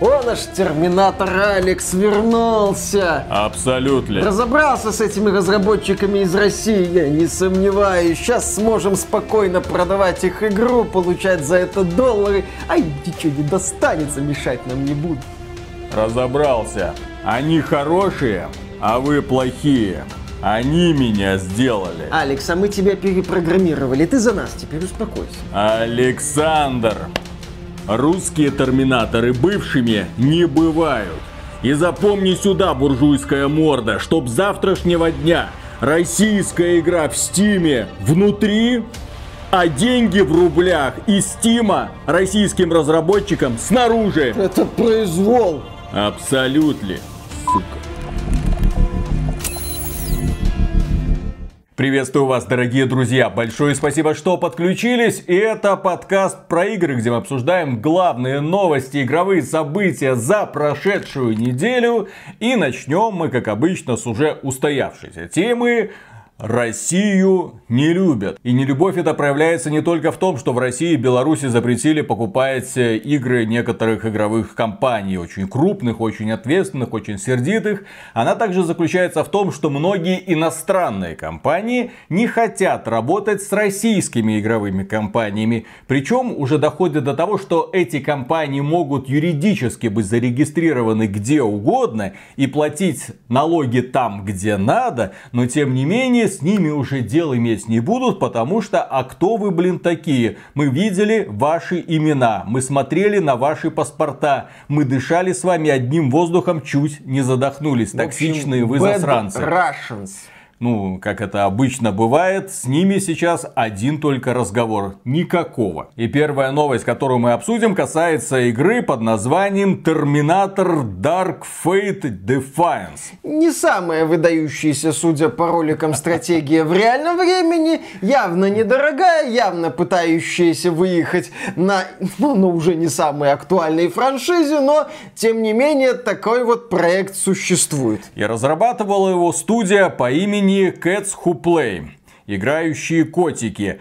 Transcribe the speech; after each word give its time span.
О, 0.00 0.22
наш 0.22 0.40
терминатор 0.56 1.30
Алекс 1.30 1.94
вернулся! 1.94 3.24
Абсолютно. 3.30 4.22
Разобрался 4.22 4.90
с 4.90 5.00
этими 5.00 5.30
разработчиками 5.30 6.18
из 6.20 6.34
России, 6.34 6.92
я 6.92 7.08
не 7.08 7.28
сомневаюсь. 7.28 8.18
Сейчас 8.18 8.56
сможем 8.56 8.96
спокойно 8.96 9.60
продавать 9.60 10.24
их 10.24 10.42
игру, 10.42 10.84
получать 10.84 11.44
за 11.44 11.56
это 11.56 11.84
доллары. 11.84 12.44
Ай, 12.68 12.84
ничего 13.06 13.32
не 13.36 13.44
достанется, 13.44 14.20
мешать 14.20 14.66
нам 14.66 14.84
не 14.84 14.94
будут. 14.94 15.22
Разобрался. 15.94 16.94
Они 17.24 17.60
хорошие, 17.60 18.48
а 18.80 18.98
вы 18.98 19.22
плохие. 19.22 20.04
Они 20.42 20.92
меня 20.92 21.38
сделали. 21.38 22.08
Алекс, 22.10 22.50
а 22.50 22.56
мы 22.56 22.68
тебя 22.68 22.96
перепрограммировали. 22.96 24.04
Ты 24.06 24.18
за 24.18 24.34
нас 24.34 24.50
теперь 24.60 24.84
успокойся. 24.84 25.36
Александр, 25.52 26.96
русские 27.86 28.50
терминаторы 28.50 29.32
бывшими 29.32 30.06
не 30.18 30.46
бывают. 30.46 31.20
И 31.62 31.72
запомни 31.72 32.34
сюда, 32.34 32.74
буржуйская 32.74 33.48
морда, 33.48 33.98
чтоб 33.98 34.28
завтрашнего 34.28 35.10
дня 35.10 35.50
российская 35.80 36.78
игра 36.78 37.08
в 37.08 37.16
Стиме 37.16 37.88
внутри, 38.00 38.84
а 39.50 39.68
деньги 39.68 40.20
в 40.20 40.34
рублях 40.34 40.94
из 41.06 41.26
Стима 41.26 41.90
российским 42.06 42.72
разработчикам 42.72 43.56
снаружи. 43.58 44.34
Это 44.36 44.64
произвол. 44.64 45.62
Абсолютно, 45.92 46.96
сука. 47.46 47.83
Приветствую 51.76 52.26
вас, 52.26 52.44
дорогие 52.44 52.86
друзья. 52.86 53.28
Большое 53.28 53.74
спасибо, 53.74 54.14
что 54.14 54.36
подключились. 54.36 55.24
И 55.26 55.34
это 55.34 55.76
подкаст 55.76 56.46
про 56.46 56.66
игры, 56.66 56.94
где 56.94 57.10
мы 57.10 57.16
обсуждаем 57.16 57.82
главные 57.82 58.40
новости, 58.40 59.02
игровые 59.02 59.42
события 59.42 60.14
за 60.14 60.46
прошедшую 60.46 61.36
неделю. 61.36 62.06
И 62.38 62.54
начнем 62.54 63.14
мы, 63.14 63.28
как 63.28 63.48
обычно, 63.48 63.96
с 63.96 64.06
уже 64.06 64.38
устоявшейся 64.42 65.26
темы 65.26 65.90
Россию 66.38 67.60
не 67.68 67.92
любят. 67.92 68.40
И 68.42 68.52
нелюбовь 68.52 68.96
это 68.96 69.14
проявляется 69.14 69.70
не 69.70 69.82
только 69.82 70.10
в 70.10 70.16
том, 70.16 70.36
что 70.36 70.52
в 70.52 70.58
России 70.58 70.94
и 70.94 70.96
Беларуси 70.96 71.46
запретили 71.46 72.00
покупать 72.00 72.76
э, 72.76 72.96
игры 72.96 73.46
некоторых 73.46 74.04
игровых 74.04 74.56
компаний, 74.56 75.16
очень 75.16 75.46
крупных, 75.46 76.00
очень 76.00 76.32
ответственных, 76.32 76.92
очень 76.92 77.18
сердитых. 77.18 77.84
Она 78.14 78.34
также 78.34 78.64
заключается 78.64 79.22
в 79.22 79.28
том, 79.28 79.52
что 79.52 79.70
многие 79.70 80.20
иностранные 80.32 81.14
компании 81.14 81.92
не 82.08 82.26
хотят 82.26 82.88
работать 82.88 83.40
с 83.40 83.52
российскими 83.52 84.40
игровыми 84.40 84.82
компаниями. 84.82 85.66
Причем 85.86 86.36
уже 86.36 86.58
доходит 86.58 87.04
до 87.04 87.14
того, 87.14 87.38
что 87.38 87.70
эти 87.72 88.00
компании 88.00 88.60
могут 88.60 89.08
юридически 89.08 89.86
быть 89.86 90.06
зарегистрированы 90.06 91.06
где 91.06 91.42
угодно 91.42 92.14
и 92.34 92.48
платить 92.48 93.06
налоги 93.28 93.80
там, 93.80 94.24
где 94.24 94.56
надо, 94.56 95.12
но 95.30 95.46
тем 95.46 95.74
не 95.74 95.84
менее 95.84 96.23
с 96.28 96.42
ними 96.42 96.70
уже 96.70 97.00
дел 97.00 97.34
иметь 97.34 97.68
не 97.68 97.80
будут, 97.80 98.18
потому 98.20 98.60
что, 98.62 98.82
а 98.82 99.04
кто 99.04 99.36
вы, 99.36 99.50
блин, 99.50 99.78
такие? 99.78 100.36
Мы 100.54 100.66
видели 100.66 101.26
ваши 101.28 101.84
имена, 101.86 102.44
мы 102.46 102.62
смотрели 102.62 103.18
на 103.18 103.36
ваши 103.36 103.70
паспорта, 103.70 104.48
мы 104.68 104.84
дышали 104.84 105.32
с 105.32 105.44
вами 105.44 105.70
одним 105.70 106.10
воздухом, 106.10 106.62
чуть 106.62 107.04
не 107.06 107.22
задохнулись. 107.22 107.92
Токсичные 107.92 108.64
вы 108.64 108.80
засранцы. 108.80 109.40
Russians 109.40 110.10
ну, 110.60 110.98
как 110.98 111.20
это 111.20 111.44
обычно 111.44 111.92
бывает, 111.92 112.50
с 112.50 112.66
ними 112.66 112.98
сейчас 112.98 113.46
один 113.54 114.00
только 114.00 114.34
разговор. 114.34 114.96
Никакого. 115.04 115.90
И 115.96 116.06
первая 116.06 116.52
новость, 116.52 116.84
которую 116.84 117.18
мы 117.18 117.32
обсудим, 117.32 117.74
касается 117.74 118.40
игры 118.40 118.82
под 118.82 119.00
названием 119.00 119.82
Terminator 119.84 120.82
Dark 120.84 121.42
Fate 121.64 122.02
Defiance. 122.02 123.14
Не 123.22 123.50
самая 123.50 124.06
выдающаяся, 124.06 124.92
судя 124.92 125.28
по 125.28 125.48
роликам, 125.48 125.94
стратегия 125.94 126.64
в 126.64 126.72
реальном 126.72 127.16
времени. 127.16 127.80
Явно 128.00 128.48
недорогая, 128.48 129.28
явно 129.28 129.70
пытающаяся 129.70 130.70
выехать 130.70 131.30
на, 131.56 131.84
ну, 132.18 132.34
ну, 132.34 132.50
уже 132.50 132.74
не 132.74 132.88
самой 132.88 133.32
актуальной 133.32 133.88
франшизе, 133.88 134.60
но, 134.60 134.86
тем 135.14 135.42
не 135.42 135.52
менее, 135.52 135.94
такой 135.94 136.44
вот 136.44 136.68
проект 136.68 137.16
существует. 137.16 138.00
И 138.14 138.24
разрабатывала 138.24 139.10
его 139.10 139.32
студия 139.32 139.88
по 139.88 140.10
имени 140.10 140.43
они 140.44 140.66
Cats 140.66 141.12
Who 141.24 141.40
Play, 141.40 141.86
играющие 142.26 143.06
котики. 143.06 143.78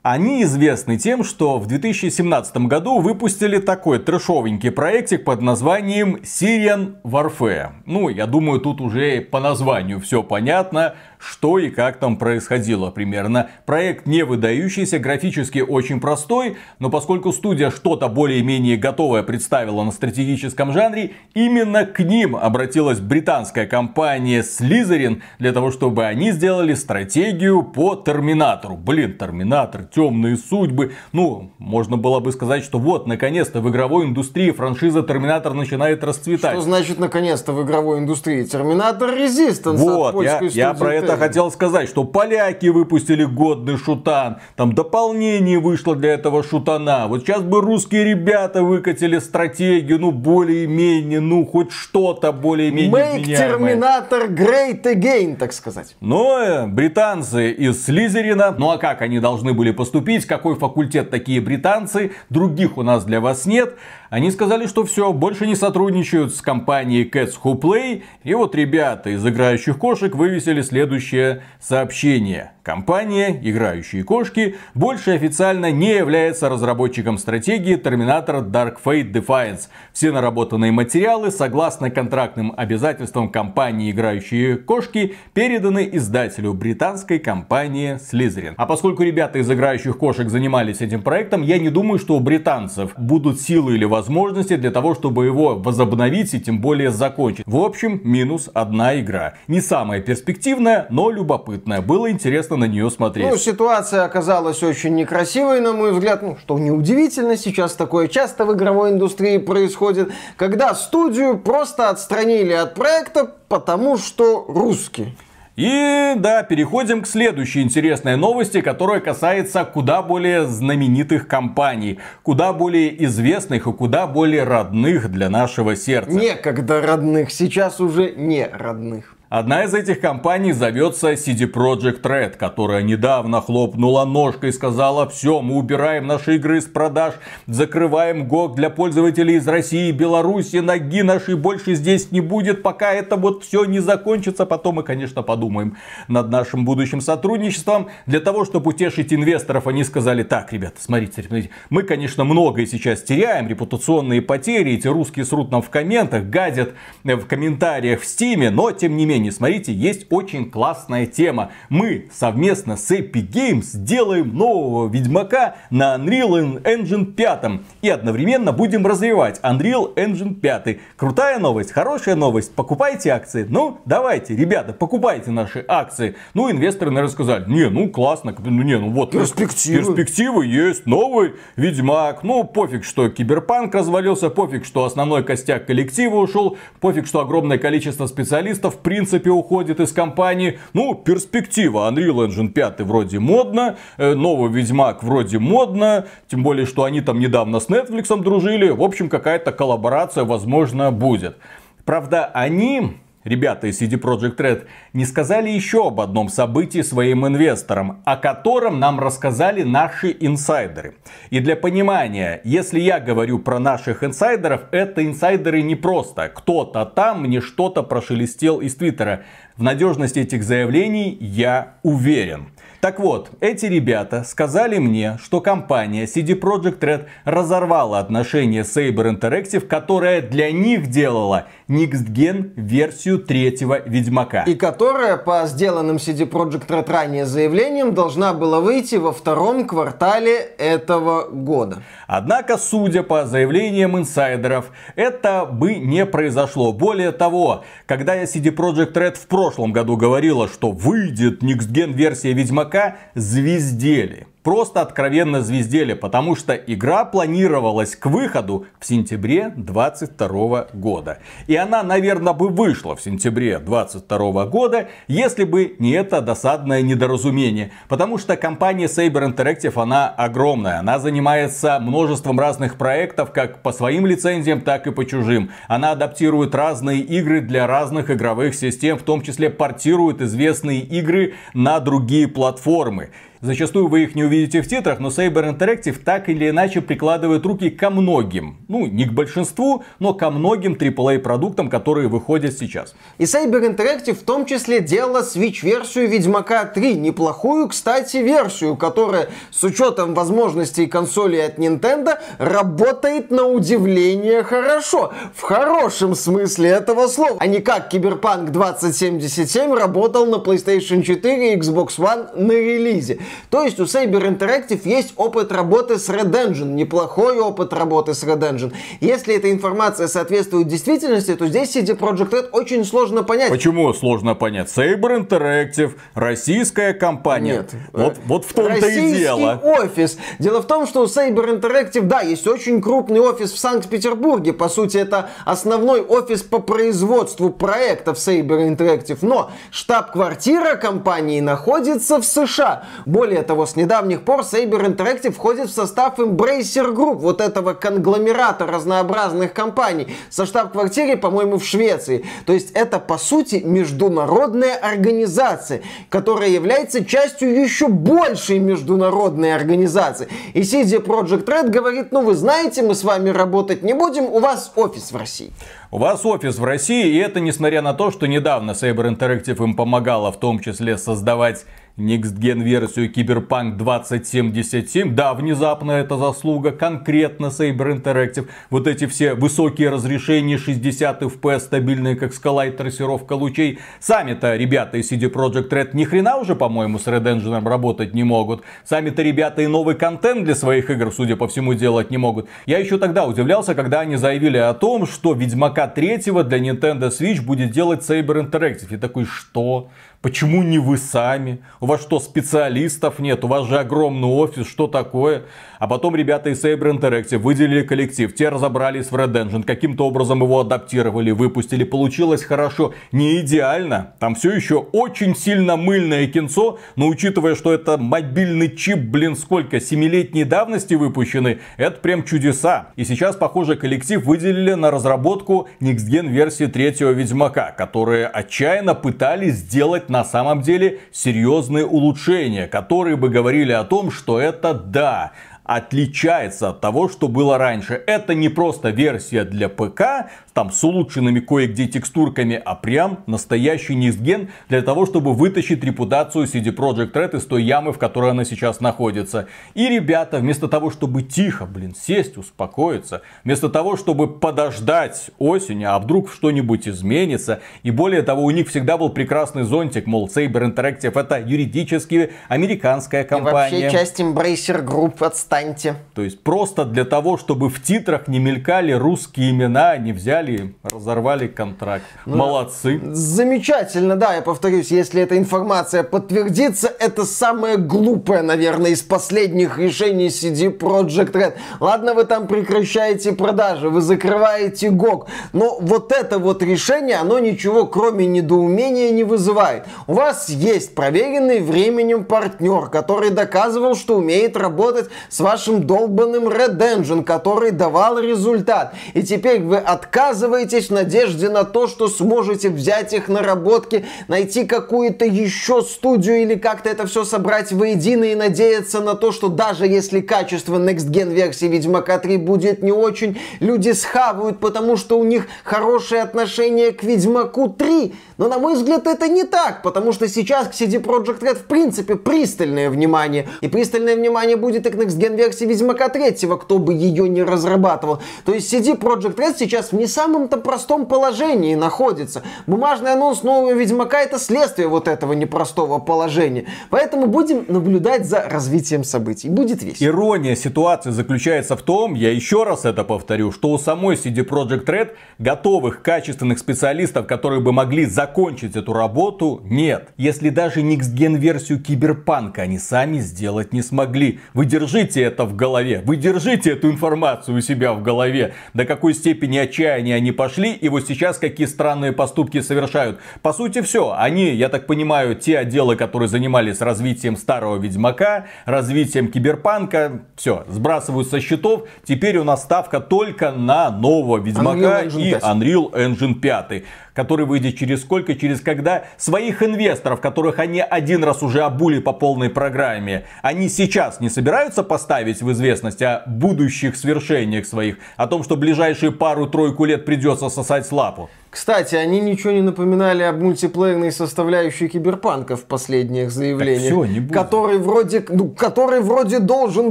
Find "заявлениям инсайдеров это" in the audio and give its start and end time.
243.24-245.46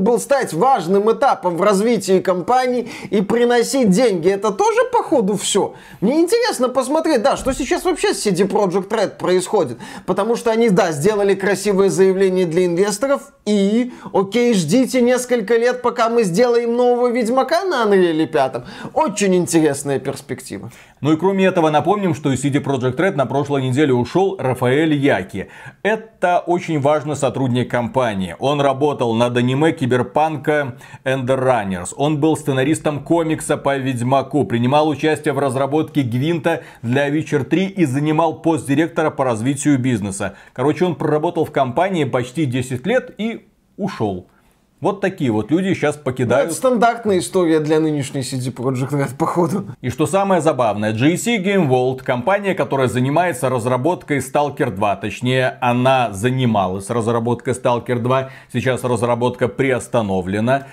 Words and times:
был 0.01 0.19
стать 0.19 0.53
важным 0.53 1.11
этапом 1.11 1.57
в 1.57 1.61
развитии 1.61 2.19
компании 2.19 2.89
и 3.11 3.21
приносить 3.21 3.91
деньги. 3.91 4.27
Это 4.27 4.49
тоже, 4.49 4.85
походу, 4.91 5.37
все. 5.37 5.75
Мне 6.01 6.21
интересно 6.21 6.67
посмотреть, 6.67 7.21
да, 7.21 7.37
что 7.37 7.53
сейчас 7.53 7.85
вообще 7.85 8.15
с 8.15 8.25
CD 8.25 8.49
Project 8.49 8.89
Red 8.89 9.17
происходит. 9.19 9.77
Потому 10.07 10.37
что 10.37 10.49
они, 10.49 10.69
да, 10.69 10.91
сделали 10.91 11.35
красивое 11.35 11.91
заявление 11.91 12.47
для 12.47 12.65
инвесторов 12.65 13.33
и, 13.45 13.93
окей, 14.13 14.55
ждите 14.55 14.99
несколько 14.99 15.57
лет, 15.57 15.83
пока 15.83 16.09
мы 16.09 16.23
сделаем 16.23 16.75
нового 16.75 17.11
Ведьмака 17.11 17.65
на 17.65 17.83
Unreal 17.83 18.25
5. 18.25 18.53
Очень 18.95 19.35
интересная 19.35 19.99
перспектива. 19.99 20.71
Ну 21.01 21.13
и 21.13 21.17
кроме 21.17 21.45
этого 21.45 21.71
напомним, 21.71 22.13
что 22.13 22.31
из 22.31 22.45
CD 22.45 22.63
Projekt 22.63 22.97
Red 22.97 23.15
на 23.15 23.25
прошлой 23.25 23.63
неделе 23.63 23.91
ушел 23.91 24.35
Рафаэль 24.37 24.93
Яки. 24.93 25.49
Это 25.81 26.37
очень 26.45 26.79
важный 26.79 27.15
сотрудник 27.15 27.71
компании. 27.71 28.35
Он 28.37 28.61
работал 28.61 29.15
над 29.15 29.35
аниме 29.35 29.71
Киберпанка 29.71 30.77
Ender 31.03 31.43
Runners. 31.43 31.95
Он 31.97 32.19
был 32.19 32.37
сценаристом 32.37 33.03
комикса 33.03 33.57
по 33.57 33.77
Ведьмаку, 33.77 34.45
принимал 34.45 34.89
участие 34.89 35.33
в 35.33 35.39
разработке 35.39 36.03
Гвинта 36.03 36.61
для 36.83 37.09
Witcher 37.09 37.45
3 37.45 37.65
и 37.65 37.85
занимал 37.85 38.39
пост 38.39 38.67
директора 38.67 39.09
по 39.09 39.23
развитию 39.23 39.79
бизнеса. 39.79 40.35
Короче, 40.53 40.85
он 40.85 40.93
проработал 40.93 41.45
в 41.45 41.51
компании 41.51 42.03
почти 42.03 42.45
10 42.45 42.85
лет 42.85 43.11
и 43.17 43.47
ушел. 43.75 44.27
Вот 44.81 44.99
такие 44.99 45.29
вот 45.29 45.51
люди 45.51 45.75
сейчас 45.75 45.95
покидают. 45.95 46.45
Ну, 46.45 46.49
это 46.49 46.55
стандартная 46.55 47.19
история 47.19 47.59
для 47.59 47.79
нынешней 47.79 48.21
CD 48.21 48.51
Projekt 48.51 48.89
Red, 48.89 49.15
походу. 49.15 49.67
И 49.79 49.91
что 49.91 50.07
самое 50.07 50.41
забавное, 50.41 50.91
GSC 50.91 51.37
Game 51.43 51.69
World, 51.69 52.01
компания, 52.03 52.55
которая 52.55 52.87
занимается 52.87 53.47
разработкой 53.47 54.17
Stalker 54.17 54.71
2, 54.71 54.95
точнее, 54.95 55.59
она 55.61 56.11
занималась 56.13 56.89
разработкой 56.89 57.53
Stalker 57.53 57.99
2, 57.99 58.29
сейчас 58.51 58.83
разработка 58.83 59.47
приостановлена. 59.47 60.65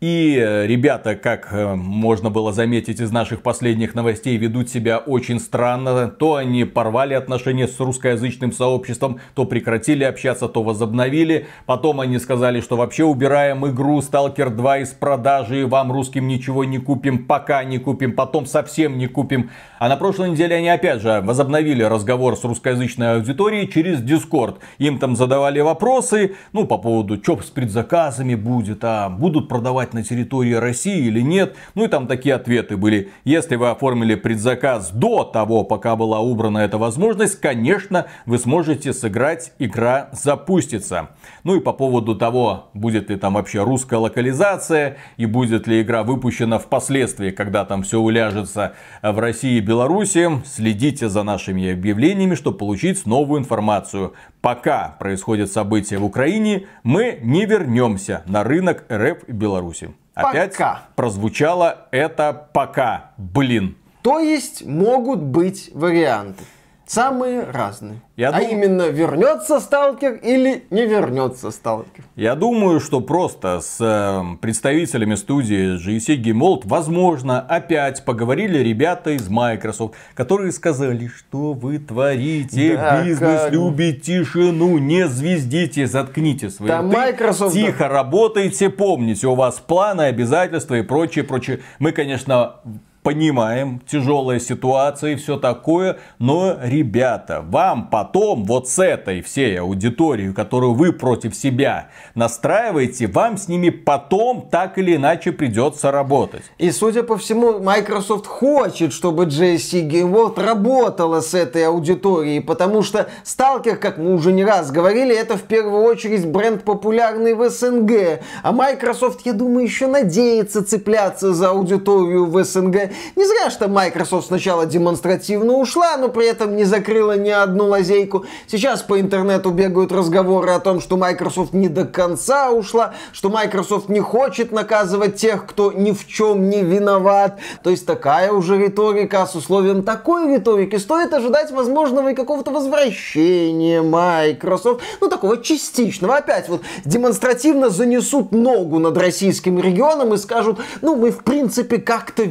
И 0.00 0.36
э, 0.36 0.66
ребята, 0.66 1.14
как 1.14 1.52
э, 1.52 1.74
можно 1.74 2.30
было 2.30 2.52
заметить 2.52 3.00
из 3.00 3.10
наших 3.12 3.42
последних 3.42 3.94
новостей, 3.94 4.36
ведут 4.36 4.68
себя 4.68 4.98
очень 4.98 5.40
странно. 5.40 6.08
То 6.08 6.36
они 6.36 6.64
порвали 6.64 7.14
отношения 7.14 7.68
с 7.68 7.78
русскоязычным 7.78 8.52
сообществом, 8.52 9.20
то 9.34 9.44
прекратили 9.44 10.04
общаться, 10.04 10.48
то 10.48 10.62
возобновили. 10.62 11.46
Потом 11.66 12.00
они 12.00 12.18
сказали, 12.18 12.60
что 12.60 12.76
вообще 12.76 13.04
убираем 13.04 13.66
игру 13.66 14.00
Stalker 14.00 14.50
2 14.50 14.78
из 14.78 14.88
продажи, 14.90 15.66
вам 15.66 15.92
русским 15.92 16.26
ничего 16.28 16.64
не 16.64 16.78
купим, 16.78 17.26
пока 17.26 17.64
не 17.64 17.78
купим, 17.78 18.12
потом 18.12 18.46
совсем 18.46 18.98
не 18.98 19.06
купим. 19.06 19.50
А 19.82 19.88
на 19.88 19.96
прошлой 19.96 20.30
неделе 20.30 20.54
они 20.54 20.68
опять 20.68 21.02
же 21.02 21.20
возобновили 21.24 21.82
разговор 21.82 22.36
с 22.36 22.44
русскоязычной 22.44 23.16
аудиторией 23.16 23.66
через 23.66 24.00
Discord. 24.00 24.58
Им 24.78 25.00
там 25.00 25.16
задавали 25.16 25.58
вопросы, 25.58 26.36
ну, 26.52 26.68
по 26.68 26.78
поводу, 26.78 27.20
что 27.20 27.42
с 27.42 27.50
предзаказами 27.50 28.36
будет, 28.36 28.84
а 28.84 29.08
будут 29.08 29.48
продавать 29.48 29.92
на 29.92 30.04
территории 30.04 30.52
России 30.52 31.08
или 31.08 31.20
нет. 31.20 31.56
Ну 31.74 31.86
и 31.86 31.88
там 31.88 32.06
такие 32.06 32.36
ответы 32.36 32.76
были. 32.76 33.10
Если 33.24 33.56
вы 33.56 33.70
оформили 33.70 34.14
предзаказ 34.14 34.92
до 34.92 35.24
того, 35.24 35.64
пока 35.64 35.96
была 35.96 36.20
убрана 36.20 36.58
эта 36.58 36.78
возможность, 36.78 37.40
конечно, 37.40 38.06
вы 38.24 38.38
сможете 38.38 38.92
сыграть, 38.92 39.52
игра 39.58 40.10
запустится. 40.12 41.08
Ну 41.42 41.56
и 41.56 41.60
по 41.60 41.72
поводу 41.72 42.14
того, 42.14 42.70
будет 42.72 43.10
ли 43.10 43.16
там 43.16 43.34
вообще 43.34 43.64
русская 43.64 43.96
локализация 43.96 44.98
и 45.16 45.26
будет 45.26 45.66
ли 45.66 45.82
игра 45.82 46.04
выпущена 46.04 46.60
впоследствии, 46.60 47.32
когда 47.32 47.64
там 47.64 47.82
все 47.82 47.98
уляжется 47.98 48.74
в 49.02 49.18
России 49.18 49.56
и 49.56 49.71
Беларуси, 49.72 50.28
следите 50.44 51.08
за 51.08 51.22
нашими 51.22 51.72
объявлениями, 51.72 52.34
чтобы 52.34 52.58
получить 52.58 53.06
новую 53.06 53.40
информацию. 53.40 54.12
Пока 54.42 54.96
происходят 54.98 55.50
события 55.50 55.96
в 55.96 56.04
Украине, 56.04 56.66
мы 56.82 57.18
не 57.22 57.46
вернемся 57.46 58.22
на 58.26 58.44
рынок 58.44 58.84
РФ 58.92 59.26
Беларуси. 59.28 59.94
Опять 60.12 60.52
Пока. 60.52 60.82
прозвучало 60.94 61.88
это 61.90 62.48
пока. 62.52 63.12
Блин. 63.16 63.78
То 64.02 64.18
есть 64.18 64.66
могут 64.66 65.22
быть 65.22 65.70
варианты. 65.72 66.44
Самые 66.92 67.44
разные. 67.44 68.02
Я 68.18 68.28
а 68.28 68.38
дум- 68.40 68.50
именно, 68.50 68.82
вернется 68.90 69.60
сталкер 69.60 70.12
или 70.16 70.64
не 70.68 70.84
вернется 70.84 71.50
сталкер. 71.50 72.04
Я 72.16 72.34
думаю, 72.34 72.80
что 72.80 73.00
просто 73.00 73.60
с 73.62 73.78
э, 73.80 74.36
представителями 74.42 75.14
студии 75.14 75.78
GSC 75.78 76.22
Game 76.22 76.40
World, 76.40 76.62
возможно, 76.64 77.40
опять 77.40 78.04
поговорили 78.04 78.58
ребята 78.58 79.12
из 79.12 79.26
Microsoft, 79.30 79.94
которые 80.12 80.52
сказали, 80.52 81.06
что 81.06 81.54
вы 81.54 81.78
творите, 81.78 82.76
Да, 82.76 83.02
бизнес 83.02 83.40
как? 83.44 83.52
любит 83.52 84.02
тишину, 84.02 84.76
не 84.76 85.08
звездите, 85.08 85.86
заткните 85.86 86.50
свои 86.50 86.68
Да, 86.68 86.82
рты, 86.82 86.94
Microsoft- 86.94 87.52
тихо 87.54 87.88
работайте, 87.88 88.68
помните, 88.68 89.28
у 89.28 89.34
вас 89.34 89.54
планы, 89.66 90.02
обязательства 90.02 90.74
и 90.74 90.82
прочее, 90.82 91.24
прочее. 91.24 91.60
Мы, 91.78 91.92
конечно, 91.92 92.56
понимаем, 93.02 93.80
тяжелая 93.86 94.38
ситуация 94.38 95.12
и 95.12 95.16
все 95.16 95.36
такое, 95.36 95.98
но, 96.18 96.56
ребята, 96.62 97.44
вам 97.46 97.88
потом 97.88 98.44
вот 98.44 98.68
с 98.68 98.78
этой 98.78 99.22
всей 99.22 99.60
аудиторией, 99.60 100.32
которую 100.32 100.74
вы 100.74 100.92
против 100.92 101.34
себя 101.34 101.88
настраиваете, 102.14 103.08
вам 103.08 103.36
с 103.36 103.48
ними 103.48 103.70
потом 103.70 104.48
так 104.50 104.78
или 104.78 104.96
иначе 104.96 105.32
придется 105.32 105.90
работать. 105.90 106.42
И, 106.58 106.70
судя 106.70 107.02
по 107.02 107.16
всему, 107.16 107.58
Microsoft 107.58 108.26
хочет, 108.26 108.92
чтобы 108.92 109.24
JSC 109.24 109.88
Game 109.88 110.12
World 110.12 110.40
работала 110.40 111.20
с 111.20 111.34
этой 111.34 111.66
аудиторией, 111.66 112.40
потому 112.40 112.82
что 112.82 113.08
Stalker, 113.24 113.76
как 113.76 113.98
мы 113.98 114.14
уже 114.14 114.32
не 114.32 114.44
раз 114.44 114.70
говорили, 114.70 115.14
это 115.14 115.36
в 115.36 115.42
первую 115.42 115.82
очередь 115.82 116.26
бренд 116.26 116.62
популярный 116.62 117.34
в 117.34 117.48
СНГ. 117.48 118.20
А 118.42 118.52
Microsoft, 118.52 119.22
я 119.24 119.32
думаю, 119.32 119.64
еще 119.64 119.88
надеется 119.88 120.64
цепляться 120.64 121.34
за 121.34 121.50
аудиторию 121.50 122.26
в 122.26 122.42
СНГ. 122.44 122.91
Не 123.16 123.24
зря, 123.26 123.50
что 123.50 123.68
Microsoft 123.68 124.28
сначала 124.28 124.66
демонстративно 124.66 125.54
ушла, 125.54 125.96
но 125.96 126.08
при 126.08 126.26
этом 126.26 126.56
не 126.56 126.64
закрыла 126.64 127.16
ни 127.16 127.30
одну 127.30 127.66
лазейку. 127.68 128.24
Сейчас 128.46 128.82
по 128.82 129.00
интернету 129.00 129.50
бегают 129.50 129.92
разговоры 129.92 130.50
о 130.50 130.60
том, 130.60 130.80
что 130.80 130.96
Microsoft 130.96 131.52
не 131.52 131.68
до 131.68 131.84
конца 131.84 132.50
ушла, 132.50 132.94
что 133.12 133.30
Microsoft 133.30 133.88
не 133.88 134.00
хочет 134.00 134.52
наказывать 134.52 135.16
тех, 135.16 135.46
кто 135.46 135.72
ни 135.72 135.92
в 135.92 136.06
чем 136.06 136.48
не 136.48 136.62
виноват. 136.62 137.38
То 137.62 137.70
есть 137.70 137.86
такая 137.86 138.32
уже 138.32 138.58
риторика, 138.58 139.22
а 139.22 139.26
с 139.26 139.34
условием 139.34 139.82
такой 139.82 140.32
риторики 140.34 140.76
стоит 140.76 141.12
ожидать 141.12 141.50
возможного 141.50 142.12
и 142.12 142.14
какого-то 142.14 142.50
возвращения 142.50 143.82
Microsoft. 143.82 144.82
Ну, 145.00 145.08
такого 145.08 145.38
частичного. 145.38 146.16
Опять 146.16 146.48
вот 146.48 146.62
демонстративно 146.84 147.70
занесут 147.70 148.32
ногу 148.32 148.78
над 148.78 148.96
российским 148.96 149.58
регионом 149.58 150.14
и 150.14 150.16
скажут, 150.16 150.60
ну, 150.80 150.96
мы 150.96 151.10
в 151.10 151.24
принципе 151.24 151.78
как-то 151.78 152.24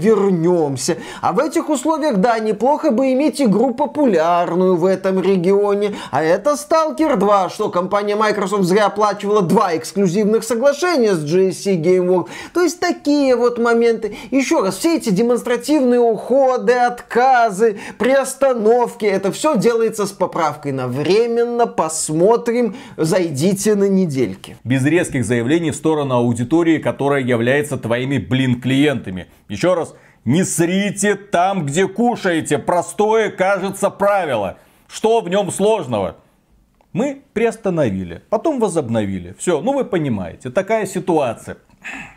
вернемся. 0.51 0.97
А 1.21 1.33
в 1.33 1.39
этих 1.39 1.69
условиях, 1.69 2.17
да, 2.17 2.39
неплохо 2.39 2.91
бы 2.91 3.13
иметь 3.13 3.41
игру 3.41 3.73
популярную 3.73 4.75
в 4.75 4.85
этом 4.85 5.21
регионе. 5.21 5.95
А 6.11 6.23
это 6.23 6.51
Stalker 6.51 7.15
2, 7.15 7.49
что 7.49 7.69
компания 7.69 8.15
Microsoft 8.15 8.63
зря 8.63 8.87
оплачивала 8.87 9.41
два 9.41 9.75
эксклюзивных 9.75 10.43
соглашения 10.43 11.13
с 11.13 11.23
GSC 11.23 11.81
Game 11.81 12.07
World. 12.07 12.27
То 12.53 12.61
есть 12.61 12.79
такие 12.79 13.35
вот 13.35 13.57
моменты. 13.57 14.15
Еще 14.31 14.61
раз, 14.61 14.77
все 14.77 14.97
эти 14.97 15.09
демонстративные 15.09 15.99
уходы, 15.99 16.73
отказы, 16.73 17.77
приостановки, 17.97 19.05
это 19.05 19.31
все 19.31 19.57
делается 19.57 20.05
с 20.05 20.11
поправкой 20.11 20.71
на 20.71 20.87
временно, 20.87 21.67
посмотрим, 21.67 22.75
зайдите 22.97 23.75
на 23.75 23.85
недельки. 23.85 24.57
Без 24.63 24.85
резких 24.85 25.25
заявлений 25.25 25.71
в 25.71 25.75
сторону 25.75 26.15
аудитории, 26.15 26.77
которая 26.77 27.21
является 27.21 27.77
твоими, 27.77 28.17
блин, 28.17 28.61
клиентами. 28.61 29.27
Еще 29.47 29.73
раз, 29.73 29.93
не 30.25 30.43
срите 30.43 31.15
там, 31.15 31.65
где 31.65 31.87
кушаете. 31.87 32.57
Простое, 32.57 33.29
кажется, 33.31 33.89
правило. 33.89 34.57
Что 34.87 35.21
в 35.21 35.29
нем 35.29 35.51
сложного? 35.51 36.17
Мы 36.93 37.21
приостановили, 37.33 38.21
потом 38.29 38.59
возобновили. 38.59 39.33
Все, 39.37 39.61
ну 39.61 39.73
вы 39.73 39.85
понимаете, 39.85 40.49
такая 40.49 40.85
ситуация. 40.85 41.57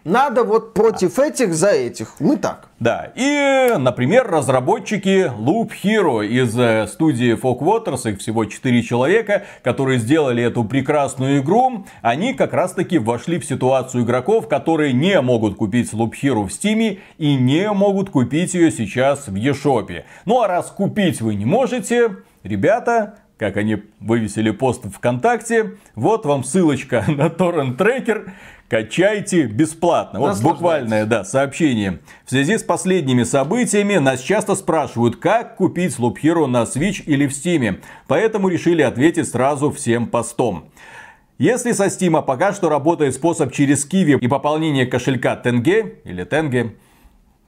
Надо 0.04 0.44
вот 0.44 0.74
против 0.74 1.18
этих 1.18 1.54
за 1.54 1.70
этих. 1.70 2.20
Мы 2.20 2.36
так. 2.36 2.68
Да, 2.78 3.12
и, 3.14 3.72
например, 3.78 4.26
разработчики 4.26 5.32
Loop 5.38 5.70
Hero 5.82 6.26
из 6.26 6.58
э, 6.58 6.86
студии 6.86 7.34
Fog 7.34 7.60
Waters, 7.60 8.10
их 8.10 8.18
всего 8.18 8.44
4 8.44 8.82
человека, 8.82 9.44
которые 9.62 9.98
сделали 9.98 10.42
эту 10.42 10.64
прекрасную 10.64 11.40
игру, 11.40 11.86
они 12.02 12.34
как 12.34 12.52
раз 12.52 12.72
таки 12.72 12.98
вошли 12.98 13.38
в 13.38 13.46
ситуацию 13.46 14.04
игроков, 14.04 14.48
которые 14.48 14.92
не 14.92 15.18
могут 15.22 15.56
купить 15.56 15.92
Loop 15.94 16.12
Hero 16.22 16.46
в 16.46 16.48
Steam 16.48 16.98
и 17.16 17.36
не 17.36 17.72
могут 17.72 18.10
купить 18.10 18.52
ее 18.52 18.70
сейчас 18.70 19.28
в 19.28 19.34
eShop. 19.34 20.04
Ну 20.26 20.42
а 20.42 20.48
раз 20.48 20.66
купить 20.66 21.22
вы 21.22 21.36
не 21.36 21.46
можете, 21.46 22.16
ребята, 22.42 23.14
как 23.38 23.56
они 23.56 23.82
вывесили 24.00 24.50
пост 24.50 24.84
в 24.84 24.90
ВКонтакте, 24.90 25.76
вот 25.94 26.24
вам 26.26 26.44
ссылочка 26.44 27.04
на 27.08 27.30
торрент 27.30 27.76
трекер, 27.78 28.32
качайте 28.68 29.46
бесплатно. 29.46 30.20
Вот 30.20 30.40
буквальное, 30.40 31.04
да, 31.04 31.24
сообщение. 31.24 32.00
В 32.24 32.30
связи 32.30 32.58
с 32.58 32.62
последними 32.62 33.24
событиями 33.24 33.96
нас 33.96 34.20
часто 34.20 34.54
спрашивают, 34.54 35.16
как 35.16 35.56
купить 35.56 35.96
Loop 35.98 36.16
Hero 36.22 36.46
на 36.46 36.62
Switch 36.62 37.02
или 37.04 37.26
в 37.26 37.30
Steam. 37.30 37.80
Поэтому 38.06 38.48
решили 38.48 38.82
ответить 38.82 39.28
сразу 39.28 39.70
всем 39.70 40.06
постом. 40.06 40.70
Если 41.38 41.72
со 41.72 41.86
Steam 41.86 42.22
пока 42.22 42.52
что 42.52 42.68
работает 42.68 43.14
способ 43.14 43.52
через 43.52 43.88
Kiwi 43.90 44.20
и 44.20 44.28
пополнение 44.28 44.86
кошелька 44.86 45.34
Тенге 45.34 45.96
или 46.04 46.22
Тенге, 46.22 46.76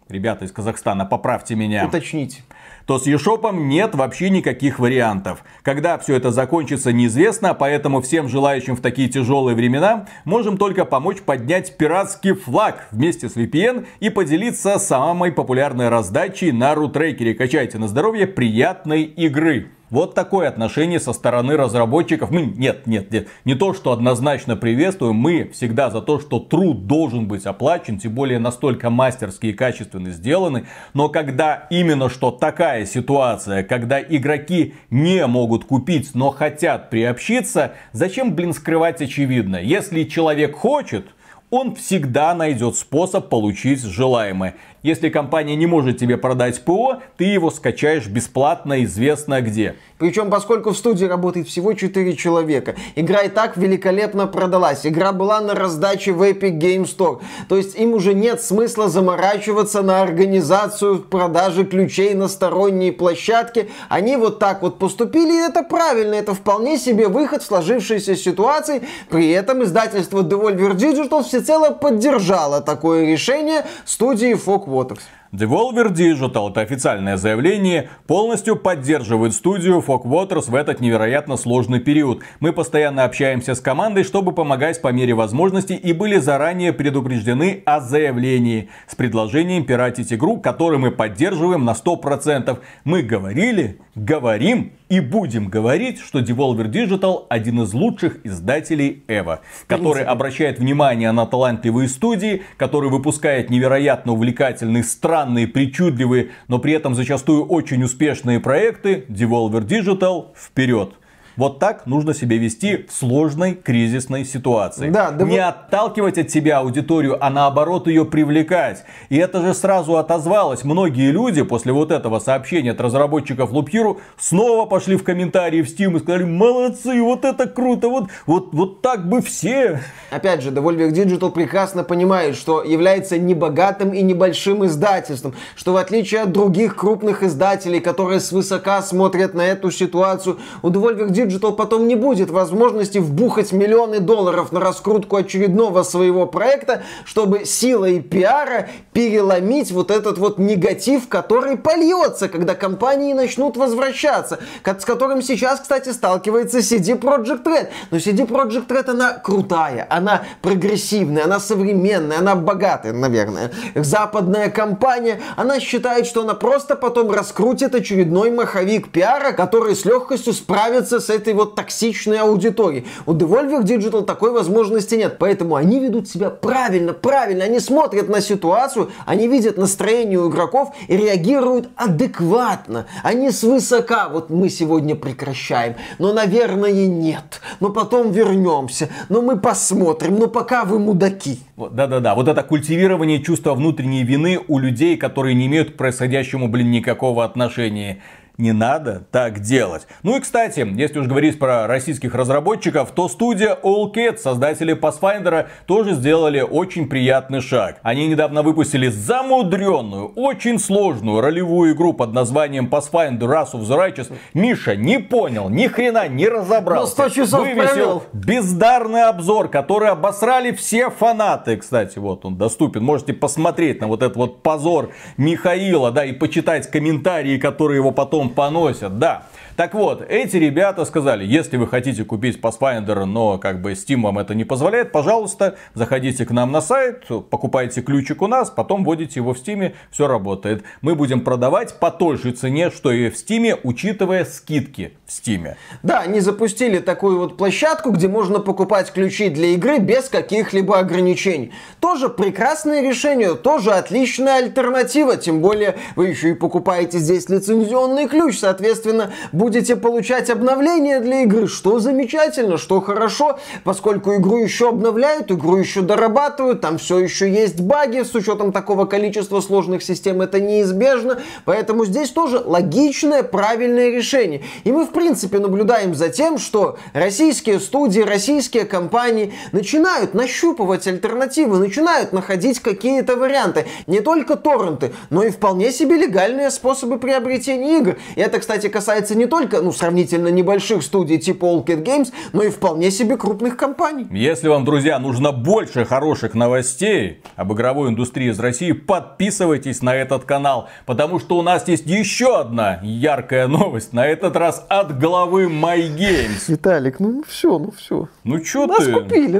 ребята 0.09 0.45
из 0.45 0.51
Казахстана, 0.51 1.05
поправьте 1.07 1.55
меня 1.55 1.87
Уточните. 1.87 2.43
То 2.87 2.99
с 2.99 3.07
eShop 3.07 3.53
нет 3.53 3.95
вообще 3.95 4.31
никаких 4.31 4.79
вариантов. 4.79 5.43
Когда 5.63 5.99
все 5.99 6.15
это 6.15 6.31
закончится, 6.31 6.93
неизвестно, 6.93 7.53
поэтому 7.53 8.01
всем 8.01 8.29
желающим 8.29 8.77
в 8.77 8.81
такие 8.81 9.09
тяжелые 9.09 9.57
времена 9.57 10.07
можем 10.25 10.57
только 10.57 10.85
помочь 10.85 11.21
поднять 11.21 11.77
пиратский 11.77 12.33
флаг 12.33 12.87
вместе 12.93 13.29
с 13.29 13.37
VPN 13.37 13.87
и 14.01 14.09
поделиться 14.09 14.79
самой 14.79 15.33
популярной 15.33 15.89
раздачей 15.89 16.53
на 16.53 16.75
рутрекере. 16.75 17.35
Качайте 17.35 17.79
на 17.79 17.89
здоровье 17.89 18.27
приятной 18.27 19.03
игры. 19.03 19.71
Вот 19.89 20.15
такое 20.15 20.49
отношение 20.49 20.99
со 20.99 21.13
стороны 21.13 21.57
разработчиков. 21.57 22.33
Мы 22.33 22.43
нет, 22.43 22.89
нет, 22.89 23.13
нет. 23.13 23.29
Не 23.45 23.55
то, 23.55 23.73
что 23.73 23.93
однозначно 23.93 24.57
приветствуем. 24.57 25.15
Мы 25.15 25.49
всегда 25.53 25.91
за 25.91 26.03
то, 26.03 26.19
что 26.19 26.41
труд 26.41 26.89
должен 26.89 27.29
быть 27.29 27.47
оплачен. 27.47 27.99
Тем 27.99 28.13
более 28.13 28.41
настолько 28.41 28.91
мастерски 28.91 29.47
и 29.47 29.53
качественно 29.53 30.11
сделаны. 30.11 30.67
Но 30.93 31.09
когда 31.09 31.69
именно 31.71 32.09
что 32.09 32.33
такая 32.33 32.85
ситуация, 32.85 33.63
когда 33.63 34.01
игроки 34.01 34.75
не 34.91 35.25
могут 35.29 35.65
купить, 35.65 36.15
но 36.15 36.31
хотят 36.31 36.91
приобщиться, 36.91 37.75
зачем, 37.93 38.35
блин, 38.35 38.55
скрывать 38.55 39.01
очевидно? 39.01 39.57
Если 39.57 40.03
человек 40.03 40.57
хочет, 40.57 41.07
он 41.51 41.77
всегда 41.77 42.35
найдет 42.35 42.77
способ 42.77 43.29
получить 43.29 43.83
желаемое. 43.83 44.57
Если 44.87 45.09
компания 45.09 45.57
не 45.57 45.67
может 45.67 45.99
тебе 45.99 46.17
продать 46.17 46.63
ПО, 46.65 46.99
ты 47.17 47.25
его 47.25 47.51
скачаешь 47.51 48.07
бесплатно, 48.07 48.85
известно 48.85 49.41
где. 49.41 49.75
Причем, 49.99 50.31
поскольку 50.31 50.71
в 50.71 50.77
студии 50.77 51.07
работает 51.07 51.49
всего 51.49 51.73
4 51.73 52.15
человека, 52.15 52.77
игра 52.95 53.23
и 53.23 53.29
так 53.29 53.57
великолепно 53.57 54.29
продалась. 54.29 54.87
Игра 54.87 55.11
была 55.11 55.41
на 55.41 55.57
раздаче 55.57 56.13
в 56.13 56.23
Epic 56.23 56.61
Game 56.61 56.85
Store. 56.85 57.21
То 57.49 57.57
есть 57.57 57.77
им 57.77 57.95
уже 57.95 58.15
нет 58.15 58.41
смысла 58.41 58.89
заморачиваться 58.89 59.83
на 59.83 60.03
организацию 60.03 61.01
продажи 61.01 61.65
ключей 61.65 62.15
на 62.15 62.29
сторонние 62.29 62.93
площадки. 62.93 63.69
Они 63.89 64.17
вот 64.17 64.39
так 64.39 64.63
вот 64.63 64.79
поступили, 64.79 65.33
и 65.33 65.49
это 65.49 65.65
правильно. 65.65 66.15
Это 66.15 66.33
вполне 66.33 66.79
себе 66.79 67.09
выход 67.09 67.43
в 67.43 67.47
сложившейся 67.47 68.15
ситуации. 68.15 68.83
При 69.09 69.31
этом 69.31 69.65
издательство 69.65 70.21
Devolver 70.21 70.77
Digital 70.77 71.25
всецело 71.25 71.71
поддержало 71.71 72.61
такое 72.61 73.07
решение 73.07 73.65
студии 73.85 74.35
Fog 74.35 74.76
Waters. 74.77 75.01
Devolver 75.33 75.93
Digital, 75.93 76.51
это 76.51 76.61
официальное 76.61 77.17
заявление, 77.17 77.91
полностью 78.07 78.57
поддерживает 78.57 79.35
студию 79.35 79.83
Fog 79.87 80.05
Waters 80.05 80.51
в 80.51 80.55
этот 80.55 80.81
невероятно 80.81 81.37
сложный 81.37 81.81
период. 81.81 82.23
Мы 82.41 82.53
постоянно 82.53 83.05
общаемся 83.05 83.55
с 83.55 83.61
командой, 83.61 84.05
чтобы 84.05 84.33
помогать 84.33 84.81
по 84.81 84.89
мере 84.93 85.15
возможности 85.15 85.73
и 85.73 85.93
были 85.93 86.19
заранее 86.19 86.73
предупреждены 86.73 87.63
о 87.67 87.81
заявлении 87.81 88.69
с 88.87 88.95
предложением 88.95 89.65
пиратить 89.65 90.13
игру, 90.13 90.39
которую 90.39 90.79
мы 90.79 90.91
поддерживаем 90.91 91.65
на 91.65 91.73
100%. 91.73 92.59
Мы 92.85 93.03
говорили, 93.03 93.81
говорим 93.95 94.73
и 94.89 95.01
будем 95.01 95.49
говорить, 95.49 95.99
что 96.01 96.21
Devolver 96.21 96.71
Digital 96.71 97.27
один 97.29 97.63
из 97.63 97.73
лучших 97.73 98.25
издателей 98.25 99.03
EVO, 99.09 99.41
который 99.67 100.05
обращает 100.05 100.59
внимание 100.59 101.13
на 101.13 101.27
талантливые 101.27 101.89
студии, 101.89 102.43
который 102.57 102.91
выпускает 102.91 103.51
невероятно 103.51 104.13
увлекательные, 104.13 104.85
странные, 104.85 105.49
причудливые, 105.49 106.31
но 106.49 106.59
при 106.59 106.73
этом 106.73 106.95
зачастую 106.95 107.45
очень 107.45 107.83
успешные 107.83 108.41
проекты. 108.41 109.05
Devolver 109.09 109.67
Digital 109.67 110.27
вперед! 110.37 110.95
Вот 111.37 111.59
так 111.59 111.87
нужно 111.87 112.15
себя 112.15 112.39
вести 112.39 112.87
в 112.89 112.93
сложной 112.93 113.55
кризисной 113.55 114.25
ситуации. 114.25 114.89
Да, 114.89 115.11
да 115.11 115.25
Не 115.27 115.37
вы... 115.37 115.41
отталкивать 115.41 116.17
от 116.17 116.31
себя 116.31 116.61
аудиторию, 116.61 117.23
а 117.23 117.29
наоборот 117.29 117.89
ее 117.89 118.07
привлекать. 118.07 118.85
И 119.11 119.19
это 119.19 119.43
же 119.43 119.53
сразу 119.53 119.99
отозвалось. 119.99 120.65
Многие 120.65 121.11
люди 121.11 121.43
после 121.43 121.73
вот 121.73 121.93
этого 121.93 122.21
сообщения 122.21 122.71
от 122.71 122.81
разработчиков 122.81 123.53
Hero 123.53 123.99
снова 124.17 124.67
пошли 124.67 124.97
в 124.97 125.05
комментарии 125.05 125.61
в 125.61 125.67
Steam 125.67 125.97
и 125.97 126.01
сказали, 126.01 126.25
молодцы, 126.25 127.03
вот 127.03 127.27
это 127.27 127.47
круто, 127.47 127.91
вот, 127.91 128.09
вот, 128.25 128.55
вот 128.55 128.81
так 128.81 129.07
бы 129.07 129.21
все. 129.21 129.81
Опять 130.11 130.41
же, 130.41 130.51
Devolver 130.51 130.91
Digital 130.91 131.31
прекрасно 131.31 131.85
понимает, 131.85 132.37
что 132.37 132.63
является 132.63 133.19
небогатым 133.19 133.93
и 133.93 134.01
небольшим 134.01 134.65
издательством, 134.65 135.35
что 135.55 135.75
в 135.75 135.77
отличие 135.77 136.23
от 136.23 136.33
других 136.33 136.77
крупных 136.77 137.23
издателей, 137.23 137.81
которые 137.81 138.21
свысока 138.21 138.81
смотрят 138.81 139.35
на 139.35 139.43
эту 139.43 139.71
ситуацию, 139.71 140.39
у 140.63 140.71
Devolver 140.71 141.11
Digital 141.11 141.26
Digital 141.27 141.55
потом 141.55 141.89
не 141.89 141.97
будет 141.97 142.31
возможности 142.31 142.99
вбухать 142.99 143.53
миллионы 143.53 144.01
долларов 144.01 144.53
на 144.53 144.61
раскрутку 144.61 145.17
очередного 145.17 145.83
своего 145.83 146.27
проекта, 146.27 146.83
чтобы 147.05 147.45
силой 147.45 148.01
пиара 148.01 148.69
переломить 148.93 149.71
вот 149.73 149.91
этот 149.91 150.19
вот 150.19 150.39
негатив, 150.39 151.09
который 151.09 151.57
польется, 151.57 152.29
когда 152.29 152.55
компании 152.55 153.13
начнут 153.13 153.57
возвращаться, 153.57 154.39
с 154.65 154.85
которым 154.85 155.23
сейчас, 155.23 155.61
кстати, 155.61 155.91
сталкивается 155.91 156.59
CD 156.59 156.99
Projekt 156.99 157.45
Red. 157.45 157.69
Но 157.91 157.99
CD 157.99 158.27
Projekt 158.27 158.69
Red, 158.69 158.91
она 158.91 159.13
крутая, 159.13 159.87
она 159.91 160.23
прогрессивная, 160.43 161.25
она 161.25 161.41
современная, 161.41 162.19
она 162.19 162.35
богатая, 162.35 162.93
наверное. 162.93 163.51
Западная 163.75 164.51
компания, 164.51 165.21
она 165.37 165.61
считает, 165.61 166.07
что 166.07 166.23
она 166.23 166.35
просто 166.35 166.77
потом 166.77 167.11
раскрутит 167.11 167.75
очередной 167.75 168.31
маховик 168.31 168.91
пиара, 168.91 169.33
который 169.33 169.75
с 169.75 169.85
легкостью 169.85 170.33
справится 170.33 171.01
с 171.01 171.11
этой 171.17 171.35
вот 171.35 171.55
токсичной 171.55 172.19
аудиторией. 172.19 172.87
У 173.07 173.13
Devolver 173.13 173.63
Digital 173.63 174.05
такой 174.05 174.31
возможности 174.31 174.95
нет, 174.95 175.17
поэтому 175.19 175.57
они 175.57 175.81
ведут 175.81 176.09
себя 176.09 176.31
правильно, 176.31 176.93
правильно, 176.93 177.45
они 177.45 177.59
смотрят 177.59 178.09
на 178.09 178.21
ситуацию, 178.21 178.91
они 179.05 179.27
видят 179.29 179.57
настроение 179.57 180.21
у 180.21 180.31
игроков 180.31 180.75
и 180.89 180.97
реагируют 180.97 181.69
адекватно, 181.77 182.87
они 183.03 183.31
свысока, 183.31 184.09
вот 184.09 184.31
мы 184.31 184.49
сегодня 184.49 184.95
прекращаем, 184.95 185.75
но, 185.99 186.13
наверное, 186.13 186.73
нет, 186.87 187.41
но 187.61 187.71
потом 187.71 188.11
вернемся, 188.11 188.89
но 189.09 189.23
мы 189.23 189.39
посмотрим, 189.39 190.19
но 190.19 190.29
пока 190.29 190.65
вы 190.65 190.79
мудаки. 190.79 191.41
Да-да-да, 191.57 192.15
вот 192.15 192.29
это 192.29 192.43
культивирование 192.43 193.23
чувства 193.23 193.55
внутренней 193.55 194.05
вины 194.05 194.41
у 194.47 194.59
людей, 194.59 194.97
которые 194.97 195.35
не 195.35 195.47
имеют 195.47 195.73
к 195.73 195.77
происходящему, 195.77 196.49
блин, 196.49 196.71
никакого 196.71 197.25
отношения. 197.25 198.03
Не 198.39 198.53
надо 198.53 199.03
так 199.11 199.41
делать. 199.41 199.87
Ну 200.03 200.17
и 200.17 200.21
кстати, 200.21 200.67
если 200.77 200.99
уж 200.99 201.07
говорить 201.07 201.39
про 201.39 201.67
российских 201.67 202.15
разработчиков, 202.15 202.91
то 202.91 203.09
студия 203.09 203.57
All 203.63 203.91
Cat, 203.93 204.19
создатели 204.19 204.77
Pathfinder, 204.77 205.47
тоже 205.67 205.95
сделали 205.95 206.41
очень 206.43 206.87
приятный 206.87 207.41
шаг. 207.41 207.79
Они 207.83 208.07
недавно 208.07 208.43
выпустили 208.43 208.89
замудренную, 208.89 210.13
очень 210.17 210.59
сложную 210.59 211.23
ролевую 211.23 211.75
игру 211.75 211.95
под 211.95 212.13
названием 212.13 212.69
Pathfinder 212.71 213.21
Wrath 213.21 213.53
of 213.55 213.63
the 213.63 213.77
Righteous. 213.79 214.13
Миша 214.35 214.77
не 214.77 214.99
понял, 214.99 215.49
ни 215.49 215.67
хрена 215.67 216.07
не 216.09 216.29
разобрался. 216.29 216.93
100 216.93 217.09
часов 217.09 217.41
Вывесил 217.41 217.65
провел. 217.65 218.03
бездарный 218.13 219.05
обзор, 219.05 219.49
который 219.49 219.89
обосрали 219.89 220.53
все 220.53 220.91
фанаты. 220.91 221.57
Кстати, 221.57 221.99
вот 221.99 222.27
он 222.27 222.37
доступен. 222.37 222.85
Можете 222.85 223.15
посмотреть 223.15 223.81
на 223.81 223.87
вот 223.87 224.03
этот 224.03 224.17
вот 224.17 224.43
позор 224.43 224.91
Михаила, 225.17 225.91
да, 225.91 226.05
и 226.05 226.13
почитать 226.13 226.71
комментарии, 226.71 227.39
которые 227.39 227.79
его 227.79 227.93
потом 227.93 228.26
потом 228.29 228.35
поносят, 228.35 228.99
да. 228.99 229.23
Так 229.57 229.73
вот, 229.73 230.05
эти 230.07 230.37
ребята 230.37 230.85
сказали, 230.85 231.25
если 231.25 231.57
вы 231.57 231.67
хотите 231.67 232.05
купить 232.05 232.39
Pathfinder, 232.39 233.07
но 233.07 233.39
как 233.39 233.63
бы 233.63 233.73
Steam 233.73 234.03
вам 234.03 234.19
это 234.19 234.35
не 234.35 234.45
позволяет, 234.45 234.93
пожалуйста, 234.93 235.57
заходите 235.73 236.27
к 236.27 236.31
нам 236.31 236.53
на 236.53 236.61
сайт, 236.61 237.07
покупайте 237.31 237.81
ключик 237.81 238.21
у 238.21 238.27
нас, 238.27 238.51
потом 238.51 238.85
вводите 238.85 239.21
его 239.21 239.33
в 239.33 239.39
Steam, 239.39 239.73
все 239.91 240.09
работает. 240.09 240.63
Мы 240.83 240.95
будем 240.95 241.23
продавать 241.23 241.79
по 241.79 241.91
той 241.91 242.19
же 242.19 242.33
цене, 242.33 242.71
что 242.71 242.93
и 242.93 243.09
в 243.09 243.15
Steam, 243.15 243.59
учитывая 243.63 244.27
скидки 244.27 244.93
в 245.07 245.11
Steam. 245.11 245.55
Да, 245.83 246.01
они 246.01 246.21
запустили 246.21 246.79
такую 246.79 247.19
вот 247.19 247.39
площадку, 247.39 247.93
где 247.93 248.09
можно 248.09 248.41
покупать 248.41 248.93
ключи 248.93 249.31
для 249.31 249.49
игры 249.49 249.79
без 249.79 250.11
каких-либо 250.11 250.79
ограничений. 250.79 251.53
Тоже 251.81 252.11
прекрасное 252.11 252.83
решение, 252.83 253.35
тоже 253.35 253.71
отличная 253.71 254.45
альтернатива, 254.45 255.17
тем 255.17 255.41
более 255.41 255.77
вы 255.95 256.09
еще 256.09 256.33
и 256.33 256.35
покупаете 256.35 256.99
здесь 256.99 257.31
лицензионный 257.31 258.07
ключ, 258.07 258.39
соответственно, 258.39 259.13
будете 259.47 259.77
получать 259.77 260.29
обновления 260.29 260.99
для 260.99 261.23
игры, 261.23 261.47
что 261.47 261.79
замечательно, 261.79 262.59
что 262.59 262.81
хорошо, 262.81 263.39
поскольку 263.63 264.17
игру 264.17 264.39
еще 264.39 264.71
обновляют, 264.71 265.31
игру 265.31 265.55
еще 265.55 265.83
дорабатывают, 265.83 266.61
там 266.61 266.79
все 266.79 266.99
еще 266.99 267.31
есть 267.31 267.61
баги, 267.61 268.03
с 268.03 268.13
учетом 268.17 268.51
такого 268.51 268.87
количества 268.87 269.41
сложных 269.41 269.85
систем 269.85 270.21
это 270.21 270.41
неизбежно, 270.41 271.21
поэтому 271.45 271.85
здесь 271.85 272.11
тоже 272.11 272.43
логичное, 272.45 273.23
правильное 273.23 273.91
решение. 273.91 274.43
И 274.65 274.73
мы, 274.73 274.85
в 274.85 274.91
принципе, 274.91 275.39
наблюдаем 275.39 275.95
за 275.95 276.09
тем, 276.09 276.39
что 276.39 276.77
российские 276.93 277.61
студии, 277.61 278.01
российские 278.01 278.65
компании 278.65 279.33
начинают 279.53 280.13
нащупывать 280.13 280.89
альтернативы, 280.89 281.59
начинают 281.59 282.13
находить 282.13 282.59
какие-то 282.59 283.15
варианты. 283.15 283.67
Не 283.87 284.01
только 284.01 284.35
торренты, 284.35 284.93
но 285.11 285.23
и 285.23 285.31
вполне 285.31 285.71
себе 285.71 285.95
легальные 285.95 286.51
способы 286.51 286.99
приобретения 286.99 287.79
игр. 287.79 287.97
И 288.17 288.21
это, 288.21 288.41
кстати, 288.41 288.67
касается 288.67 289.15
не 289.15 289.27
только 289.27 289.36
только 289.37 289.61
ну, 289.61 289.71
сравнительно 289.71 290.29
небольших 290.29 290.83
студий 290.83 291.19
типа 291.19 291.45
Allcat 291.45 291.85
Games, 291.85 292.11
но 292.33 292.43
и 292.43 292.49
вполне 292.49 292.91
себе 292.91 293.19
крупных 293.19 293.59
компаний. 293.59 294.07
Если 294.11 294.49
вам, 294.49 294.65
друзья, 294.65 294.99
нужно 294.99 295.31
больше 295.31 295.85
хороших 295.85 296.33
новостей 296.33 297.21
об 297.37 297.53
игровой 297.53 297.91
индустрии 297.91 298.31
из 298.31 298.41
России, 298.41 298.73
подписывайтесь 298.73 299.83
на 299.83 299.95
этот 299.95 300.25
канал, 300.25 300.71
потому 300.87 301.21
что 301.21 301.37
у 301.37 301.43
нас 301.43 301.69
есть 301.69 301.85
еще 301.85 302.41
одна 302.41 302.81
яркая 302.83 303.47
новость, 303.47 303.93
на 303.93 304.07
этот 304.07 304.37
раз 304.37 304.65
от 304.71 304.99
главы 304.99 305.49
MyGames. 305.49 306.49
Виталик, 306.49 306.99
ну 306.99 307.23
все, 307.29 307.59
ну 307.59 307.75
все. 307.77 308.09
Ну 308.25 308.43
что 308.43 308.67
ты? 308.67 308.73
Нас 308.73 309.03
купили, 309.03 309.39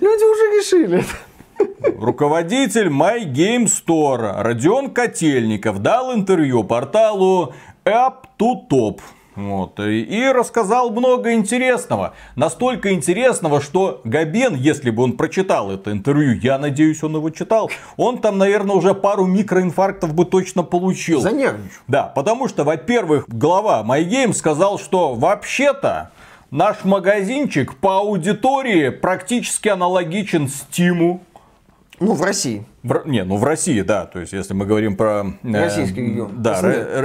люди 0.00 0.32
уже 0.32 0.58
решили 0.58 1.04
Руководитель 1.98 2.88
My 2.88 3.24
Game 3.24 3.66
Store 3.66 4.42
Родион 4.42 4.90
Котельников 4.90 5.80
дал 5.80 6.14
интервью 6.14 6.64
порталу 6.64 7.54
Up 7.84 8.24
to 8.38 8.66
Top. 8.70 9.00
Вот, 9.36 9.80
и 9.80 10.30
рассказал 10.32 10.90
много 10.90 11.32
интересного. 11.32 12.14
Настолько 12.36 12.92
интересного, 12.92 13.60
что 13.60 14.00
Габен, 14.04 14.54
если 14.54 14.90
бы 14.90 15.02
он 15.02 15.16
прочитал 15.16 15.72
это 15.72 15.90
интервью, 15.90 16.38
я 16.40 16.56
надеюсь, 16.56 17.02
он 17.02 17.16
его 17.16 17.30
читал, 17.30 17.68
он 17.96 18.18
там, 18.18 18.38
наверное, 18.38 18.76
уже 18.76 18.94
пару 18.94 19.26
микроинфарктов 19.26 20.14
бы 20.14 20.24
точно 20.24 20.62
получил. 20.62 21.20
Занервничал. 21.20 21.76
Да, 21.88 22.04
потому 22.04 22.46
что, 22.48 22.62
во-первых, 22.62 23.24
глава 23.28 23.82
MyGame 23.84 24.34
сказал, 24.34 24.78
что 24.78 25.14
вообще-то 25.14 26.12
наш 26.52 26.84
магазинчик 26.84 27.76
по 27.76 27.98
аудитории 27.98 28.90
практически 28.90 29.68
аналогичен 29.68 30.48
Стиму. 30.48 31.22
Ну, 32.00 32.14
в 32.14 32.22
России. 32.22 32.66
В, 32.82 33.02
не, 33.06 33.24
ну 33.24 33.36
в 33.36 33.44
России, 33.44 33.80
да. 33.82 34.06
То 34.06 34.20
есть, 34.20 34.32
если 34.32 34.52
мы 34.52 34.66
говорим 34.66 34.96
про... 34.96 35.24
Э, 35.42 35.62
Российский 35.62 36.00
регион. 36.00 36.42
Да, 36.42 36.54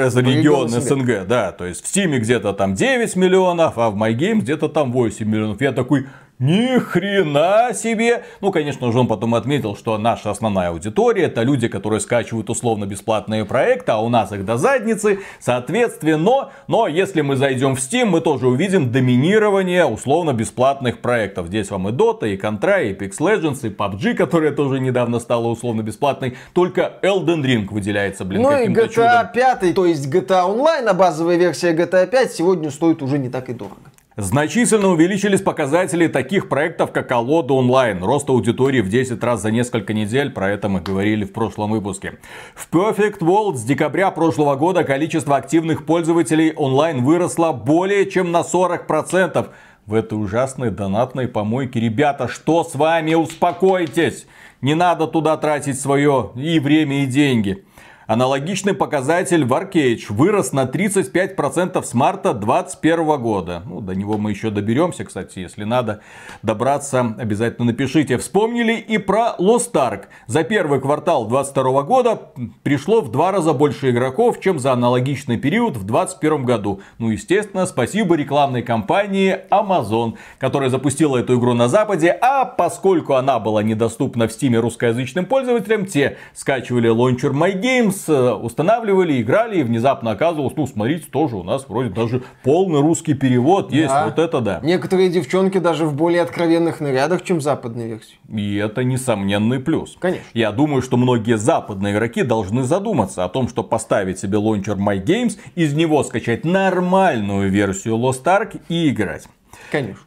СНГ. 0.09 0.25
регион 0.25 0.69
СНГ. 0.69 0.81
СНГ, 0.81 1.27
да. 1.27 1.51
То 1.51 1.65
есть, 1.65 1.83
в 1.83 1.87
Стиме 1.87 2.19
где-то 2.19 2.53
там 2.53 2.73
9 2.73 3.15
миллионов, 3.15 3.77
а 3.77 3.89
в 3.89 3.95
MyGames 3.95 4.41
где-то 4.41 4.67
там 4.67 4.91
8 4.91 5.27
миллионов. 5.27 5.61
Я 5.61 5.71
такой, 5.73 6.07
Ни 6.39 6.79
хрена 6.79 7.73
себе! 7.73 8.23
Ну, 8.39 8.53
конечно 8.53 8.89
же, 8.93 8.99
он 8.99 9.07
потом 9.07 9.35
отметил, 9.35 9.75
что 9.75 9.97
наша 9.97 10.31
основная 10.31 10.69
аудитория 10.69 11.23
это 11.23 11.41
люди, 11.41 11.67
которые 11.67 11.99
скачивают 11.99 12.49
условно-бесплатные 12.49 13.43
проекты, 13.43 13.91
а 13.91 13.97
у 13.99 14.07
нас 14.07 14.31
их 14.31 14.45
до 14.45 14.55
задницы. 14.55 15.19
Соответственно, 15.41 16.51
но, 16.67 16.87
если 16.87 17.19
мы 17.19 17.35
зайдем 17.35 17.75
в 17.75 17.79
Steam, 17.79 18.05
мы 18.05 18.21
тоже 18.21 18.47
увидим 18.47 18.89
доминирование 18.89 19.83
условно-бесплатных 19.83 20.99
проектов. 20.99 21.47
Здесь 21.47 21.71
вам 21.71 21.89
и 21.89 21.91
Dota, 21.91 22.33
и 22.33 22.37
Contra, 22.37 22.87
и 22.87 22.93
Apex 22.93 23.17
Legends, 23.19 23.67
и 23.67 23.69
PUBG, 23.69 24.13
которая 24.13 24.53
тоже 24.53 24.79
недавно 24.79 25.19
стала 25.19 25.47
условно-бесплатной. 25.47 26.37
Только 26.53 26.93
Elden 27.01 27.43
Ring 27.43 27.67
выделяется, 27.69 28.23
блин, 28.23 28.43
Ну 28.43 28.57
и 28.57 28.67
GTA 28.69 28.87
чудом. 28.87 29.27
5, 29.33 29.75
то 29.75 29.85
есть 29.85 30.07
GTA 30.07 30.47
Online, 30.47 30.87
а 30.87 30.93
базовая 30.93 31.35
версия 31.35 31.73
GTA 31.73 32.07
5 32.07 32.31
сегодня 32.31 32.71
стоит 32.71 33.01
уже 33.01 33.17
не 33.17 33.27
так 33.27 33.49
и 33.49 33.53
дорого. 33.53 33.88
Значительно 34.21 34.89
увеличились 34.89 35.41
показатели 35.41 36.07
таких 36.07 36.49
проектов, 36.49 36.91
как 36.91 37.09
Алода 37.09 37.53
онлайн. 37.53 38.03
Рост 38.03 38.29
аудитории 38.29 38.81
в 38.81 38.89
10 38.89 39.23
раз 39.23 39.41
за 39.41 39.49
несколько 39.49 39.93
недель, 39.93 40.29
про 40.29 40.51
это 40.51 40.67
мы 40.67 40.81
говорили 40.81 41.23
в 41.23 41.31
прошлом 41.31 41.71
выпуске. 41.71 42.19
В 42.53 42.69
Perfect 42.69 43.19
World 43.19 43.55
с 43.55 43.63
декабря 43.63 44.11
прошлого 44.11 44.57
года 44.57 44.83
количество 44.83 45.37
активных 45.37 45.85
пользователей 45.85 46.51
онлайн 46.51 47.01
выросло 47.01 47.53
более 47.53 48.11
чем 48.11 48.33
на 48.33 48.41
40%. 48.41 49.51
В 49.85 49.93
этой 49.93 50.15
ужасной 50.15 50.69
донатной 50.69 51.29
помойке. 51.29 51.79
Ребята, 51.79 52.27
что 52.27 52.65
с 52.65 52.75
вами? 52.75 53.13
Успокойтесь! 53.13 54.27
Не 54.59 54.75
надо 54.75 55.07
туда 55.07 55.37
тратить 55.37 55.79
свое 55.79 56.31
и 56.35 56.59
время, 56.59 57.03
и 57.03 57.05
деньги. 57.05 57.63
Аналогичный 58.09 58.73
показатель 58.73 59.45
в 59.45 59.53
Arcade 59.53 60.01
вырос 60.09 60.51
на 60.51 60.63
35% 60.63 61.83
с 61.83 61.93
марта 61.93 62.33
2021 62.33 63.21
года. 63.21 63.61
Ну, 63.67 63.81
до 63.81 63.93
него 63.93 64.17
мы 64.17 64.31
еще 64.31 64.49
доберемся, 64.49 65.05
кстати, 65.05 65.37
если 65.37 65.63
надо 65.63 66.01
добраться, 66.41 67.15
обязательно 67.19 67.67
напишите. 67.67 68.17
Вспомнили 68.17 68.73
и 68.73 68.97
про 68.97 69.35
Lost 69.37 69.73
Ark. 69.73 70.05
За 70.25 70.43
первый 70.43 70.81
квартал 70.81 71.27
2022 71.27 71.83
года 71.83 72.19
пришло 72.63 73.01
в 73.01 73.11
два 73.11 73.31
раза 73.31 73.53
больше 73.53 73.91
игроков, 73.91 74.39
чем 74.39 74.57
за 74.57 74.73
аналогичный 74.73 75.37
период 75.37 75.77
в 75.77 75.83
2021 75.83 76.45
году. 76.45 76.81
Ну, 76.97 77.11
естественно, 77.11 77.67
спасибо 77.67 78.15
рекламной 78.15 78.63
кампании 78.63 79.37
Amazon, 79.51 80.15
которая 80.39 80.71
запустила 80.71 81.17
эту 81.17 81.37
игру 81.37 81.53
на 81.53 81.67
Западе, 81.67 82.17
а 82.19 82.45
поскольку 82.45 83.13
она 83.13 83.37
была 83.37 83.61
недоступна 83.61 84.27
в 84.27 84.31
Steam 84.31 84.59
русскоязычным 84.59 85.27
пользователям, 85.27 85.85
те 85.85 86.17
скачивали 86.33 86.87
лончер 86.87 87.33
MyGames, 87.33 87.98
э, 88.07 88.31
устанавливали, 88.33 89.21
играли, 89.21 89.59
и 89.59 89.63
внезапно 89.63 90.11
оказывалось, 90.11 90.53
ну, 90.55 90.67
смотрите, 90.67 91.07
тоже 91.11 91.35
у 91.35 91.43
нас 91.43 91.67
вроде 91.67 91.89
даже 91.89 92.21
полный 92.43 92.81
русский 92.81 93.13
перевод 93.13 93.71
есть, 93.71 93.89
Да. 93.89 94.05
вот 94.05 94.19
это 94.19 94.39
да. 94.41 94.59
Некоторые 94.63 95.09
девчонки 95.09 95.57
даже 95.57 95.85
в 95.85 95.95
более 95.95 96.21
откровенных 96.21 96.79
нарядах, 96.79 97.23
чем 97.23 97.41
западной 97.41 97.87
версии. 97.87 98.15
И 98.29 98.55
это 98.55 98.83
несомненный 98.83 99.59
плюс. 99.59 99.97
Конечно. 99.99 100.25
Я 100.33 100.51
думаю, 100.51 100.81
что 100.81 100.97
многие 100.97 101.37
западные 101.37 101.93
игроки 101.93 102.23
должны 102.23 102.63
задуматься 102.63 103.23
о 103.25 103.29
том, 103.29 103.47
что 103.49 103.63
поставить 103.63 104.19
себе 104.19 104.37
лончер 104.37 104.75
MyGames, 104.75 105.37
из 105.55 105.73
него 105.73 106.03
скачать 106.03 106.45
нормальную 106.45 107.49
версию 107.49 107.95
Lost 107.95 108.23
Ark 108.25 108.61
и 108.69 108.89
играть. 108.89 109.27
Конечно. 109.71 109.99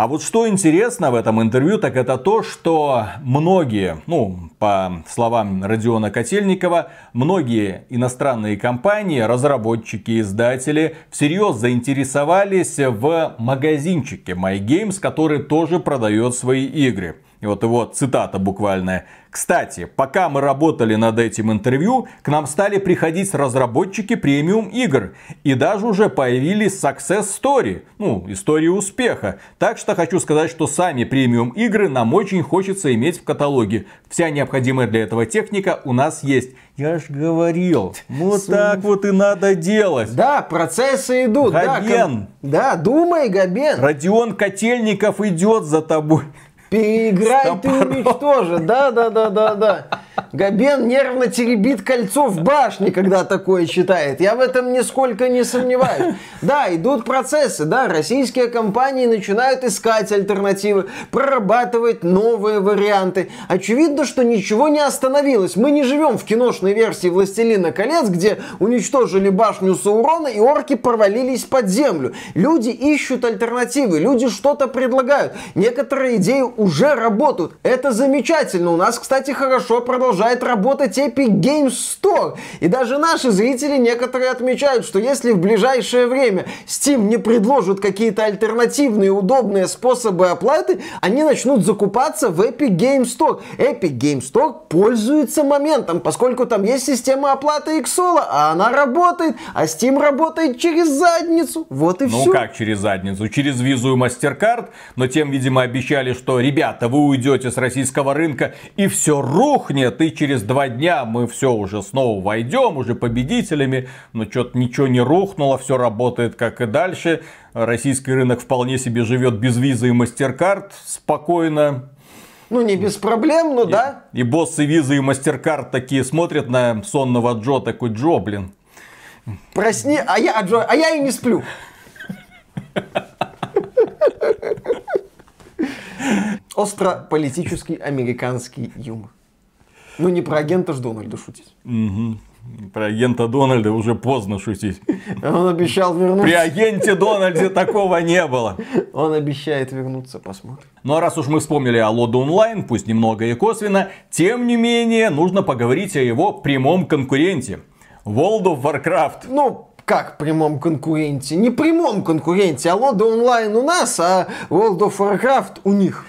А 0.00 0.06
вот 0.06 0.22
что 0.22 0.48
интересно 0.48 1.10
в 1.10 1.14
этом 1.14 1.42
интервью, 1.42 1.76
так 1.76 1.94
это 1.94 2.16
то, 2.16 2.42
что 2.42 3.08
многие, 3.20 3.98
ну, 4.06 4.48
по 4.58 5.04
словам 5.06 5.62
Родиона 5.62 6.10
Котельникова, 6.10 6.88
многие 7.12 7.84
иностранные 7.90 8.56
компании, 8.56 9.20
разработчики, 9.20 10.22
издатели 10.22 10.96
всерьез 11.10 11.56
заинтересовались 11.56 12.78
в 12.78 13.34
магазинчике 13.36 14.32
MyGames, 14.32 14.98
который 15.00 15.42
тоже 15.42 15.78
продает 15.78 16.34
свои 16.34 16.64
игры. 16.64 17.16
И 17.40 17.46
вот 17.46 17.62
его 17.62 17.86
цитата 17.86 18.38
буквальная. 18.38 19.06
Кстати, 19.30 19.84
пока 19.84 20.28
мы 20.28 20.40
работали 20.40 20.96
над 20.96 21.18
этим 21.18 21.52
интервью, 21.52 22.08
к 22.22 22.28
нам 22.28 22.46
стали 22.46 22.78
приходить 22.78 23.32
разработчики 23.32 24.16
премиум 24.16 24.68
игр. 24.68 25.14
И 25.44 25.54
даже 25.54 25.86
уже 25.86 26.10
появились 26.10 26.82
success 26.84 27.26
story, 27.40 27.82
ну, 27.98 28.26
истории 28.28 28.66
успеха. 28.68 29.38
Так 29.58 29.78
что 29.78 29.94
хочу 29.94 30.18
сказать, 30.20 30.50
что 30.50 30.66
сами 30.66 31.04
премиум 31.04 31.50
игры 31.50 31.88
нам 31.88 32.12
очень 32.12 32.42
хочется 32.42 32.92
иметь 32.94 33.20
в 33.20 33.24
каталоге. 33.24 33.86
Вся 34.10 34.30
необходимая 34.30 34.88
для 34.88 35.02
этого 35.04 35.24
техника 35.26 35.80
у 35.84 35.92
нас 35.92 36.22
есть. 36.24 36.50
Я 36.76 36.98
ж 36.98 37.04
говорил, 37.08 37.94
вот 38.08 38.46
так 38.46 38.80
вот 38.80 39.04
и 39.04 39.12
надо 39.12 39.54
делать. 39.54 40.14
Да, 40.14 40.42
процессы 40.42 41.26
идут. 41.26 41.52
да, 41.52 41.78
Габен. 41.80 42.00
ком- 42.00 42.26
Да, 42.42 42.74
думай, 42.76 43.28
Габен. 43.28 43.78
Родион 43.80 44.34
Котельников 44.34 45.20
идет 45.20 45.64
за 45.64 45.82
тобой. 45.82 46.24
Переиграй 46.70 47.58
ты 47.60 47.68
уничтожи. 47.68 48.58
Да, 48.60 48.90
да, 48.92 49.10
да, 49.10 49.28
да, 49.28 49.54
да. 49.54 49.86
Габен 50.32 50.86
нервно 50.86 51.26
теребит 51.26 51.82
кольцо 51.82 52.28
в 52.28 52.42
башне, 52.42 52.92
когда 52.92 53.24
такое 53.24 53.66
читает. 53.66 54.20
Я 54.20 54.36
в 54.36 54.40
этом 54.40 54.72
нисколько 54.72 55.28
не 55.28 55.42
сомневаюсь. 55.42 56.14
Да, 56.40 56.72
идут 56.72 57.04
процессы, 57.04 57.64
да, 57.64 57.88
российские 57.88 58.46
компании 58.46 59.06
начинают 59.06 59.64
искать 59.64 60.12
альтернативы, 60.12 60.86
прорабатывать 61.10 62.04
новые 62.04 62.60
варианты. 62.60 63.30
Очевидно, 63.48 64.04
что 64.04 64.22
ничего 64.22 64.68
не 64.68 64.78
остановилось. 64.78 65.56
Мы 65.56 65.72
не 65.72 65.82
живем 65.82 66.16
в 66.16 66.24
киношной 66.24 66.74
версии 66.74 67.08
«Властелина 67.08 67.72
колец», 67.72 68.08
где 68.08 68.38
уничтожили 68.60 69.30
башню 69.30 69.74
Саурона 69.74 70.28
и 70.28 70.38
орки 70.38 70.76
провалились 70.76 71.42
под 71.42 71.68
землю. 71.68 72.14
Люди 72.34 72.68
ищут 72.68 73.24
альтернативы, 73.24 73.98
люди 73.98 74.28
что-то 74.28 74.68
предлагают. 74.68 75.32
Некоторые 75.56 76.16
идеи 76.16 76.42
уже 76.42 76.94
работают. 76.94 77.54
Это 77.64 77.90
замечательно. 77.90 78.72
У 78.72 78.76
нас, 78.76 78.98
кстати, 78.98 79.32
хорошо 79.32 79.80
продолжает 80.20 80.42
работать 80.42 80.98
Epic 80.98 81.40
Games 81.40 81.72
Store. 81.72 82.36
И 82.60 82.68
даже 82.68 82.98
наши 82.98 83.30
зрители 83.30 83.78
некоторые 83.78 84.30
отмечают, 84.30 84.84
что 84.84 84.98
если 84.98 85.32
в 85.32 85.38
ближайшее 85.38 86.06
время 86.06 86.44
Steam 86.66 87.04
не 87.04 87.16
предложит 87.16 87.80
какие-то 87.80 88.24
альтернативные 88.24 89.10
удобные 89.10 89.66
способы 89.66 90.28
оплаты, 90.28 90.80
они 91.00 91.22
начнут 91.22 91.64
закупаться 91.64 92.28
в 92.28 92.42
Epic 92.42 92.76
Games 92.76 93.08
Store. 93.18 93.40
Epic 93.56 93.98
Games 93.98 94.30
Store 94.30 94.54
пользуется 94.68 95.42
моментом, 95.42 96.00
поскольку 96.00 96.44
там 96.44 96.64
есть 96.64 96.84
система 96.84 97.32
оплаты 97.32 97.80
Xsola, 97.80 98.24
а 98.28 98.52
она 98.52 98.70
работает, 98.70 99.36
а 99.54 99.64
Steam 99.64 99.98
работает 99.98 100.58
через 100.58 100.88
задницу. 100.88 101.66
Вот 101.70 102.02
и 102.02 102.04
Ну 102.04 102.20
все. 102.20 102.30
как 102.32 102.54
через 102.54 102.80
задницу? 102.80 103.26
Через 103.28 103.58
визу 103.60 103.96
и 103.96 103.98
MasterCard, 103.98 104.68
но 104.96 105.06
тем, 105.06 105.30
видимо, 105.30 105.62
обещали, 105.62 106.12
что, 106.12 106.40
ребята, 106.40 106.88
вы 106.88 106.98
уйдете 106.98 107.50
с 107.50 107.56
российского 107.56 108.12
рынка 108.12 108.54
и 108.76 108.86
все 108.86 109.22
рухнет, 109.22 110.00
и 110.02 110.09
через 110.10 110.42
два 110.42 110.68
дня 110.68 111.04
мы 111.04 111.26
все 111.26 111.52
уже 111.52 111.82
снова 111.82 112.22
войдем, 112.22 112.76
уже 112.76 112.94
победителями, 112.94 113.88
но 114.12 114.24
что-то 114.24 114.58
ничего 114.58 114.86
не 114.86 115.00
рухнуло, 115.00 115.58
все 115.58 115.76
работает 115.76 116.34
как 116.34 116.60
и 116.60 116.66
дальше. 116.66 117.22
Российский 117.52 118.12
рынок 118.12 118.40
вполне 118.40 118.78
себе 118.78 119.04
живет 119.04 119.34
без 119.34 119.56
визы 119.56 119.88
и 119.88 119.92
MasterCard 119.92 120.70
спокойно. 120.84 121.90
Ну, 122.50 122.62
не 122.62 122.76
без 122.76 122.96
проблем, 122.96 123.54
но 123.54 123.64
да. 123.64 124.04
И 124.12 124.22
боссы 124.22 124.66
визы 124.66 124.96
и 124.96 125.00
MasterCard 125.00 125.70
такие 125.70 126.04
смотрят 126.04 126.48
на 126.48 126.82
сонного 126.82 127.40
Джо, 127.40 127.60
такой 127.60 127.90
Джо, 127.90 128.18
блин, 128.18 128.52
Просни, 129.54 130.00
а 130.04 130.18
я, 130.18 130.38
а 130.38 130.42
Джо- 130.42 130.66
а 130.68 130.74
я 130.74 130.96
и 130.96 131.00
не 131.00 131.12
сплю. 131.12 131.44
Остро-политический 136.54 137.76
американский 137.76 138.72
юмор. 138.76 139.10
Ну, 140.00 140.08
не 140.08 140.22
про 140.22 140.38
агента 140.38 140.72
ж 140.72 140.78
Дональда 140.78 141.16
шутить. 141.16 141.54
про 142.72 142.86
агента 142.86 143.28
Дональда 143.28 143.70
уже 143.72 143.94
поздно 143.94 144.38
шутить. 144.38 144.80
Он 145.22 145.48
обещал 145.48 145.92
При 145.94 146.00
вернуться. 146.02 146.40
агенте 146.40 146.94
Дональде 146.94 147.50
такого 147.50 147.96
не 147.98 148.26
было. 148.26 148.56
Он 148.92 149.12
обещает 149.12 149.72
вернуться, 149.72 150.18
посмотрим. 150.18 150.66
Ну 150.82 150.94
а 150.94 151.00
раз 151.00 151.18
уж 151.18 151.26
мы 151.28 151.40
вспомнили 151.40 151.78
о 151.78 151.90
Лоде 151.90 152.16
онлайн, 152.18 152.64
пусть 152.64 152.86
немного 152.86 153.26
и 153.26 153.34
косвенно, 153.34 153.88
тем 154.10 154.46
не 154.46 154.56
менее 154.56 155.10
нужно 155.10 155.42
поговорить 155.42 155.96
о 155.96 156.00
его 156.00 156.32
прямом 156.32 156.86
конкуренте. 156.86 157.60
World 158.06 158.44
of 158.44 158.62
Warcraft. 158.62 159.26
Ну, 159.28 159.66
как 159.84 160.16
прямом 160.18 160.58
конкуренте? 160.60 161.36
Не 161.36 161.50
прямом 161.50 162.02
конкуренте, 162.02 162.70
а 162.70 162.74
Лода 162.74 163.04
онлайн 163.04 163.54
у 163.56 163.62
нас, 163.62 164.00
а 164.00 164.28
World 164.48 164.78
of 164.78 164.96
Warcraft 164.98 165.60
у 165.64 165.72
них. 165.72 166.06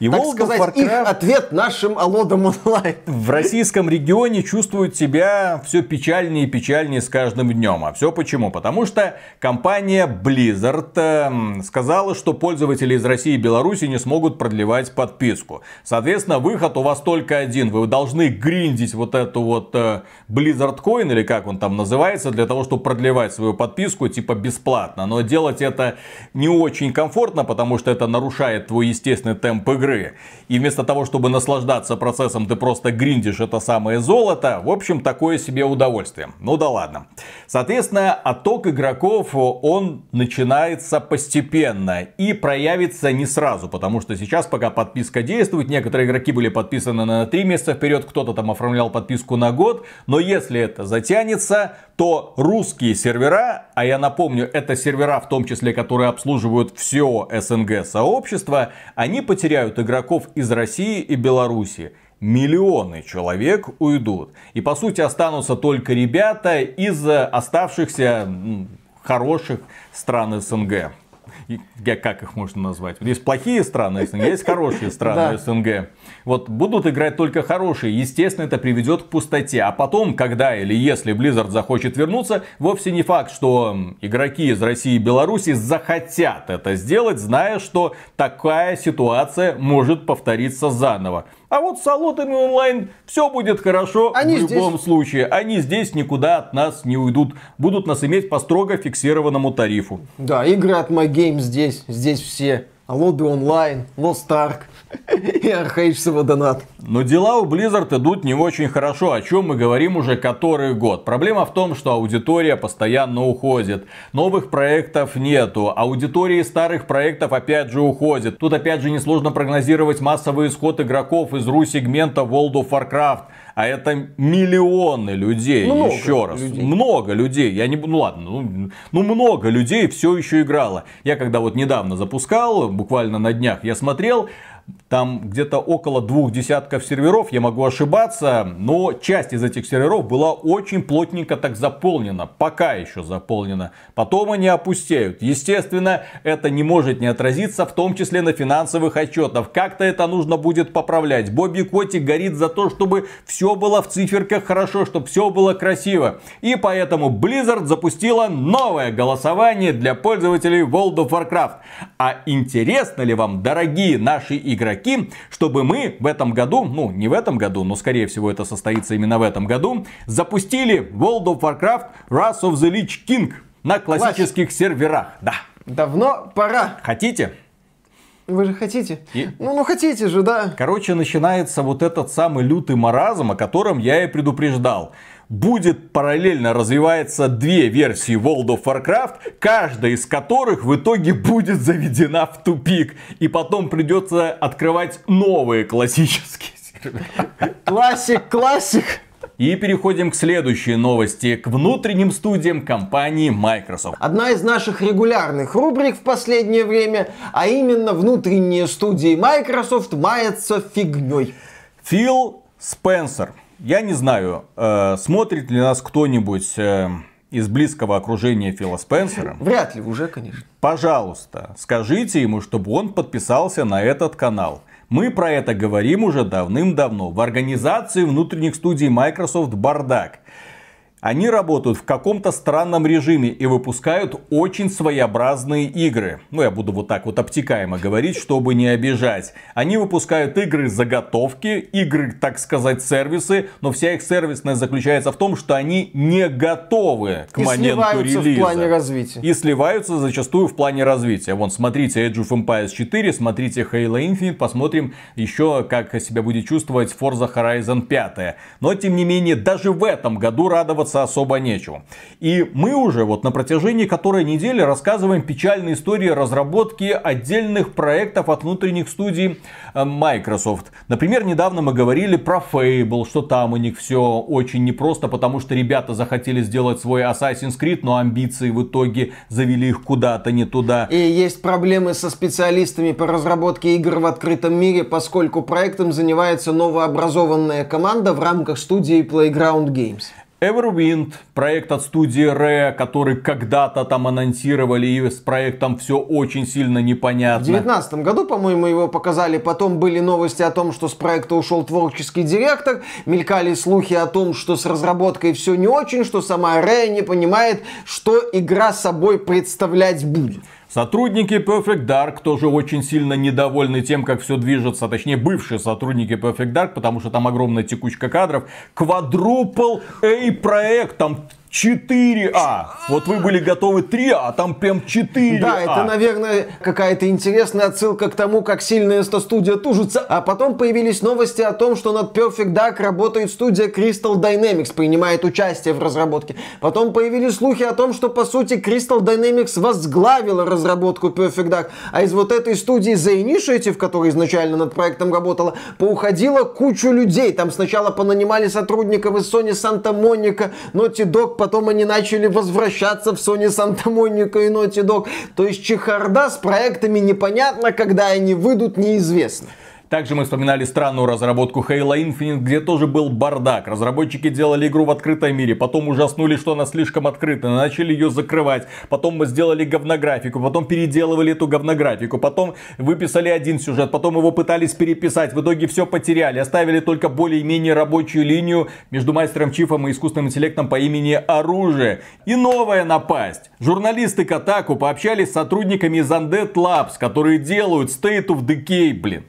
И 0.00 0.08
так 0.08 0.20
World 0.20 0.32
сказать, 0.32 0.76
их 0.78 0.86
Warcraft- 0.86 1.04
ответ 1.04 1.52
нашим 1.52 1.98
Алодам 1.98 2.46
онлайн. 2.46 2.96
в 3.04 3.28
российском 3.28 3.90
регионе 3.90 4.42
чувствуют 4.42 4.96
себя 4.96 5.60
все 5.66 5.82
печальнее 5.82 6.44
и 6.44 6.46
печальнее 6.46 7.02
с 7.02 7.10
каждым 7.10 7.52
днем. 7.52 7.84
А 7.84 7.92
все 7.92 8.10
почему? 8.10 8.50
Потому 8.50 8.86
что 8.86 9.16
компания 9.40 10.06
Blizzard 10.06 10.92
эм, 10.96 11.62
сказала, 11.62 12.14
что 12.14 12.32
пользователи 12.32 12.94
из 12.94 13.04
России 13.04 13.34
и 13.34 13.36
Беларуси 13.36 13.84
не 13.84 13.98
смогут 13.98 14.38
продлевать 14.38 14.94
подписку. 14.94 15.60
Соответственно, 15.84 16.38
выход 16.38 16.78
у 16.78 16.82
вас 16.82 17.02
только 17.02 17.36
один. 17.36 17.68
Вы 17.68 17.86
должны 17.86 18.28
гриндить 18.28 18.94
вот 18.94 19.14
эту 19.14 19.42
вот 19.42 19.74
э, 19.74 20.00
Blizzard 20.30 20.78
Coin, 20.82 21.12
или 21.12 21.24
как 21.24 21.46
он 21.46 21.58
там 21.58 21.76
называется, 21.76 22.30
для 22.30 22.46
того, 22.46 22.64
чтобы 22.64 22.82
продлевать 22.82 23.34
свою 23.34 23.52
подписку 23.52 24.08
типа 24.08 24.34
бесплатно. 24.34 25.04
Но 25.04 25.20
делать 25.20 25.60
это 25.60 25.96
не 26.32 26.48
очень 26.48 26.94
комфортно, 26.94 27.44
потому 27.44 27.76
что 27.76 27.90
это 27.90 28.06
нарушает 28.06 28.68
твой 28.68 28.86
естественный 28.86 29.34
темп 29.34 29.68
игры. 29.68 29.89
И 30.48 30.58
вместо 30.58 30.84
того, 30.84 31.04
чтобы 31.04 31.28
наслаждаться 31.28 31.96
процессом, 31.96 32.46
ты 32.46 32.56
просто 32.56 32.90
гриндишь 32.90 33.40
это 33.40 33.60
самое 33.60 34.00
золото. 34.00 34.60
В 34.64 34.70
общем, 34.70 35.00
такое 35.00 35.38
себе 35.38 35.64
удовольствие. 35.64 36.30
Ну 36.40 36.56
да 36.56 36.68
ладно. 36.68 37.06
Соответственно, 37.46 38.14
отток 38.14 38.66
игроков, 38.66 39.28
он 39.34 40.04
начинается 40.12 41.00
постепенно 41.00 42.02
и 42.02 42.32
проявится 42.32 43.12
не 43.12 43.26
сразу, 43.26 43.68
потому 43.68 44.00
что 44.00 44.16
сейчас, 44.16 44.46
пока 44.46 44.70
подписка 44.70 45.22
действует, 45.22 45.68
некоторые 45.68 46.06
игроки 46.06 46.32
были 46.32 46.48
подписаны 46.48 47.04
на 47.04 47.26
3 47.26 47.44
месяца 47.44 47.74
вперед, 47.74 48.04
кто-то 48.04 48.32
там 48.32 48.50
оформлял 48.50 48.90
подписку 48.90 49.36
на 49.36 49.52
год, 49.52 49.86
но 50.06 50.18
если 50.18 50.60
это 50.60 50.84
затянется, 50.84 51.74
то 51.96 52.34
русские 52.36 52.94
сервера, 52.94 53.66
а 53.74 53.84
я 53.84 53.98
напомню, 53.98 54.48
это 54.52 54.76
сервера 54.76 55.20
в 55.20 55.28
том 55.28 55.44
числе, 55.44 55.72
которые 55.72 56.08
обслуживают 56.08 56.72
все 56.76 57.28
СНГ 57.30 57.84
сообщество, 57.84 58.72
они 58.94 59.20
потеряют 59.20 59.78
игроков 59.80 60.28
из 60.34 60.50
России 60.50 61.00
и 61.00 61.14
Беларуси 61.16 61.92
миллионы 62.20 63.02
человек 63.02 63.68
уйдут. 63.78 64.32
И 64.52 64.60
по 64.60 64.74
сути 64.74 65.00
останутся 65.00 65.56
только 65.56 65.92
ребята 65.92 66.60
из 66.60 67.06
э, 67.06 67.24
оставшихся 67.24 68.28
хороших 69.02 69.60
стран 69.92 70.40
СНГ. 70.40 70.92
Как 72.02 72.22
их 72.22 72.36
можно 72.36 72.62
назвать? 72.62 72.96
Вот 73.00 73.06
Есть 73.06 73.24
плохие 73.24 73.64
страны 73.64 74.06
СНГ, 74.06 74.24
есть 74.24 74.44
хорошие 74.44 74.90
страны. 74.90 75.38
СНГ. 75.38 75.90
Вот 76.24 76.48
будут 76.48 76.86
играть 76.86 77.16
только 77.16 77.42
хорошие. 77.42 77.98
Естественно, 77.98 78.46
это 78.46 78.58
приведет 78.58 79.04
к 79.04 79.06
пустоте. 79.06 79.62
А 79.62 79.72
потом, 79.72 80.14
когда 80.14 80.56
или 80.56 80.74
если 80.74 81.14
Blizzard 81.14 81.50
захочет 81.50 81.96
вернуться, 81.96 82.44
вовсе 82.58 82.92
не 82.92 83.02
факт, 83.02 83.32
что 83.32 83.76
игроки 84.00 84.48
из 84.50 84.62
России 84.62 84.94
и 84.94 84.98
Беларуси 84.98 85.52
захотят 85.52 86.50
это 86.50 86.74
сделать, 86.74 87.18
зная, 87.18 87.58
что 87.58 87.94
такая 88.16 88.76
ситуация 88.76 89.56
может 89.56 90.06
повториться 90.06 90.70
заново. 90.70 91.26
А 91.50 91.60
вот 91.60 91.80
с 91.80 91.86
Алотами 91.88 92.32
онлайн 92.32 92.90
все 93.06 93.28
будет 93.28 93.60
хорошо 93.60 94.12
Они 94.14 94.36
в 94.36 94.40
здесь. 94.42 94.52
любом 94.52 94.78
случае. 94.78 95.26
Они 95.26 95.58
здесь 95.58 95.96
никуда 95.96 96.38
от 96.38 96.54
нас 96.54 96.84
не 96.84 96.96
уйдут. 96.96 97.34
Будут 97.58 97.88
нас 97.88 98.04
иметь 98.04 98.28
по 98.28 98.38
строго 98.38 98.76
фиксированному 98.76 99.50
тарифу. 99.50 100.00
Да, 100.16 100.44
игры 100.46 100.74
от 100.74 100.90
My 100.90 101.08
Game 101.08 101.40
здесь, 101.40 101.84
здесь 101.88 102.20
все. 102.20 102.66
Алоды 102.86 103.24
онлайн, 103.24 103.86
Lost 103.96 104.28
Ark 104.28 104.60
и 105.12 105.48
Arcade 105.48 106.22
Донат. 106.24 106.64
Но 106.80 107.02
дела 107.02 107.38
у 107.38 107.46
Blizzard 107.46 107.96
идут 107.96 108.24
не 108.24 108.34
очень 108.34 108.68
хорошо, 108.68 109.12
о 109.12 109.22
чем 109.22 109.48
мы 109.48 109.56
говорим 109.56 109.96
уже 109.96 110.16
который 110.16 110.74
год. 110.74 111.04
Проблема 111.04 111.44
в 111.46 111.54
том, 111.54 111.74
что 111.74 111.92
аудитория 111.92 112.56
постоянно 112.56 113.24
уходит. 113.24 113.86
Новых 114.12 114.50
проектов 114.50 115.16
нету. 115.16 115.72
Аудитории 115.74 116.42
старых 116.42 116.86
проектов 116.86 117.32
опять 117.32 117.70
же 117.70 117.80
уходит. 117.80 118.38
Тут 118.38 118.52
опять 118.52 118.80
же 118.80 118.90
несложно 118.90 119.30
прогнозировать 119.30 120.00
массовый 120.00 120.48
исход 120.48 120.80
игроков 120.80 121.34
из 121.34 121.46
ру-сегмента 121.46 122.22
World 122.22 122.54
of 122.54 122.70
Warcraft. 122.70 123.24
А 123.54 123.66
это 123.66 124.08
миллионы 124.16 125.10
людей, 125.10 125.66
Много 125.66 125.92
еще 125.92 126.24
раз. 126.24 126.40
людей. 126.40 126.64
Много 126.64 127.12
людей. 127.12 127.52
Я 127.52 127.66
не 127.66 127.76
ну 127.76 127.98
ладно, 127.98 128.22
ну, 128.22 128.70
ну 128.92 129.02
много 129.02 129.48
людей 129.48 129.86
все 129.88 130.16
еще 130.16 130.42
играло. 130.42 130.84
Я 131.04 131.16
когда 131.16 131.40
вот 131.40 131.56
недавно 131.56 131.96
запускал, 131.96 132.70
буквально 132.70 133.18
на 133.18 133.32
днях, 133.32 133.62
я 133.62 133.74
смотрел, 133.74 134.30
там 134.88 135.28
где-то 135.30 135.58
около 135.58 136.00
двух 136.02 136.32
десятков 136.32 136.84
серверов, 136.84 137.32
я 137.32 137.40
могу 137.40 137.64
ошибаться, 137.64 138.44
но 138.58 138.92
часть 138.92 139.32
из 139.32 139.44
этих 139.44 139.66
серверов 139.66 140.08
была 140.08 140.32
очень 140.32 140.82
плотненько 140.82 141.36
так 141.36 141.56
заполнена, 141.56 142.26
пока 142.26 142.74
еще 142.74 143.02
заполнена. 143.02 143.72
Потом 143.94 144.32
они 144.32 144.48
опустеют. 144.48 145.22
Естественно, 145.22 146.02
это 146.24 146.50
не 146.50 146.62
может 146.62 147.00
не 147.00 147.06
отразиться, 147.06 147.66
в 147.66 147.74
том 147.74 147.94
числе 147.94 148.22
на 148.22 148.32
финансовых 148.32 148.96
отчетах. 148.96 149.52
Как-то 149.52 149.84
это 149.84 150.06
нужно 150.06 150.36
будет 150.36 150.72
поправлять. 150.72 151.32
Бобби 151.32 151.62
Котик 151.62 152.04
горит 152.04 152.34
за 152.34 152.48
то, 152.48 152.70
чтобы 152.70 153.08
все 153.24 153.54
было 153.54 153.82
в 153.82 153.88
циферках 153.88 154.44
хорошо, 154.44 154.86
чтобы 154.86 155.06
все 155.06 155.30
было 155.30 155.54
красиво. 155.54 156.20
И 156.40 156.56
поэтому 156.56 157.10
Blizzard 157.10 157.66
запустила 157.66 158.28
новое 158.28 158.90
голосование 158.90 159.72
для 159.72 159.94
пользователей 159.94 160.62
World 160.62 160.96
of 160.96 161.10
Warcraft. 161.10 161.56
А 161.98 162.22
интересно 162.26 163.02
ли 163.02 163.14
вам, 163.14 163.42
дорогие 163.42 163.98
наши 163.98 164.36
игроки, 164.36 164.59
чтобы 165.30 165.64
мы 165.64 165.96
в 166.00 166.06
этом 166.06 166.32
году, 166.32 166.64
ну 166.64 166.90
не 166.90 167.08
в 167.08 167.12
этом 167.12 167.38
году, 167.38 167.64
но 167.64 167.76
скорее 167.76 168.06
всего 168.06 168.30
это 168.30 168.44
состоится 168.44 168.94
именно 168.94 169.18
в 169.18 169.22
этом 169.22 169.46
году, 169.46 169.86
запустили 170.06 170.80
World 170.92 171.24
of 171.24 171.40
Warcraft 171.40 171.86
Wrath 172.10 172.40
of 172.42 172.52
the 172.54 172.70
Lich 172.70 173.00
King 173.06 173.32
на 173.62 173.78
классических 173.78 174.52
серверах. 174.52 175.14
Да. 175.20 175.34
Давно 175.66 176.32
пора. 176.34 176.78
Хотите? 176.82 177.34
Вы 178.26 178.44
же 178.44 178.54
хотите? 178.54 179.00
И- 179.12 179.28
Ну, 179.38 179.56
ну 179.56 179.64
хотите 179.64 180.08
же, 180.08 180.22
да. 180.22 180.54
Короче, 180.56 180.94
начинается 180.94 181.62
вот 181.62 181.82
этот 181.82 182.10
самый 182.12 182.44
лютый 182.44 182.76
маразм, 182.76 183.32
о 183.32 183.34
котором 183.34 183.78
я 183.78 184.04
и 184.04 184.06
предупреждал. 184.06 184.92
Будет 185.30 185.92
параллельно 185.92 186.52
развиваться 186.52 187.28
две 187.28 187.68
версии 187.68 188.16
World 188.16 188.46
of 188.46 188.64
Warcraft, 188.64 189.34
каждая 189.38 189.92
из 189.92 190.04
которых 190.04 190.64
в 190.64 190.74
итоге 190.74 191.14
будет 191.14 191.60
заведена 191.60 192.26
в 192.26 192.42
тупик. 192.42 192.96
И 193.20 193.28
потом 193.28 193.68
придется 193.68 194.32
открывать 194.32 194.98
новые 195.06 195.64
классические 195.64 196.50
серверы. 196.58 197.54
Классик, 197.64 198.28
классик. 198.28 198.84
И 199.38 199.54
переходим 199.54 200.10
к 200.10 200.16
следующей 200.16 200.74
новости, 200.74 201.36
к 201.36 201.46
внутренним 201.46 202.10
студиям 202.10 202.62
компании 202.62 203.30
Microsoft. 203.30 203.98
Одна 204.00 204.30
из 204.30 204.42
наших 204.42 204.82
регулярных 204.82 205.54
рубрик 205.54 205.94
в 205.94 206.00
последнее 206.00 206.64
время, 206.64 207.08
а 207.32 207.46
именно 207.46 207.92
внутренние 207.92 208.66
студии 208.66 209.14
Microsoft 209.14 209.92
мается 209.92 210.60
фигней. 210.60 211.36
Фил 211.84 212.42
Спенсер. 212.58 213.32
Я 213.62 213.82
не 213.82 213.92
знаю, 213.92 214.44
э, 214.56 214.96
смотрит 214.96 215.50
ли 215.50 215.60
нас 215.60 215.82
кто-нибудь 215.82 216.54
э, 216.56 216.88
из 217.30 217.46
близкого 217.48 217.96
окружения 217.96 218.52
Фила 218.52 218.78
Спенсера. 218.78 219.36
Вряд 219.38 219.74
ли 219.74 219.82
уже, 219.82 220.08
конечно. 220.08 220.42
Пожалуйста, 220.60 221.54
скажите 221.58 222.22
ему, 222.22 222.40
чтобы 222.40 222.72
он 222.72 222.94
подписался 222.94 223.66
на 223.66 223.82
этот 223.82 224.16
канал. 224.16 224.62
Мы 224.88 225.10
про 225.10 225.30
это 225.30 225.52
говорим 225.52 226.04
уже 226.04 226.24
давным-давно. 226.24 227.10
В 227.10 227.20
организации 227.20 228.02
внутренних 228.02 228.54
студий 228.54 228.88
Microsoft 228.88 229.52
бардак. 229.52 230.20
Они 231.00 231.30
работают 231.30 231.78
в 231.78 231.82
каком-то 231.84 232.30
странном 232.30 232.86
режиме 232.86 233.30
и 233.30 233.46
выпускают 233.46 234.20
очень 234.28 234.68
своеобразные 234.68 235.64
игры. 235.64 236.20
Ну, 236.30 236.42
я 236.42 236.50
буду 236.50 236.72
вот 236.72 236.88
так 236.88 237.06
вот 237.06 237.18
обтекаемо 237.18 237.78
говорить, 237.78 238.16
чтобы 238.16 238.54
не 238.54 238.68
обижать. 238.68 239.32
Они 239.54 239.78
выпускают 239.78 240.36
игры 240.36 240.68
заготовки, 240.68 241.58
игры, 241.72 242.12
так 242.12 242.38
сказать, 242.38 242.82
сервисы, 242.82 243.48
но 243.62 243.72
вся 243.72 243.94
их 243.94 244.02
сервисность 244.02 244.60
заключается 244.60 245.10
в 245.10 245.16
том, 245.16 245.36
что 245.36 245.54
они 245.54 245.90
не 245.94 246.28
готовы 246.28 247.26
к 247.32 247.38
И 247.38 247.44
моменту 247.44 247.80
сливаются 247.80 248.20
в 248.20 248.26
релиза. 248.26 248.40
плане 248.40 248.66
развития. 248.66 249.20
И 249.22 249.32
сливаются 249.32 249.98
зачастую 249.98 250.48
в 250.48 250.54
плане 250.54 250.84
развития. 250.84 251.32
Вон, 251.32 251.50
смотрите 251.50 252.06
Age 252.08 252.16
of 252.16 252.28
Empires 252.28 252.68
4, 252.68 253.12
смотрите 253.14 253.62
Halo 253.62 253.98
Infinite, 254.06 254.34
посмотрим 254.34 254.92
еще, 255.16 255.64
как 255.64 255.98
себя 255.98 256.22
будет 256.22 256.46
чувствовать 256.46 256.94
Forza 256.98 257.32
Horizon 257.32 257.82
5. 257.82 258.36
Но, 258.60 258.74
тем 258.74 258.96
не 258.96 259.06
менее, 259.06 259.34
даже 259.36 259.72
в 259.72 259.82
этом 259.84 260.16
году 260.16 260.50
радоваться 260.50 260.89
особо 260.96 261.38
нечего. 261.38 261.82
И 262.20 262.48
мы 262.52 262.74
уже 262.74 263.04
вот 263.04 263.24
на 263.24 263.30
протяжении 263.30 263.86
которой 263.86 264.24
недели 264.24 264.60
рассказываем 264.60 265.22
печальные 265.22 265.74
истории 265.74 266.08
разработки 266.08 266.84
отдельных 266.84 267.74
проектов 267.74 268.28
от 268.28 268.42
внутренних 268.42 268.88
студий 268.88 269.40
э, 269.74 269.84
Microsoft. 269.84 270.72
Например, 270.88 271.24
недавно 271.24 271.62
мы 271.62 271.72
говорили 271.72 272.16
про 272.16 272.42
Fable, 272.52 273.06
что 273.06 273.22
там 273.22 273.52
у 273.52 273.56
них 273.56 273.78
все 273.78 274.00
очень 274.00 274.64
непросто, 274.64 275.08
потому 275.08 275.40
что 275.40 275.54
ребята 275.54 275.94
захотели 275.94 276.42
сделать 276.42 276.80
свой 276.80 277.02
Assassin's 277.02 277.58
Creed, 277.60 277.80
но 277.82 277.96
амбиции 277.96 278.50
в 278.50 278.62
итоге 278.62 279.12
завели 279.28 279.68
их 279.68 279.82
куда-то 279.82 280.32
не 280.32 280.44
туда. 280.44 280.86
И 280.90 280.96
есть 280.96 281.42
проблемы 281.42 281.94
со 281.94 282.10
специалистами 282.10 282.92
по 282.92 283.06
разработке 283.06 283.76
игр 283.76 283.98
в 283.98 284.06
открытом 284.06 284.54
мире, 284.54 284.84
поскольку 284.84 285.42
проектом 285.42 285.92
занимается 285.92 286.52
новообразованная 286.52 287.64
команда 287.64 288.12
в 288.12 288.20
рамках 288.20 288.58
студии 288.58 289.02
Playground 289.02 289.68
Games. 289.68 290.04
Everwind, 290.40 291.12
проект 291.34 291.70
от 291.70 291.82
студии 291.82 292.24
Rare, 292.24 292.72
который 292.72 293.16
когда-то 293.16 293.84
там 293.84 294.06
анонсировали, 294.06 294.86
и 294.86 295.10
с 295.10 295.16
проектом 295.16 295.76
все 295.76 295.98
очень 295.98 296.46
сильно 296.46 296.78
непонятно. 296.78 297.44
В 297.44 297.48
2019 297.48 297.94
году, 298.02 298.24
по-моему, 298.24 298.66
его 298.66 298.88
показали. 298.88 299.36
Потом 299.36 299.78
были 299.78 300.00
новости 300.00 300.40
о 300.40 300.50
том, 300.50 300.72
что 300.72 300.88
с 300.88 300.94
проекта 300.94 301.34
ушел 301.34 301.62
творческий 301.62 302.22
директор. 302.22 302.82
Мелькали 303.04 303.52
слухи 303.52 303.92
о 303.92 304.06
том, 304.06 304.32
что 304.32 304.56
с 304.56 304.64
разработкой 304.64 305.34
все 305.34 305.56
не 305.56 305.68
очень, 305.68 306.06
что 306.06 306.22
сама 306.22 306.58
Rare 306.62 306.88
не 306.88 307.02
понимает, 307.02 307.62
что 307.84 308.22
игра 308.32 308.72
собой 308.72 309.18
представлять 309.18 310.06
будет. 310.06 310.42
Сотрудники 310.72 311.34
Perfect 311.34 311.84
Dark 311.84 312.22
тоже 312.22 312.46
очень 312.46 312.84
сильно 312.84 313.14
недовольны 313.14 313.80
тем, 313.80 314.04
как 314.04 314.20
все 314.20 314.36
движется. 314.36 314.88
Точнее, 314.88 315.16
бывшие 315.16 315.58
сотрудники 315.58 316.12
Perfect 316.12 316.52
Dark, 316.52 316.74
потому 316.74 317.00
что 317.00 317.10
там 317.10 317.26
огромная 317.26 317.64
текучка 317.64 318.08
кадров. 318.08 318.44
Quadruple 318.76 319.82
A 320.02 320.30
проект, 320.32 320.96
там 320.96 321.26
4А. 321.50 322.66
Вот 322.88 323.08
вы 323.08 323.16
были 323.18 323.40
готовы 323.40 323.80
3А, 323.80 324.20
а 324.22 324.32
там 324.32 324.54
прям 324.54 324.78
4А. 324.78 325.40
Да, 325.40 325.60
это, 325.60 325.84
наверное, 325.84 326.46
какая-то 326.62 327.08
интересная 327.08 327.66
отсылка 327.66 328.08
к 328.08 328.14
тому, 328.14 328.42
как 328.42 328.62
сильно 328.62 328.92
эта 328.92 329.18
студия 329.18 329.56
тужится. 329.56 330.00
А 330.00 330.20
потом 330.20 330.56
появились 330.56 331.02
новости 331.02 331.42
о 331.42 331.52
том, 331.52 331.74
что 331.74 331.92
над 331.92 332.16
Perfect 332.16 332.54
Dark 332.54 332.80
работает 332.80 333.32
студия 333.32 333.66
Crystal 333.66 334.14
Dynamics, 334.14 334.72
принимает 334.72 335.24
участие 335.24 335.74
в 335.74 335.82
разработке. 335.82 336.36
Потом 336.60 336.92
появились 336.92 337.36
слухи 337.36 337.64
о 337.64 337.72
том, 337.72 337.94
что, 337.94 338.08
по 338.10 338.24
сути, 338.24 338.54
Crystal 338.54 339.00
Dynamics 339.00 339.58
возглавила 339.58 340.44
разработку 340.44 341.08
Perfect 341.08 341.48
Dark. 341.48 341.66
А 341.90 342.02
из 342.02 342.12
вот 342.12 342.30
этой 342.30 342.54
студии 342.54 342.94
The 342.94 343.24
Initiative, 343.24 343.74
которая 343.74 344.10
изначально 344.10 344.56
над 344.56 344.72
проектом 344.74 345.12
работала, 345.12 345.54
поуходила 345.78 346.44
кучу 346.44 346.92
людей. 346.92 347.32
Там 347.32 347.50
сначала 347.50 347.90
понанимали 347.90 348.46
сотрудников 348.46 349.16
из 349.16 349.32
Sony 349.32 349.50
Santa 349.50 349.92
Monica, 349.92 350.50
Naughty 350.74 351.04
Dog, 351.04 351.39
потом 351.40 351.70
они 351.70 351.86
начали 351.86 352.26
возвращаться 352.26 353.12
в 353.12 353.14
Sony 353.14 353.46
Santa 353.46 353.84
Monica 353.84 354.46
и 354.46 354.50
Naughty 354.50 354.84
Dog. 354.84 355.08
То 355.34 355.46
есть 355.46 355.64
чехарда 355.64 356.28
с 356.28 356.36
проектами 356.36 356.98
непонятно, 356.98 357.72
когда 357.72 358.08
они 358.08 358.34
выйдут, 358.34 358.76
неизвестно. 358.76 359.48
Также 359.90 360.14
мы 360.14 360.22
вспоминали 360.22 360.62
странную 360.62 361.04
разработку 361.06 361.66
Halo 361.68 362.00
Infinite, 362.00 362.36
где 362.36 362.60
тоже 362.60 362.86
был 362.86 363.10
бардак. 363.10 363.66
Разработчики 363.66 364.28
делали 364.28 364.68
игру 364.68 364.84
в 364.84 364.90
открытом 364.92 365.34
мире, 365.34 365.56
потом 365.56 365.88
ужаснули, 365.88 366.36
что 366.36 366.52
она 366.52 366.64
слишком 366.64 367.08
открыта, 367.08 367.48
начали 367.48 367.92
ее 367.92 368.08
закрывать. 368.08 368.68
Потом 368.88 369.16
мы 369.16 369.26
сделали 369.26 369.64
говнографику, 369.64 370.40
потом 370.40 370.66
переделывали 370.66 371.32
эту 371.32 371.48
говнографику, 371.48 372.18
потом 372.18 372.54
выписали 372.78 373.30
один 373.30 373.58
сюжет, 373.58 373.90
потом 373.90 374.16
его 374.16 374.30
пытались 374.30 374.74
переписать. 374.74 375.32
В 375.32 375.40
итоге 375.42 375.66
все 375.66 375.86
потеряли, 375.86 376.38
оставили 376.38 376.78
только 376.78 377.08
более-менее 377.08 377.74
рабочую 377.74 378.24
линию 378.24 378.68
между 378.92 379.12
мастером 379.12 379.50
Чифом 379.50 379.88
и 379.88 379.90
искусственным 379.90 380.28
интеллектом 380.28 380.68
по 380.68 380.78
имени 380.78 381.14
Оружие. 381.14 382.02
И 382.26 382.36
новая 382.36 382.84
напасть. 382.84 383.50
Журналисты 383.58 384.24
Катаку 384.24 384.76
пообщались 384.76 385.30
с 385.30 385.32
сотрудниками 385.32 385.98
из 385.98 386.08
Undead 386.12 386.52
Labs, 386.52 386.92
которые 386.96 387.40
делают 387.40 387.90
State 387.90 388.28
of 388.28 388.46
Decay, 388.46 388.94
блин. 388.94 389.24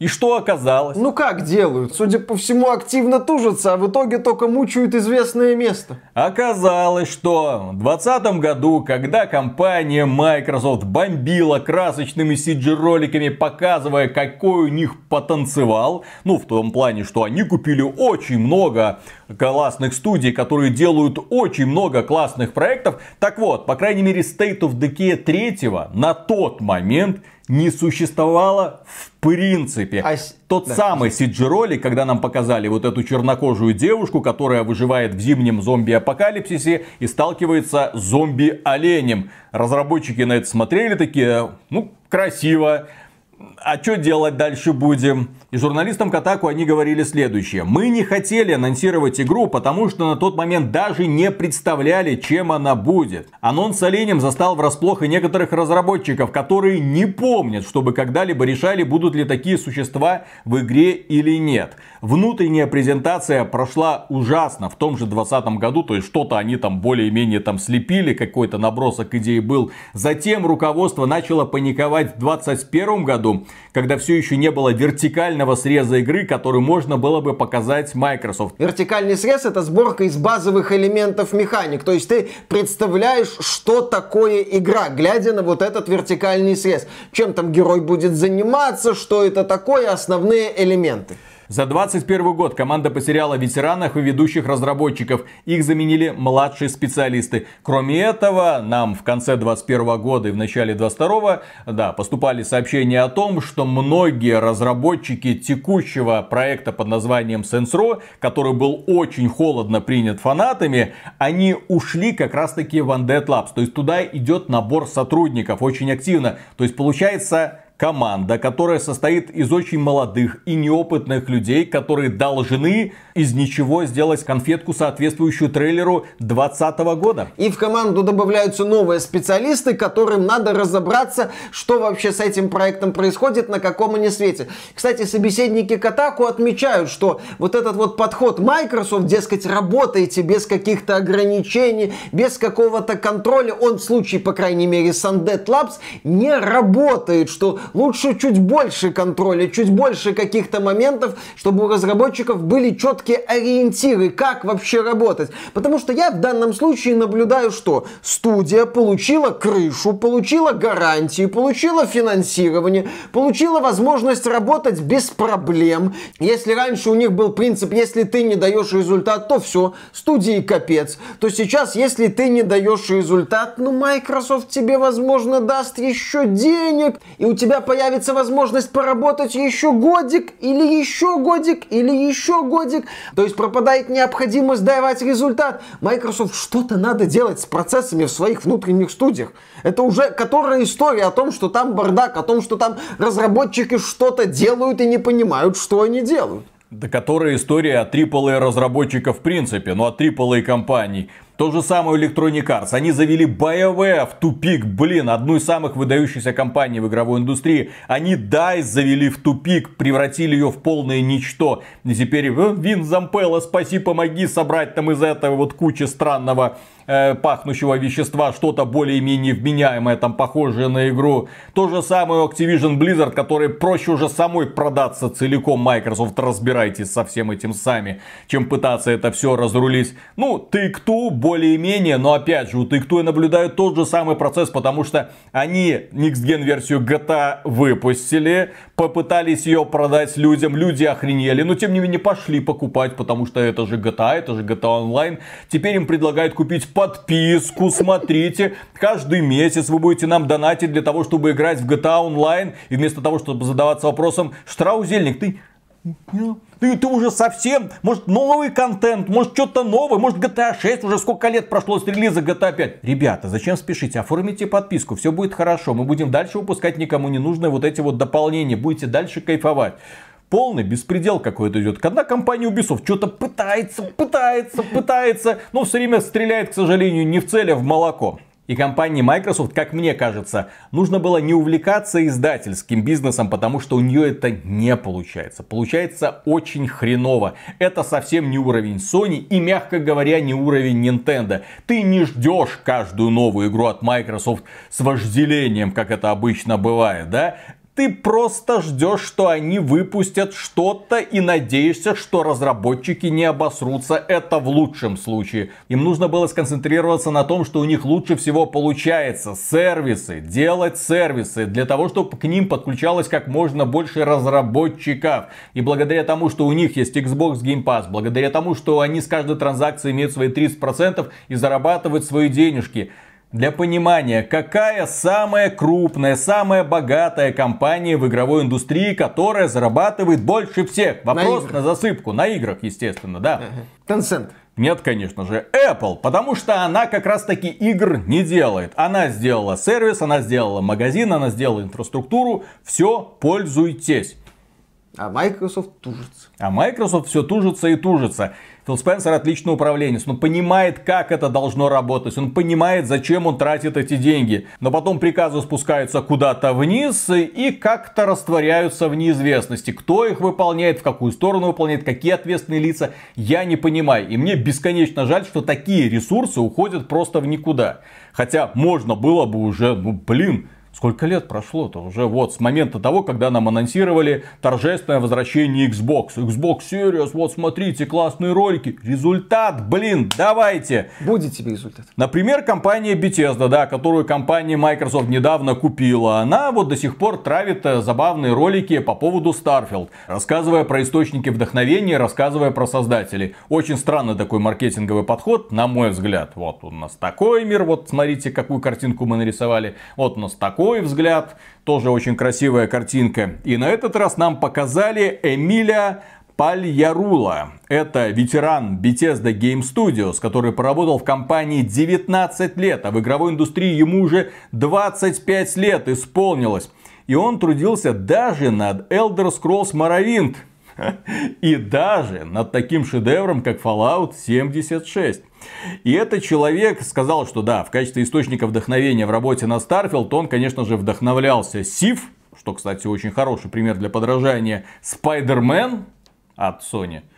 И 0.00 0.06
что 0.06 0.38
оказалось? 0.38 0.96
Ну 0.96 1.12
как 1.12 1.44
делают? 1.44 1.94
Судя 1.94 2.20
по 2.20 2.34
всему, 2.34 2.70
активно 2.70 3.20
тужатся, 3.20 3.74
а 3.74 3.76
в 3.76 3.90
итоге 3.90 4.16
только 4.16 4.48
мучают 4.48 4.94
известное 4.94 5.54
место. 5.54 5.98
Оказалось, 6.14 7.12
что 7.12 7.68
в 7.72 7.82
2020 7.82 8.40
году, 8.40 8.82
когда 8.82 9.26
компания 9.26 10.06
Microsoft 10.06 10.84
бомбила 10.84 11.58
красочными 11.58 12.34
CG-роликами, 12.34 13.28
показывая, 13.28 14.08
какой 14.08 14.64
у 14.64 14.68
них 14.68 14.94
потенциал, 15.10 16.06
ну 16.24 16.38
в 16.38 16.46
том 16.46 16.72
плане, 16.72 17.04
что 17.04 17.24
они 17.24 17.42
купили 17.42 17.82
очень 17.82 18.38
много 18.38 19.00
классных 19.38 19.92
студий, 19.92 20.32
которые 20.32 20.70
делают 20.70 21.18
очень 21.28 21.66
много 21.66 22.02
классных 22.02 22.54
проектов. 22.54 23.02
Так 23.18 23.38
вот, 23.38 23.66
по 23.66 23.76
крайней 23.76 24.00
мере, 24.00 24.22
State 24.22 24.60
of 24.60 24.78
Decay 24.78 25.16
3 25.16 25.58
на 25.92 26.14
тот 26.14 26.62
момент 26.62 27.20
не 27.50 27.70
существовало 27.70 28.80
в 28.86 29.10
принципе. 29.20 30.00
А... 30.00 30.16
Тот 30.46 30.68
да. 30.68 30.74
самый 30.74 31.10
CG-ролик, 31.10 31.82
когда 31.82 32.04
нам 32.04 32.20
показали 32.20 32.68
вот 32.68 32.84
эту 32.84 33.02
чернокожую 33.02 33.74
девушку, 33.74 34.20
которая 34.20 34.62
выживает 34.62 35.14
в 35.14 35.20
зимнем 35.20 35.60
зомби-апокалипсисе 35.60 36.86
и 37.00 37.06
сталкивается 37.06 37.90
с 37.94 38.00
зомби-оленем. 38.00 39.30
Разработчики 39.52 40.22
на 40.22 40.34
это 40.34 40.46
смотрели 40.46 40.94
такие, 40.94 41.50
ну, 41.70 41.92
красиво, 42.08 42.88
а 43.62 43.76
что 43.82 43.96
делать 43.96 44.36
дальше 44.36 44.72
будем? 44.72 45.30
И 45.50 45.58
журналистам 45.58 46.10
Катаку 46.10 46.46
они 46.46 46.64
говорили 46.64 47.02
следующее. 47.02 47.64
Мы 47.64 47.88
не 47.88 48.04
хотели 48.04 48.52
анонсировать 48.52 49.20
игру, 49.20 49.48
потому 49.48 49.88
что 49.90 50.08
на 50.08 50.16
тот 50.16 50.36
момент 50.36 50.70
даже 50.70 51.06
не 51.06 51.30
представляли, 51.30 52.16
чем 52.16 52.52
она 52.52 52.74
будет. 52.74 53.28
Анонс 53.40 53.78
с 53.78 53.82
оленем 53.82 54.20
застал 54.20 54.54
врасплох 54.54 55.02
и 55.02 55.08
некоторых 55.08 55.52
разработчиков, 55.52 56.30
которые 56.30 56.80
не 56.80 57.06
помнят, 57.06 57.66
чтобы 57.66 57.92
когда-либо 57.92 58.44
решали, 58.44 58.82
будут 58.82 59.14
ли 59.14 59.24
такие 59.24 59.58
существа 59.58 60.24
в 60.44 60.58
игре 60.60 60.92
или 60.92 61.36
нет. 61.36 61.76
Внутренняя 62.00 62.66
презентация 62.66 63.44
прошла 63.44 64.06
ужасно 64.08 64.70
в 64.70 64.76
том 64.76 64.96
же 64.96 65.04
2020 65.04 65.58
году, 65.58 65.82
то 65.82 65.96
есть 65.96 66.06
что-то 66.06 66.38
они 66.38 66.56
там 66.56 66.80
более-менее 66.80 67.40
там 67.40 67.58
слепили, 67.58 68.14
какой-то 68.14 68.56
набросок 68.56 69.14
идеи 69.16 69.40
был. 69.40 69.70
Затем 69.92 70.46
руководство 70.46 71.04
начало 71.04 71.44
паниковать 71.44 72.16
в 72.16 72.18
2021 72.18 73.04
году, 73.04 73.46
когда 73.72 73.98
все 73.98 74.16
еще 74.16 74.36
не 74.36 74.50
было 74.50 74.70
вертикального 74.70 75.54
среза 75.54 75.96
игры, 75.96 76.26
который 76.26 76.60
можно 76.60 76.96
было 76.96 77.20
бы 77.20 77.34
показать 77.34 77.94
Microsoft. 77.94 78.54
Вертикальный 78.58 79.16
срез 79.16 79.44
это 79.44 79.62
сборка 79.62 80.04
из 80.04 80.16
базовых 80.16 80.72
элементов 80.72 81.32
механик. 81.32 81.84
То 81.84 81.92
есть 81.92 82.08
ты 82.08 82.28
представляешь, 82.48 83.36
что 83.40 83.80
такое 83.80 84.42
игра, 84.42 84.88
глядя 84.88 85.32
на 85.32 85.42
вот 85.42 85.62
этот 85.62 85.88
вертикальный 85.88 86.56
срез. 86.56 86.86
Чем 87.12 87.32
там 87.32 87.52
герой 87.52 87.80
будет 87.80 88.14
заниматься, 88.14 88.94
что 88.94 89.24
это 89.24 89.44
такое, 89.44 89.90
основные 89.90 90.52
элементы. 90.62 91.16
За 91.50 91.66
2021 91.66 92.36
год 92.36 92.54
команда 92.54 92.90
потеряла 92.90 93.34
ветеранов 93.34 93.96
и 93.96 94.00
ведущих 94.00 94.46
разработчиков. 94.46 95.24
Их 95.46 95.64
заменили 95.64 96.14
младшие 96.16 96.68
специалисты. 96.68 97.48
Кроме 97.64 98.00
этого, 98.02 98.62
нам 98.64 98.94
в 98.94 99.02
конце 99.02 99.36
2021 99.36 100.00
года 100.00 100.28
и 100.28 100.30
в 100.30 100.36
начале 100.36 100.74
2022 100.74 101.42
да, 101.66 101.92
поступали 101.92 102.44
сообщения 102.44 103.02
о 103.02 103.08
том, 103.08 103.40
что 103.40 103.64
многие 103.64 104.38
разработчики 104.38 105.34
текущего 105.34 106.22
проекта 106.22 106.70
под 106.70 106.86
названием 106.86 107.40
Sensro, 107.40 108.00
который 108.20 108.52
был 108.52 108.84
очень 108.86 109.28
холодно 109.28 109.80
принят 109.80 110.20
фанатами, 110.20 110.94
они 111.18 111.56
ушли 111.66 112.12
как 112.12 112.32
раз 112.32 112.52
таки 112.52 112.80
в 112.80 112.92
Undead 112.92 113.26
Labs. 113.26 113.48
То 113.56 113.60
есть 113.60 113.74
туда 113.74 114.04
идет 114.04 114.48
набор 114.48 114.86
сотрудников 114.86 115.62
очень 115.62 115.90
активно. 115.90 116.38
То 116.56 116.62
есть 116.62 116.76
получается 116.76 117.58
команда, 117.80 118.36
которая 118.36 118.78
состоит 118.78 119.30
из 119.30 119.50
очень 119.50 119.78
молодых 119.78 120.42
и 120.44 120.54
неопытных 120.54 121.30
людей, 121.30 121.64
которые 121.64 122.10
должны 122.10 122.92
из 123.14 123.32
ничего 123.32 123.86
сделать 123.86 124.22
конфетку, 124.22 124.74
соответствующую 124.74 125.50
трейлеру 125.50 126.04
2020 126.18 126.78
года. 127.00 127.28
И 127.38 127.50
в 127.50 127.56
команду 127.56 128.02
добавляются 128.02 128.66
новые 128.66 129.00
специалисты, 129.00 129.72
которым 129.72 130.26
надо 130.26 130.52
разобраться, 130.52 131.32
что 131.50 131.80
вообще 131.80 132.12
с 132.12 132.20
этим 132.20 132.50
проектом 132.50 132.92
происходит, 132.92 133.48
на 133.48 133.60
каком 133.60 133.94
они 133.94 134.10
свете. 134.10 134.48
Кстати, 134.74 135.04
собеседники 135.04 135.78
Катаку 135.78 136.26
отмечают, 136.26 136.90
что 136.90 137.22
вот 137.38 137.54
этот 137.54 137.76
вот 137.76 137.96
подход 137.96 138.40
Microsoft, 138.40 139.06
дескать, 139.06 139.46
работаете 139.46 140.20
без 140.20 140.44
каких-то 140.44 140.96
ограничений, 140.96 141.94
без 142.12 142.36
какого-то 142.36 142.98
контроля, 142.98 143.54
он 143.54 143.78
в 143.78 143.82
случае, 143.82 144.20
по 144.20 144.34
крайней 144.34 144.66
мере, 144.66 144.92
с 144.92 145.02
Labs 145.02 145.78
не 146.04 146.36
работает, 146.36 147.30
что 147.30 147.58
лучше 147.74 148.18
чуть 148.18 148.38
больше 148.38 148.90
контроля, 148.92 149.48
чуть 149.48 149.70
больше 149.70 150.12
каких-то 150.12 150.60
моментов, 150.60 151.16
чтобы 151.36 151.64
у 151.64 151.68
разработчиков 151.68 152.42
были 152.42 152.74
четкие 152.74 153.18
ориентиры, 153.18 154.10
как 154.10 154.44
вообще 154.44 154.82
работать. 154.82 155.30
Потому 155.54 155.78
что 155.78 155.92
я 155.92 156.10
в 156.10 156.20
данном 156.20 156.52
случае 156.54 156.96
наблюдаю, 156.96 157.50
что 157.50 157.86
студия 158.02 158.66
получила 158.66 159.30
крышу, 159.30 159.92
получила 159.92 160.52
гарантии, 160.52 161.26
получила 161.26 161.86
финансирование, 161.86 162.88
получила 163.12 163.60
возможность 163.60 164.26
работать 164.26 164.80
без 164.80 165.10
проблем. 165.10 165.94
Если 166.18 166.52
раньше 166.52 166.90
у 166.90 166.94
них 166.94 167.12
был 167.12 167.32
принцип, 167.32 167.72
если 167.72 168.04
ты 168.04 168.22
не 168.22 168.36
даешь 168.36 168.72
результат, 168.72 169.28
то 169.28 169.40
все, 169.40 169.74
студии 169.92 170.40
капец. 170.40 170.98
То 171.18 171.28
сейчас, 171.28 171.76
если 171.76 172.08
ты 172.08 172.28
не 172.28 172.42
даешь 172.42 172.88
результат, 172.90 173.58
ну 173.58 173.72
Microsoft 173.72 174.48
тебе, 174.48 174.78
возможно, 174.78 175.40
даст 175.40 175.78
еще 175.78 176.26
денег, 176.26 177.00
и 177.18 177.24
у 177.24 177.34
тебя 177.34 177.59
появится 177.60 178.14
возможность 178.14 178.70
поработать 178.70 179.34
еще 179.34 179.72
годик, 179.72 180.32
или 180.40 180.78
еще 180.78 181.18
годик, 181.18 181.64
или 181.70 181.90
еще 181.90 182.42
годик. 182.42 182.86
То 183.14 183.22
есть 183.22 183.36
пропадает 183.36 183.88
необходимость 183.88 184.64
давать 184.64 185.02
результат. 185.02 185.62
Microsoft 185.80 186.34
что-то 186.34 186.76
надо 186.76 187.06
делать 187.06 187.40
с 187.40 187.46
процессами 187.46 188.04
в 188.04 188.10
своих 188.10 188.44
внутренних 188.44 188.90
студиях. 188.90 189.32
Это 189.62 189.82
уже 189.82 190.10
которая 190.10 190.62
история 190.62 191.04
о 191.04 191.10
том, 191.10 191.32
что 191.32 191.48
там 191.48 191.74
бардак, 191.74 192.16
о 192.16 192.22
том, 192.22 192.42
что 192.42 192.56
там 192.56 192.76
разработчики 192.98 193.78
что-то 193.78 194.26
делают 194.26 194.80
и 194.80 194.86
не 194.86 194.98
понимают, 194.98 195.56
что 195.56 195.82
они 195.82 196.02
делают. 196.02 196.44
Да 196.70 196.88
которая 196.88 197.34
история 197.34 197.80
о 197.80 197.84
AAA 197.84 198.38
разработчиков 198.38 199.18
в 199.18 199.20
принципе, 199.20 199.74
ну 199.74 199.86
от 199.86 200.00
AAA 200.00 200.42
компаний. 200.42 201.10
То 201.40 201.50
же 201.50 201.62
самое 201.62 201.98
Electronic 201.98 202.44
Arts. 202.44 202.68
Они 202.72 202.92
завели 202.92 203.24
BioWare 203.24 204.06
в 204.06 204.12
тупик. 204.20 204.66
Блин, 204.66 205.08
одну 205.08 205.36
из 205.36 205.44
самых 205.46 205.74
выдающихся 205.74 206.34
компаний 206.34 206.80
в 206.80 206.88
игровой 206.88 207.20
индустрии. 207.20 207.70
Они 207.88 208.14
DICE 208.14 208.60
завели 208.60 209.08
в 209.08 209.16
тупик, 209.22 209.78
превратили 209.78 210.34
ее 210.34 210.50
в 210.50 210.58
полное 210.58 211.00
ничто. 211.00 211.62
И 211.82 211.94
теперь 211.94 212.26
э, 212.26 212.54
Вин 212.58 212.84
Зампелла, 212.84 213.40
спаси, 213.40 213.78
помоги 213.78 214.26
собрать 214.26 214.74
там 214.74 214.90
из 214.90 215.02
этого 215.02 215.36
вот 215.36 215.54
кучи 215.54 215.84
странного 215.84 216.58
э, 216.90 217.14
пахнущего 217.14 217.78
вещества 217.78 218.32
что-то 218.32 218.64
более-менее 218.64 219.34
вменяемое, 219.34 219.96
там 219.96 220.14
похожее 220.14 220.68
на 220.68 220.88
игру. 220.88 221.28
То 221.54 221.68
же 221.68 221.82
самое 221.82 222.26
Activision 222.26 222.78
Blizzard, 222.78 223.12
который 223.12 223.48
проще 223.48 223.92
уже 223.92 224.08
самой 224.08 224.46
продаться 224.46 225.08
целиком 225.08 225.60
Microsoft, 225.60 226.18
разбирайтесь 226.18 226.92
со 226.92 227.04
всем 227.04 227.30
этим 227.30 227.52
сами, 227.52 228.00
чем 228.26 228.46
пытаться 228.46 228.90
это 228.90 229.12
все 229.12 229.36
разрулить. 229.36 229.94
Ну, 230.16 230.38
ты 230.38 230.70
кто, 230.70 231.10
более-менее, 231.10 231.96
но 231.96 232.14
опять 232.14 232.50
же, 232.50 232.58
у 232.58 232.64
ты 232.64 232.80
кто 232.80 233.00
и 233.00 233.02
наблюдают 233.02 233.56
тот 233.56 233.76
же 233.76 233.86
самый 233.86 234.16
процесс, 234.16 234.50
потому 234.50 234.84
что 234.84 235.12
они 235.32 235.72
Next 235.92 236.24
Gen 236.26 236.42
версию 236.42 236.80
GTA 236.80 237.38
выпустили, 237.44 238.52
попытались 238.74 239.46
ее 239.46 239.64
продать 239.64 240.16
людям, 240.16 240.56
люди 240.56 240.84
охренели, 240.84 241.42
но 241.42 241.54
тем 241.54 241.72
не 241.72 241.80
менее 241.80 242.00
пошли 242.00 242.40
покупать, 242.40 242.96
потому 242.96 243.26
что 243.26 243.38
это 243.38 243.66
же 243.66 243.76
GTA, 243.76 244.14
это 244.14 244.34
же 244.34 244.42
GTA 244.42 244.82
Online. 244.82 245.18
Теперь 245.48 245.76
им 245.76 245.86
предлагают 245.86 246.34
купить 246.34 246.72
подписку, 246.80 247.70
смотрите, 247.70 248.54
каждый 248.72 249.20
месяц 249.20 249.68
вы 249.68 249.78
будете 249.78 250.06
нам 250.06 250.26
донатить 250.26 250.72
для 250.72 250.80
того, 250.80 251.04
чтобы 251.04 251.32
играть 251.32 251.60
в 251.60 251.70
GTA 251.70 252.08
Online, 252.08 252.54
и 252.70 252.76
вместо 252.76 253.02
того, 253.02 253.18
чтобы 253.18 253.44
задаваться 253.44 253.86
вопросом, 253.86 254.32
Штраузельник, 254.46 255.20
ты 255.20 255.40
ты, 256.58 256.76
ты 256.76 256.86
уже 256.86 257.10
совсем, 257.10 257.70
может 257.82 258.06
новый 258.06 258.50
контент, 258.50 259.08
может 259.08 259.32
что-то 259.32 259.62
новое, 259.62 259.98
может 259.98 260.18
GTA 260.18 260.54
6, 260.58 260.84
уже 260.84 260.98
сколько 260.98 261.28
лет 261.28 261.50
прошло 261.50 261.78
с 261.78 261.86
релиза 261.86 262.20
GTA 262.20 262.54
5. 262.54 262.82
Ребята, 262.82 263.28
зачем 263.28 263.56
спешите, 263.58 264.00
оформите 264.00 264.46
подписку, 264.46 264.94
все 264.94 265.12
будет 265.12 265.34
хорошо, 265.34 265.74
мы 265.74 265.84
будем 265.84 266.10
дальше 266.10 266.38
выпускать 266.38 266.78
никому 266.78 267.08
не 267.08 267.18
нужные 267.18 267.50
вот 267.50 267.64
эти 267.64 267.82
вот 267.82 267.98
дополнения, 267.98 268.56
будете 268.56 268.86
дальше 268.86 269.20
кайфовать 269.20 269.74
полный 270.30 270.62
беспредел 270.62 271.20
какой-то 271.20 271.60
идет. 271.60 271.78
Когда 271.78 272.04
компания 272.04 272.48
Ubisoft 272.48 272.84
что-то 272.84 273.08
пытается, 273.08 273.82
пытается, 273.82 274.62
пытается, 274.62 275.38
но 275.52 275.64
все 275.64 275.78
время 275.78 276.00
стреляет, 276.00 276.50
к 276.50 276.54
сожалению, 276.54 277.06
не 277.06 277.20
в 277.20 277.26
цель, 277.26 277.52
а 277.52 277.56
в 277.56 277.62
молоко. 277.62 278.20
И 278.50 278.56
компании 278.56 279.00
Microsoft, 279.00 279.54
как 279.54 279.72
мне 279.72 279.94
кажется, 279.94 280.48
нужно 280.72 280.98
было 280.98 281.18
не 281.18 281.32
увлекаться 281.34 282.04
издательским 282.04 282.84
бизнесом, 282.84 283.30
потому 283.30 283.60
что 283.60 283.76
у 283.76 283.80
нее 283.80 284.10
это 284.10 284.32
не 284.32 284.74
получается. 284.74 285.44
Получается 285.44 286.22
очень 286.24 286.66
хреново. 286.66 287.34
Это 287.60 287.84
совсем 287.84 288.28
не 288.28 288.38
уровень 288.38 288.78
Sony 288.78 289.18
и, 289.18 289.38
мягко 289.38 289.78
говоря, 289.78 290.20
не 290.20 290.34
уровень 290.34 290.84
Nintendo. 290.84 291.42
Ты 291.66 291.82
не 291.82 292.02
ждешь 292.04 292.58
каждую 292.64 293.10
новую 293.10 293.50
игру 293.50 293.66
от 293.66 293.82
Microsoft 293.82 294.42
с 294.68 294.80
вожделением, 294.80 295.70
как 295.70 295.92
это 295.92 296.10
обычно 296.10 296.58
бывает, 296.58 297.08
да? 297.08 297.36
Ты 297.80 297.88
просто 297.88 298.60
ждешь, 298.60 299.00
что 299.00 299.28
они 299.28 299.58
выпустят 299.58 300.34
что-то 300.34 300.98
и 300.98 301.20
надеешься, 301.20 301.96
что 301.96 302.22
разработчики 302.22 303.06
не 303.06 303.24
обосрутся. 303.24 303.94
Это 303.94 304.38
в 304.38 304.48
лучшем 304.48 304.98
случае. 304.98 305.52
Им 305.68 305.84
нужно 305.84 306.06
было 306.06 306.26
сконцентрироваться 306.26 307.10
на 307.10 307.24
том, 307.24 307.46
что 307.46 307.60
у 307.60 307.64
них 307.64 307.86
лучше 307.86 308.16
всего 308.16 308.44
получается. 308.44 309.34
Сервисы, 309.34 310.20
делать 310.20 310.76
сервисы, 310.76 311.46
для 311.46 311.64
того, 311.64 311.88
чтобы 311.88 312.18
к 312.18 312.24
ним 312.24 312.50
подключалось 312.50 313.08
как 313.08 313.28
можно 313.28 313.64
больше 313.64 314.04
разработчиков. 314.04 315.28
И 315.54 315.62
благодаря 315.62 316.04
тому, 316.04 316.28
что 316.28 316.46
у 316.46 316.52
них 316.52 316.76
есть 316.76 316.94
Xbox 316.94 317.42
Game 317.42 317.64
Pass, 317.64 317.90
благодаря 317.90 318.28
тому, 318.28 318.54
что 318.54 318.80
они 318.80 319.00
с 319.00 319.06
каждой 319.06 319.36
транзакции 319.36 319.90
имеют 319.90 320.12
свои 320.12 320.28
30% 320.28 321.10
и 321.28 321.34
зарабатывают 321.34 322.04
свои 322.04 322.28
денежки, 322.28 322.90
для 323.32 323.52
понимания, 323.52 324.22
какая 324.22 324.86
самая 324.86 325.50
крупная, 325.50 326.16
самая 326.16 326.64
богатая 326.64 327.32
компания 327.32 327.96
в 327.96 328.06
игровой 328.08 328.42
индустрии, 328.42 328.94
которая 328.94 329.46
зарабатывает 329.46 330.20
больше 330.20 330.66
всех? 330.66 331.04
Вопрос 331.04 331.44
на, 331.44 331.60
на 331.60 331.62
засыпку, 331.62 332.12
на 332.12 332.26
играх, 332.26 332.58
естественно, 332.62 333.20
да. 333.20 333.42
Tencent. 333.86 334.30
Нет, 334.56 334.80
конечно 334.82 335.24
же, 335.24 335.46
Apple, 335.52 335.96
потому 335.96 336.34
что 336.34 336.64
она 336.64 336.86
как 336.86 337.06
раз 337.06 337.24
таки 337.24 337.48
игр 337.48 337.98
не 338.06 338.24
делает. 338.24 338.72
Она 338.74 339.08
сделала 339.08 339.56
сервис, 339.56 340.02
она 340.02 340.20
сделала 340.20 340.60
магазин, 340.60 341.12
она 341.12 341.30
сделала 341.30 341.62
инфраструктуру, 341.62 342.44
все, 342.64 343.00
пользуйтесь. 343.20 344.16
А 344.96 345.08
Microsoft 345.08 345.80
тужится. 345.80 346.28
А 346.38 346.50
Microsoft 346.50 347.08
все 347.08 347.22
тужится 347.22 347.68
и 347.68 347.76
тужится. 347.76 348.34
Фил 348.66 348.76
Спенсер 348.76 349.12
отличный 349.12 349.54
управленец, 349.54 350.04
он 350.06 350.18
понимает, 350.18 350.80
как 350.80 351.12
это 351.12 351.28
должно 351.28 351.68
работать, 351.68 352.16
он 352.18 352.32
понимает, 352.32 352.86
зачем 352.86 353.26
он 353.26 353.38
тратит 353.38 353.76
эти 353.76 353.96
деньги. 353.96 354.46
Но 354.60 354.70
потом 354.70 354.98
приказы 354.98 355.40
спускаются 355.40 356.02
куда-то 356.02 356.52
вниз 356.52 357.08
и 357.08 357.52
как-то 357.52 358.06
растворяются 358.06 358.88
в 358.88 358.94
неизвестности. 358.94 359.70
Кто 359.70 360.04
их 360.04 360.20
выполняет, 360.20 360.80
в 360.80 360.82
какую 360.82 361.12
сторону 361.12 361.48
выполняет, 361.48 361.84
какие 361.84 362.12
ответственные 362.12 362.60
лица, 362.60 362.90
я 363.16 363.44
не 363.44 363.56
понимаю. 363.56 364.08
И 364.08 364.16
мне 364.16 364.34
бесконечно 364.34 365.06
жаль, 365.06 365.24
что 365.24 365.40
такие 365.40 365.88
ресурсы 365.88 366.40
уходят 366.40 366.88
просто 366.88 367.20
в 367.20 367.26
никуда. 367.26 367.80
Хотя 368.12 368.50
можно 368.54 368.94
было 368.94 369.24
бы 369.24 369.38
уже, 369.38 369.74
ну 369.74 369.92
блин, 369.92 370.48
Сколько 370.72 371.06
лет 371.06 371.26
прошло-то 371.26 371.82
уже 371.82 372.06
вот 372.06 372.32
с 372.32 372.40
момента 372.40 372.78
того, 372.78 373.02
когда 373.02 373.30
нам 373.30 373.48
анонсировали 373.48 374.24
торжественное 374.40 375.00
возвращение 375.00 375.68
Xbox. 375.68 376.14
Xbox 376.16 376.60
Series, 376.70 377.10
вот 377.12 377.32
смотрите, 377.32 377.86
классные 377.86 378.32
ролики. 378.32 378.78
Результат, 378.84 379.68
блин, 379.68 380.10
давайте. 380.16 380.90
Будет 381.00 381.32
тебе 381.32 381.52
результат. 381.52 381.86
Например, 381.96 382.42
компания 382.42 382.94
Bethesda, 382.94 383.48
да, 383.48 383.66
которую 383.66 384.04
компания 384.04 384.56
Microsoft 384.56 385.08
недавно 385.08 385.56
купила. 385.56 386.20
Она 386.20 386.52
вот 386.52 386.68
до 386.68 386.76
сих 386.76 386.96
пор 386.96 387.18
травит 387.18 387.66
э, 387.66 387.82
забавные 387.82 388.32
ролики 388.32 388.78
по 388.78 388.94
поводу 388.94 389.30
Starfield. 389.30 389.88
Рассказывая 390.06 390.62
про 390.62 390.82
источники 390.82 391.30
вдохновения, 391.30 391.98
рассказывая 391.98 392.52
про 392.52 392.66
создателей. 392.66 393.34
Очень 393.48 393.76
странный 393.76 394.14
такой 394.14 394.38
маркетинговый 394.38 395.02
подход, 395.02 395.50
на 395.50 395.66
мой 395.66 395.90
взгляд. 395.90 396.32
Вот 396.36 396.62
у 396.62 396.70
нас 396.70 396.92
такой 396.92 397.44
мир, 397.44 397.64
вот 397.64 397.88
смотрите, 397.88 398.30
какую 398.30 398.60
картинку 398.60 399.04
мы 399.04 399.16
нарисовали. 399.16 399.74
Вот 399.96 400.16
у 400.16 400.20
нас 400.20 400.34
такой 400.34 400.59
такой 400.60 400.82
взгляд. 400.82 401.36
Тоже 401.64 401.90
очень 401.90 402.16
красивая 402.16 402.66
картинка. 402.66 403.36
И 403.44 403.56
на 403.56 403.70
этот 403.70 403.96
раз 403.96 404.18
нам 404.18 404.40
показали 404.40 405.18
Эмиля 405.22 406.02
Пальярула. 406.36 407.52
Это 407.68 408.08
ветеран 408.08 408.78
Bethesda 408.78 409.32
Game 409.32 409.62
Studios, 409.62 410.20
который 410.20 410.52
поработал 410.52 410.98
в 410.98 411.04
компании 411.04 411.62
19 411.62 412.58
лет, 412.58 412.84
а 412.84 412.90
в 412.90 413.00
игровой 413.00 413.32
индустрии 413.32 413.74
ему 413.74 414.02
уже 414.02 414.32
25 414.52 415.56
лет 415.56 415.88
исполнилось. 415.88 416.70
И 417.06 417.14
он 417.14 417.38
трудился 417.38 417.94
даже 417.94 418.50
над 418.50 418.92
Elder 418.92 419.30
Scrolls 419.30 419.72
Morrowind. 419.72 420.36
И 421.40 421.56
даже 421.56 422.26
над 422.26 422.52
таким 422.52 422.84
шедевром, 422.84 423.40
как 423.42 423.62
Fallout 423.62 424.12
76. 424.14 425.22
И 425.84 425.92
этот 425.92 426.22
человек 426.22 426.82
сказал, 426.82 427.26
что 427.26 427.42
да, 427.42 427.64
в 427.64 427.70
качестве 427.70 428.02
источника 428.02 428.46
вдохновения 428.46 429.06
в 429.06 429.10
работе 429.10 429.46
на 429.46 429.58
Starfield 429.58 430.08
он, 430.12 430.28
конечно 430.28 430.64
же, 430.64 430.76
вдохновлялся 430.76 431.64
Сив, 431.64 432.10
что, 432.36 432.54
кстати, 432.54 432.86
очень 432.86 433.10
хороший 433.10 433.50
пример 433.50 433.76
для 433.76 433.90
подражания, 433.90 434.64
Spider-Man 434.82 435.84
от 436.36 436.62
Sony– 436.62 437.02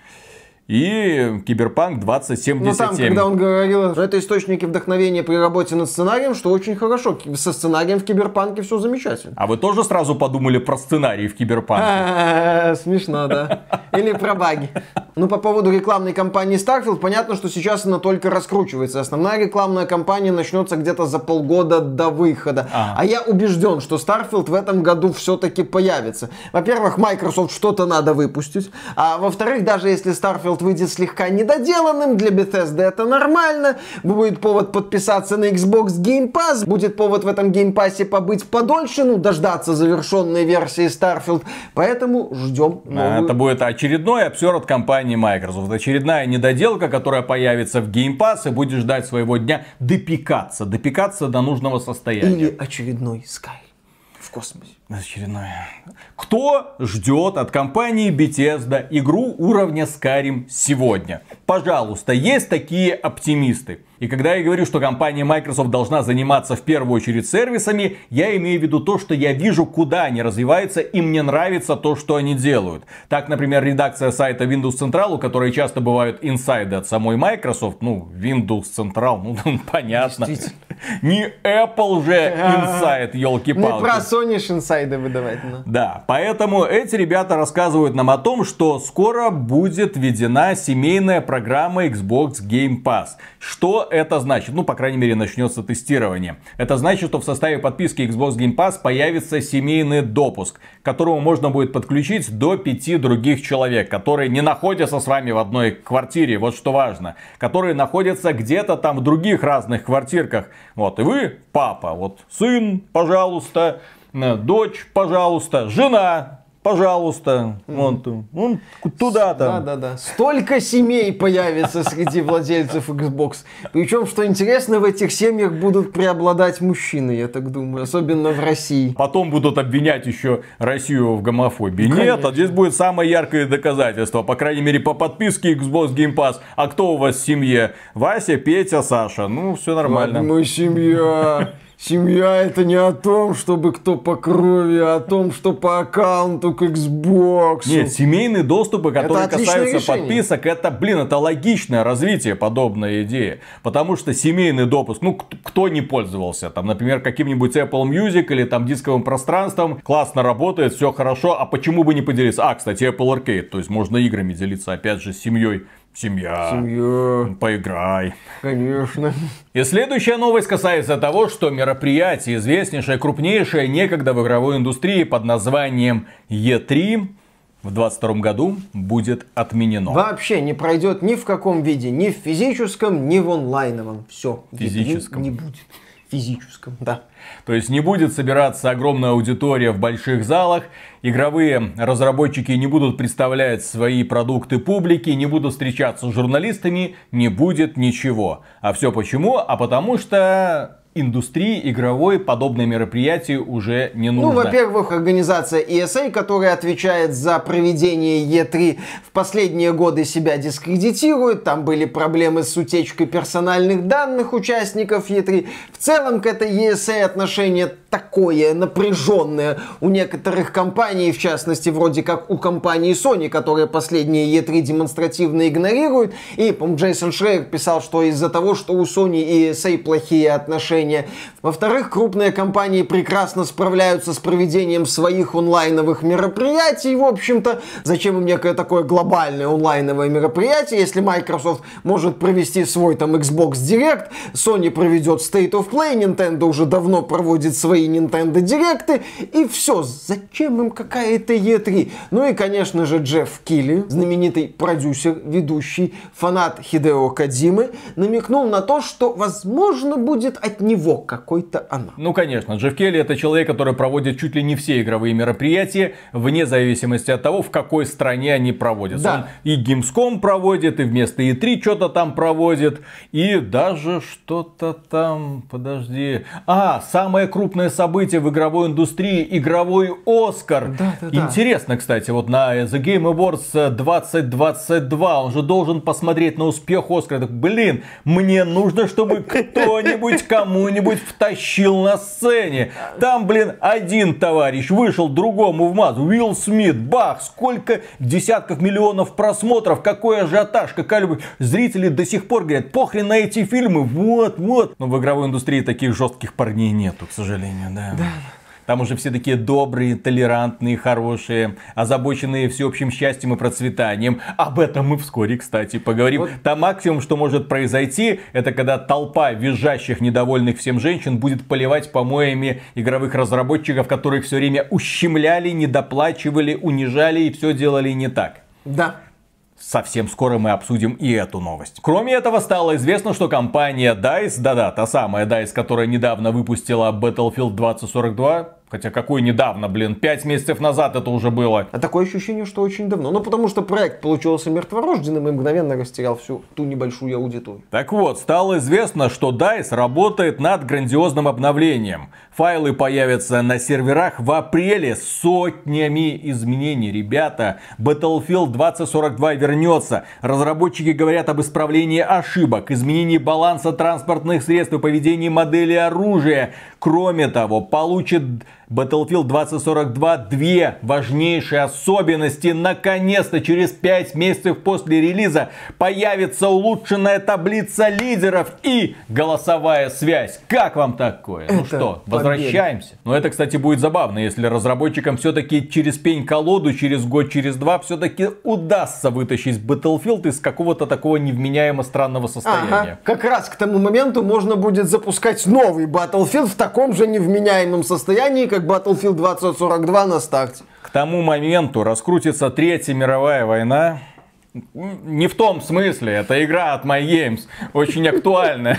и 0.72 1.42
Киберпанк 1.46 2.00
2077. 2.00 2.64
Ну 2.64 2.74
там, 2.74 2.96
когда 2.96 3.26
он 3.26 3.36
говорил, 3.36 3.92
что 3.92 4.02
это 4.02 4.18
источники 4.18 4.64
вдохновения 4.64 5.22
при 5.22 5.34
работе 5.34 5.74
над 5.74 5.90
сценарием, 5.90 6.34
что 6.34 6.50
очень 6.50 6.76
хорошо. 6.76 7.18
Со 7.34 7.52
сценарием 7.52 8.00
в 8.00 8.04
Киберпанке 8.04 8.62
все 8.62 8.78
замечательно. 8.78 9.34
А 9.36 9.46
вы 9.46 9.58
тоже 9.58 9.84
сразу 9.84 10.14
подумали 10.14 10.56
про 10.56 10.78
сценарий 10.78 11.28
в 11.28 11.36
Киберпанке? 11.36 12.74
Смешно, 12.82 13.28
да. 13.28 13.64
Или 13.92 14.12
про 14.12 14.34
баги. 14.34 14.70
Ну, 15.14 15.28
по 15.28 15.36
поводу 15.36 15.70
рекламной 15.70 16.14
кампании 16.14 16.56
Starfield, 16.56 16.96
понятно, 16.96 17.34
что 17.34 17.50
сейчас 17.50 17.84
она 17.84 17.98
только 17.98 18.30
раскручивается. 18.30 18.98
Основная 19.00 19.38
рекламная 19.38 19.84
кампания 19.84 20.32
начнется 20.32 20.76
где-то 20.76 21.04
за 21.04 21.18
полгода 21.18 21.80
до 21.80 22.08
выхода. 22.08 22.66
А, 22.72 22.94
а 22.96 23.04
я 23.04 23.20
убежден, 23.20 23.82
что 23.82 23.96
Starfield 23.96 24.48
в 24.48 24.54
этом 24.54 24.82
году 24.82 25.12
все-таки 25.12 25.64
появится. 25.64 26.30
Во-первых, 26.52 26.96
Microsoft 26.96 27.54
что-то 27.54 27.84
надо 27.84 28.14
выпустить. 28.14 28.70
А 28.96 29.18
во-вторых, 29.18 29.64
даже 29.64 29.90
если 29.90 30.12
Starfield 30.12 30.61
выйдет 30.62 30.90
слегка 30.90 31.28
недоделанным, 31.28 32.16
для 32.16 32.30
Bethesda 32.30 32.82
это 32.82 33.04
нормально. 33.04 33.76
Будет 34.02 34.40
повод 34.40 34.72
подписаться 34.72 35.36
на 35.36 35.50
Xbox 35.50 36.00
Game 36.00 36.32
Pass. 36.32 36.64
Будет 36.66 36.96
повод 36.96 37.24
в 37.24 37.26
этом 37.26 37.50
Game 37.50 37.74
Pass 37.74 38.04
побыть 38.04 38.44
подольше, 38.44 39.04
ну, 39.04 39.16
дождаться 39.18 39.74
завершенной 39.74 40.44
версии 40.44 40.86
Starfield. 40.86 41.42
Поэтому 41.74 42.30
ждем 42.34 42.80
новую. 42.84 43.24
Это 43.24 43.34
будет 43.34 43.62
очередной 43.62 44.24
обсер 44.24 44.54
от 44.54 44.66
компании 44.66 45.16
Microsoft. 45.16 45.70
Очередная 45.70 46.26
недоделка, 46.26 46.88
которая 46.88 47.22
появится 47.22 47.80
в 47.80 47.88
Game 47.90 48.16
Pass 48.16 48.46
и 48.46 48.50
будет 48.50 48.80
ждать 48.80 49.06
своего 49.06 49.36
дня 49.36 49.66
допекаться. 49.80 50.64
Допекаться 50.64 51.28
до 51.28 51.42
нужного 51.42 51.78
состояния. 51.78 52.36
Или 52.36 52.56
очередной 52.58 53.24
Sky. 53.26 53.60
в 54.22 54.30
космосе. 54.30 54.72
Очередное. 54.88 55.68
Кто 56.22 56.76
ждет 56.78 57.36
от 57.36 57.50
компании 57.50 58.12
Bethesda 58.12 58.86
игру 58.90 59.34
уровня 59.38 59.84
Skyrim 59.84 60.44
сегодня? 60.48 61.22
Пожалуйста, 61.46 62.12
есть 62.12 62.48
такие 62.48 62.94
оптимисты. 62.94 63.80
И 64.02 64.08
когда 64.08 64.34
я 64.34 64.42
говорю, 64.42 64.66
что 64.66 64.80
компания 64.80 65.22
Microsoft 65.22 65.70
должна 65.70 66.02
заниматься 66.02 66.56
в 66.56 66.62
первую 66.62 66.96
очередь 66.96 67.28
сервисами, 67.28 67.98
я 68.10 68.36
имею 68.36 68.58
в 68.58 68.62
виду 68.64 68.80
то, 68.80 68.98
что 68.98 69.14
я 69.14 69.32
вижу, 69.32 69.64
куда 69.64 70.02
они 70.02 70.22
развиваются, 70.22 70.80
и 70.80 71.00
мне 71.00 71.22
нравится 71.22 71.76
то, 71.76 71.94
что 71.94 72.16
они 72.16 72.34
делают. 72.34 72.82
Так, 73.08 73.28
например, 73.28 73.62
редакция 73.62 74.10
сайта 74.10 74.42
Windows 74.42 74.76
Central, 74.80 75.14
у 75.14 75.18
которой 75.18 75.52
часто 75.52 75.80
бывают 75.80 76.18
инсайды 76.20 76.74
от 76.74 76.88
самой 76.88 77.16
Microsoft, 77.16 77.80
ну, 77.80 78.08
Windows 78.12 78.64
Central, 78.76 79.22
ну, 79.22 79.60
понятно. 79.70 80.26
Не 81.00 81.32
Apple 81.44 82.04
же 82.04 82.12
инсайд, 82.14 83.14
елки-палки. 83.14 83.84
Не 83.84 83.88
про 83.88 83.98
Sony 83.98 84.40
ж 84.40 84.50
инсайды 84.50 84.98
выдавать. 84.98 85.38
Ну. 85.44 85.62
Да, 85.64 86.02
поэтому 86.12 86.64
эти 86.64 86.94
ребята 86.94 87.36
рассказывают 87.36 87.94
нам 87.94 88.10
о 88.10 88.18
том, 88.18 88.44
что 88.44 88.78
скоро 88.78 89.30
будет 89.30 89.96
введена 89.96 90.54
семейная 90.54 91.22
программа 91.22 91.86
Xbox 91.86 92.34
Game 92.46 92.82
Pass. 92.84 93.12
Что 93.38 93.88
это 93.90 94.20
значит? 94.20 94.54
Ну, 94.54 94.62
по 94.62 94.74
крайней 94.74 94.98
мере, 94.98 95.14
начнется 95.14 95.62
тестирование. 95.62 96.36
Это 96.58 96.76
значит, 96.76 97.08
что 97.08 97.18
в 97.18 97.24
составе 97.24 97.58
подписки 97.58 98.02
Xbox 98.02 98.36
Game 98.36 98.54
Pass 98.54 98.74
появится 98.82 99.40
семейный 99.40 100.02
допуск, 100.02 100.60
к 100.82 100.84
которому 100.84 101.20
можно 101.20 101.48
будет 101.48 101.72
подключить 101.72 102.30
до 102.38 102.58
пяти 102.58 102.98
других 102.98 103.40
человек, 103.40 103.88
которые 103.88 104.28
не 104.28 104.42
находятся 104.42 105.00
с 105.00 105.06
вами 105.06 105.30
в 105.30 105.38
одной 105.38 105.70
квартире, 105.70 106.36
вот 106.36 106.54
что 106.54 106.72
важно, 106.72 107.16
которые 107.38 107.72
находятся 107.72 108.34
где-то 108.34 108.76
там 108.76 108.98
в 108.98 109.02
других 109.02 109.42
разных 109.42 109.84
квартирках. 109.84 110.50
Вот, 110.74 110.98
и 110.98 111.04
вы, 111.04 111.38
папа, 111.52 111.94
вот 111.94 112.20
сын, 112.28 112.82
пожалуйста, 112.92 113.80
дочь, 114.12 114.86
пожалуйста, 114.92 115.68
жена, 115.68 116.40
пожалуйста, 116.62 117.60
вон, 117.66 118.02
вон 118.30 118.60
туда 118.98 119.34
Да, 119.34 119.46
там. 119.48 119.64
да, 119.64 119.76
да. 119.76 119.96
Столько 119.96 120.60
семей 120.60 121.12
появится 121.12 121.82
среди 121.82 122.20
владельцев 122.20 122.88
Xbox. 122.88 123.38
Причем, 123.72 124.06
что 124.06 124.24
интересно, 124.24 124.78
в 124.78 124.84
этих 124.84 125.10
семьях 125.12 125.52
будут 125.52 125.92
преобладать 125.92 126.60
мужчины, 126.60 127.12
я 127.12 127.26
так 127.28 127.50
думаю, 127.50 127.82
особенно 127.84 128.30
в 128.30 128.38
России. 128.38 128.94
Потом 128.96 129.30
будут 129.30 129.58
обвинять 129.58 130.06
еще 130.06 130.42
Россию 130.58 131.16
в 131.16 131.22
гомофобии. 131.22 131.86
Нет, 131.86 132.24
а 132.24 132.32
здесь 132.32 132.50
будет 132.50 132.76
самое 132.76 133.10
яркое 133.10 133.46
доказательство. 133.48 134.22
По 134.22 134.36
крайней 134.36 134.62
мере, 134.62 134.78
по 134.78 134.94
подписке 134.94 135.54
Xbox 135.54 135.94
Game 135.94 136.14
Pass. 136.14 136.36
А 136.54 136.68
кто 136.68 136.92
у 136.94 136.96
вас 136.96 137.16
в 137.16 137.24
семье? 137.24 137.74
Вася, 137.94 138.36
Петя, 138.36 138.82
Саша. 138.82 139.26
Ну, 139.26 139.56
все 139.56 139.74
нормально. 139.74 140.22
Мы 140.22 140.44
семья. 140.44 141.54
Семья 141.84 142.36
это 142.36 142.64
не 142.64 142.76
о 142.76 142.92
том, 142.92 143.34
чтобы 143.34 143.72
кто 143.72 143.96
по 143.96 144.14
крови, 144.14 144.78
а 144.78 144.96
о 144.96 145.00
том, 145.00 145.32
что 145.32 145.52
по 145.52 145.80
аккаунту 145.80 146.54
к 146.54 146.62
Xbox. 146.62 147.62
Нет, 147.66 147.92
семейные 147.92 148.44
доступы, 148.44 148.92
которые 148.92 149.26
касаются 149.26 149.78
решение. 149.78 150.06
подписок, 150.06 150.46
это, 150.46 150.70
блин, 150.70 150.98
это 150.98 151.16
логичное 151.16 151.82
развитие 151.82 152.36
подобной 152.36 153.02
идеи. 153.02 153.40
Потому 153.64 153.96
что 153.96 154.14
семейный 154.14 154.66
допуск, 154.66 155.02
ну, 155.02 155.18
кто 155.42 155.66
не 155.66 155.80
пользовался, 155.80 156.50
там, 156.50 156.66
например, 156.66 157.00
каким-нибудь 157.00 157.56
Apple 157.56 157.82
Music 157.82 158.26
или 158.30 158.44
там 158.44 158.64
дисковым 158.64 159.02
пространством, 159.02 159.80
классно 159.80 160.22
работает, 160.22 160.74
все 160.74 160.92
хорошо, 160.92 161.40
а 161.40 161.46
почему 161.46 161.82
бы 161.82 161.94
не 161.94 162.02
поделиться? 162.02 162.48
А, 162.48 162.54
кстати, 162.54 162.84
Apple 162.84 163.08
Arcade, 163.12 163.42
то 163.42 163.58
есть 163.58 163.70
можно 163.70 163.96
играми 163.96 164.34
делиться, 164.34 164.72
опять 164.72 165.02
же, 165.02 165.12
с 165.12 165.18
семьей. 165.18 165.62
Семья. 165.94 166.50
Семья, 166.52 167.34
Поиграй. 167.38 168.14
конечно. 168.40 169.12
И 169.52 169.62
следующая 169.62 170.16
новость 170.16 170.48
касается 170.48 170.96
того, 170.96 171.28
что 171.28 171.50
мероприятие, 171.50 172.36
известнейшее, 172.36 172.98
крупнейшее 172.98 173.68
некогда 173.68 174.14
в 174.14 174.22
игровой 174.22 174.56
индустрии 174.56 175.04
под 175.04 175.24
названием 175.24 176.06
E3 176.30 177.08
в 177.62 177.72
2022 177.72 178.14
году 178.14 178.56
будет 178.72 179.26
отменено. 179.34 179.92
Вообще 179.92 180.40
не 180.40 180.54
пройдет 180.54 181.02
ни 181.02 181.14
в 181.14 181.24
каком 181.24 181.62
виде, 181.62 181.90
ни 181.90 182.10
в 182.10 182.16
физическом, 182.16 183.08
ни 183.08 183.18
в 183.18 183.30
онлайновом. 183.30 184.04
Все. 184.08 184.44
Физическом. 184.52 185.22
Не 185.22 185.30
будет. 185.30 185.56
Физическом, 186.12 186.76
да. 186.78 187.04
То 187.46 187.54
есть 187.54 187.70
не 187.70 187.80
будет 187.80 188.12
собираться 188.12 188.68
огромная 188.68 189.12
аудитория 189.12 189.70
в 189.70 189.78
больших 189.78 190.26
залах, 190.26 190.64
игровые 191.00 191.72
разработчики 191.78 192.52
не 192.52 192.66
будут 192.66 192.98
представлять 192.98 193.64
свои 193.64 194.04
продукты 194.04 194.58
публике, 194.58 195.14
не 195.14 195.24
будут 195.24 195.52
встречаться 195.52 196.10
с 196.10 196.12
журналистами, 196.12 196.96
не 197.12 197.28
будет 197.28 197.78
ничего. 197.78 198.42
А 198.60 198.74
все 198.74 198.92
почему? 198.92 199.38
А 199.38 199.56
потому 199.56 199.96
что 199.96 200.81
индустрии 200.94 201.60
игровой 201.70 202.18
подобное 202.18 202.66
мероприятие 202.66 203.40
уже 203.40 203.92
не 203.94 204.10
Ну, 204.10 204.22
нужно. 204.22 204.42
во-первых, 204.42 204.92
организация 204.92 205.62
ESA, 205.64 206.10
которая 206.10 206.52
отвечает 206.52 207.14
за 207.14 207.38
проведение 207.38 208.24
E3, 208.24 208.78
в 209.06 209.10
последние 209.12 209.72
годы 209.72 210.04
себя 210.04 210.36
дискредитирует. 210.36 211.44
Там 211.44 211.64
были 211.64 211.86
проблемы 211.86 212.42
с 212.42 212.56
утечкой 212.56 213.06
персональных 213.06 213.86
данных 213.86 214.32
участников 214.34 215.08
E3. 215.08 215.48
В 215.72 215.78
целом 215.78 216.20
к 216.20 216.26
этой 216.26 216.50
ESA 216.50 217.02
отношение 217.02 217.72
такое 217.88 218.54
напряженное 218.54 219.60
у 219.80 219.88
некоторых 219.88 220.52
компаний, 220.52 221.12
в 221.12 221.18
частности, 221.18 221.70
вроде 221.70 222.02
как 222.02 222.30
у 222.30 222.38
компании 222.38 222.92
Sony, 222.92 223.28
которая 223.28 223.66
последние 223.66 224.34
E3 224.38 224.60
демонстративно 224.60 225.48
игнорирует. 225.48 226.12
И, 226.36 226.52
по 226.52 226.66
Джейсон 226.66 227.12
Шрейер 227.12 227.44
писал, 227.44 227.80
что 227.80 228.02
из-за 228.02 228.28
того, 228.28 228.54
что 228.54 228.74
у 228.74 228.82
Sony 228.82 229.22
и 229.22 229.50
ESA 229.50 229.78
плохие 229.78 230.32
отношения. 230.32 230.81
Во-вторых, 231.42 231.90
крупные 231.90 232.32
компании 232.32 232.82
прекрасно 232.82 233.44
справляются 233.44 234.12
с 234.12 234.18
проведением 234.18 234.86
своих 234.86 235.34
онлайновых 235.34 236.02
мероприятий. 236.02 236.94
В 236.96 237.04
общем-то, 237.04 237.60
зачем 237.84 238.18
им 238.18 238.24
некое 238.24 238.54
такое 238.54 238.82
глобальное 238.82 239.48
онлайновое 239.48 240.08
мероприятие, 240.08 240.80
если 240.80 241.00
Microsoft 241.00 241.62
может 241.84 242.18
провести 242.18 242.64
свой 242.64 242.96
там 242.96 243.14
Xbox 243.16 243.52
Direct, 243.52 244.08
Sony 244.34 244.70
проведет 244.70 245.20
State 245.20 245.50
of 245.52 245.70
Play, 245.70 245.94
Nintendo 245.94 246.44
уже 246.44 246.66
давно 246.66 247.02
проводит 247.02 247.56
свои 247.56 247.88
Nintendo 247.88 248.40
Direcты, 248.40 249.02
и 249.32 249.46
все. 249.46 249.82
Зачем 249.82 250.60
им 250.60 250.70
какая-то 250.70 251.34
E3? 251.34 251.90
Ну 252.10 252.28
и, 252.28 252.34
конечно 252.34 252.86
же, 252.86 252.98
Джефф 252.98 253.40
Килли, 253.44 253.84
знаменитый 253.88 254.48
продюсер, 254.48 255.18
ведущий, 255.24 255.94
фанат 256.14 256.60
Хидео 256.60 257.10
Кадзимы, 257.10 257.70
намекнул 257.96 258.48
на 258.48 258.60
то, 258.60 258.80
что, 258.80 259.12
возможно, 259.12 259.96
будет 259.96 260.36
от 260.36 260.60
него 260.60 260.71
какой-то 260.76 261.66
анонс. 261.70 261.92
Ну, 261.96 262.12
конечно, 262.12 262.54
Джефф 262.54 262.74
Келли 262.74 262.98
это 262.98 263.16
человек, 263.16 263.46
который 263.46 263.74
проводит 263.74 264.18
чуть 264.18 264.34
ли 264.34 264.42
не 264.42 264.56
все 264.56 264.80
игровые 264.80 265.14
мероприятия, 265.14 265.94
вне 266.12 266.46
зависимости 266.46 267.10
от 267.10 267.22
того, 267.22 267.42
в 267.42 267.50
какой 267.50 267.86
стране 267.86 268.34
они 268.34 268.52
проводятся. 268.52 269.04
Да. 269.04 269.14
Он 269.14 269.24
и 269.44 269.62
Gamescom 269.62 270.20
проводит, 270.20 270.80
и 270.80 270.84
вместо 270.84 271.22
E3 271.22 271.60
что-то 271.60 271.88
там 271.88 272.14
проводит, 272.14 272.80
и 273.12 273.38
даже 273.38 274.00
что-то 274.00 274.72
там, 274.72 275.44
подожди. 275.50 276.24
А, 276.46 276.80
самое 276.80 277.26
крупное 277.26 277.70
событие 277.70 278.20
в 278.20 278.28
игровой 278.30 278.68
индустрии, 278.68 279.26
игровой 279.30 279.94
Оскар. 280.06 280.74
Да, 280.78 280.96
да, 281.00 281.10
да. 281.10 281.26
Интересно, 281.26 281.76
кстати, 281.76 282.10
вот 282.10 282.28
на 282.28 282.62
The 282.62 282.82
Game 282.82 283.12
Awards 283.12 283.70
2022 283.70 285.22
он 285.22 285.32
же 285.32 285.42
должен 285.42 285.80
посмотреть 285.80 286.38
на 286.38 286.44
успех 286.44 286.90
Оскара. 286.90 287.20
Так, 287.20 287.32
блин, 287.32 287.82
мне 288.04 288.44
нужно, 288.44 288.88
чтобы 288.88 289.16
кто-нибудь 289.28 290.22
кому-нибудь 290.62 291.00
втащил 291.00 291.82
на 291.82 291.98
сцене. 291.98 292.72
Там, 293.00 293.26
блин, 293.26 293.54
один 293.60 294.14
товарищ 294.14 294.70
вышел 294.70 295.08
другому 295.08 295.68
в 295.68 295.74
мазу. 295.74 296.04
Уилл 296.04 296.36
Смит, 296.36 296.78
бах, 296.78 297.20
сколько 297.22 297.80
десятков 297.98 298.60
миллионов 298.60 299.16
просмотров, 299.16 299.82
какой 299.82 300.22
ажиотаж, 300.22 300.72
какая 300.72 301.00
любовь. 301.00 301.22
Зрители 301.40 301.88
до 301.88 302.04
сих 302.06 302.28
пор 302.28 302.44
говорят, 302.44 302.70
похрен 302.70 303.08
на 303.08 303.18
эти 303.18 303.44
фильмы, 303.44 303.82
вот, 303.82 304.38
вот. 304.38 304.78
Но 304.78 304.86
в 304.86 304.98
игровой 305.00 305.26
индустрии 305.26 305.62
таких 305.62 305.96
жестких 305.96 306.34
парней 306.34 306.70
нету, 306.70 307.06
к 307.06 307.12
сожалению, 307.12 307.70
да. 307.72 307.96
Там 308.66 308.80
уже 308.80 308.96
все 308.96 309.10
такие 309.10 309.36
добрые, 309.36 309.96
толерантные, 309.96 310.76
хорошие, 310.76 311.56
озабоченные 311.74 312.48
всеобщим 312.48 312.90
счастьем 312.90 313.34
и 313.34 313.36
процветанием. 313.36 314.20
Об 314.36 314.60
этом 314.60 314.88
мы 314.88 314.98
вскоре, 314.98 315.36
кстати, 315.36 315.78
поговорим. 315.78 316.22
Вот. 316.22 316.30
Там 316.42 316.60
максимум, 316.60 317.00
что 317.00 317.16
может 317.16 317.48
произойти, 317.48 318.20
это 318.32 318.52
когда 318.52 318.78
толпа 318.78 319.32
визжащих, 319.32 320.00
недовольных 320.00 320.58
всем 320.58 320.80
женщин 320.80 321.18
будет 321.18 321.46
поливать 321.46 321.92
помоями 321.92 322.62
игровых 322.74 323.14
разработчиков, 323.14 323.88
которых 323.88 324.24
все 324.24 324.36
время 324.36 324.66
ущемляли, 324.70 325.50
недоплачивали, 325.50 326.58
унижали 326.60 327.20
и 327.22 327.32
все 327.32 327.52
делали 327.52 327.90
не 327.90 328.08
так. 328.08 328.42
Да. 328.64 328.96
Совсем 329.62 330.08
скоро 330.08 330.38
мы 330.38 330.50
обсудим 330.50 330.94
и 330.94 331.12
эту 331.12 331.38
новость. 331.38 331.78
Кроме 331.80 332.14
этого, 332.14 332.40
стало 332.40 332.74
известно, 332.74 333.14
что 333.14 333.28
компания 333.28 333.94
DICE, 333.94 334.40
да-да, 334.40 334.72
та 334.72 334.88
самая 334.88 335.24
DICE, 335.24 335.52
которая 335.52 335.86
недавно 335.86 336.32
выпустила 336.32 336.90
Battlefield 336.90 337.52
2042, 337.52 338.48
Хотя 338.72 338.88
какой 338.88 339.20
недавно, 339.20 339.68
блин, 339.68 339.94
пять 339.94 340.24
месяцев 340.24 340.58
назад 340.58 340.96
это 340.96 341.10
уже 341.10 341.30
было. 341.30 341.68
А 341.72 341.78
такое 341.78 342.06
ощущение, 342.06 342.46
что 342.46 342.62
очень 342.62 342.88
давно. 342.88 343.10
Ну, 343.10 343.20
потому 343.20 343.48
что 343.48 343.60
проект 343.60 344.00
получился 344.00 344.48
мертворожденным 344.48 345.28
и 345.28 345.30
мгновенно 345.32 345.76
растерял 345.76 346.16
всю 346.16 346.40
ту 346.54 346.64
небольшую 346.64 347.14
аудиторию. 347.18 347.64
Так 347.68 347.92
вот, 347.92 348.18
стало 348.18 348.56
известно, 348.56 349.10
что 349.10 349.30
DICE 349.30 349.76
работает 349.76 350.40
над 350.40 350.64
грандиозным 350.64 351.28
обновлением. 351.28 352.08
Файлы 352.34 352.72
появятся 352.72 353.42
на 353.42 353.58
серверах 353.58 354.18
в 354.18 354.32
апреле 354.32 354.96
с 354.96 355.06
сотнями 355.06 356.18
изменений. 356.30 356.90
Ребята, 356.90 357.60
Battlefield 357.78 358.52
2042 358.52 359.34
вернется. 359.34 360.04
Разработчики 360.22 360.92
говорят 360.92 361.28
об 361.28 361.42
исправлении 361.42 362.00
ошибок, 362.00 362.70
изменении 362.70 363.18
баланса 363.18 363.74
транспортных 363.74 364.42
средств 364.42 364.72
и 364.72 364.78
поведении 364.78 365.28
модели 365.28 365.74
оружия. 365.74 366.54
Кроме 366.78 367.28
того, 367.28 367.60
получит 367.60 368.22
Battlefield 368.72 369.24
2042 369.24 370.16
две 370.16 370.78
важнейшие 370.80 371.62
особенности. 371.62 372.48
Наконец-то, 372.48 373.40
через 373.40 373.70
5 373.70 374.14
месяцев 374.14 374.58
после 374.62 375.00
релиза 375.00 375.50
появится 375.76 376.48
улучшенная 376.48 377.18
таблица 377.18 377.88
лидеров 377.88 378.52
и 378.62 378.96
голосовая 379.08 379.90
связь. 379.90 380.40
Как 380.48 380.76
вам 380.76 380.96
такое? 380.96 381.46
Ну 381.48 381.54
это 381.54 381.54
ну 381.54 381.64
что, 381.66 382.02
победа. 382.06 382.16
возвращаемся. 382.16 382.94
Но 383.04 383.14
это, 383.14 383.28
кстати, 383.28 383.58
будет 383.58 383.80
забавно, 383.80 384.18
если 384.18 384.46
разработчикам 384.46 385.18
все-таки 385.18 385.68
через 385.68 385.98
пень-колоду, 385.98 386.72
через 386.72 387.04
год, 387.04 387.30
через 387.30 387.56
два 387.56 387.78
все-таки 387.78 388.30
удастся 388.42 389.10
вытащить 389.10 389.58
Battlefield 389.58 390.26
из 390.28 390.40
какого-то 390.40 390.86
такого 390.86 391.18
невменяемо 391.18 391.82
странного 391.82 392.26
состояния. 392.26 392.68
Ага. 392.70 392.98
Как 393.04 393.24
раз 393.24 393.50
к 393.50 393.56
тому 393.56 393.78
моменту 393.78 394.22
можно 394.22 394.56
будет 394.56 394.88
запускать 394.88 395.44
новый 395.46 395.86
Battlefield 395.86 396.46
в 396.46 396.54
таком 396.54 396.94
же 396.94 397.06
невменяемом 397.06 397.84
состоянии, 397.84 398.46
как 398.46 398.61
Battlefield 398.62 399.14
2042 399.14 400.06
на 400.06 400.20
старте. 400.20 400.64
К 400.82 400.90
тому 400.90 401.22
моменту 401.22 401.84
раскрутится 401.84 402.50
Третья 402.50 402.94
мировая 402.94 403.46
война. 403.46 404.00
Не 404.74 405.28
в 405.28 405.34
том 405.34 405.62
смысле, 405.62 406.12
это 406.12 406.44
игра 406.44 406.74
от 406.74 406.84
MyGames, 406.84 407.40
очень 407.72 408.06
актуальная. 408.06 408.78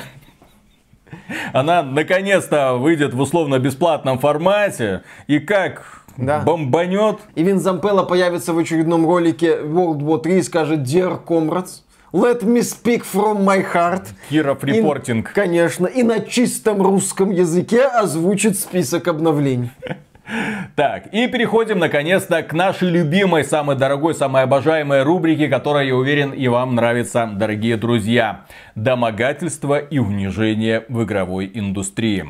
Она 1.51 1.84
наконец-то 1.84 2.75
выйдет 2.75 3.13
в 3.13 3.19
условно-бесплатном 3.19 4.19
формате. 4.19 5.03
И 5.27 5.39
как 5.39 6.03
да. 6.17 6.41
бомбанет. 6.41 7.19
И 7.36 7.43
Вин 7.43 7.59
Зампелла 7.59 8.03
появится 8.03 8.53
в 8.53 8.57
очередном 8.57 9.05
ролике 9.05 9.59
World 9.61 9.99
War 9.99 10.21
3 10.21 10.39
и 10.39 10.41
скажет 10.41 10.79
Dear 10.79 11.23
Comrades. 11.23 11.81
Let 12.14 12.43
me 12.43 12.61
speak 12.61 13.03
from 13.03 13.43
my 13.43 13.66
heart. 13.74 14.09
Киров 14.30 14.64
репортинг. 14.64 15.32
И, 15.32 15.34
конечно, 15.34 15.88
и 15.88 16.03
на 16.03 16.20
чистом 16.20 16.80
русском 16.80 17.32
языке 17.32 17.86
озвучит 17.86 18.55
список 18.55 19.07
обновлений. 19.07 19.72
Так, 20.76 21.07
и 21.11 21.26
переходим 21.28 21.80
наконец-то 21.80 22.43
к 22.43 22.53
нашей 22.53 22.91
любимой, 22.91 23.43
самой 23.43 23.76
дорогой, 23.76 24.14
самой 24.14 24.43
обожаемой 24.43 25.01
рубрике, 25.01 25.47
которая, 25.47 25.86
я 25.86 25.95
уверен, 25.95 26.30
и 26.30 26.47
вам 26.47 26.76
нравится, 26.76 27.28
дорогие 27.34 27.78
друзья. 27.78 28.45
Домогательство 28.76 29.80
и 29.80 29.97
унижение 29.97 30.86
в 30.89 31.03
игровой 31.03 31.49
индустрии. 31.51 32.28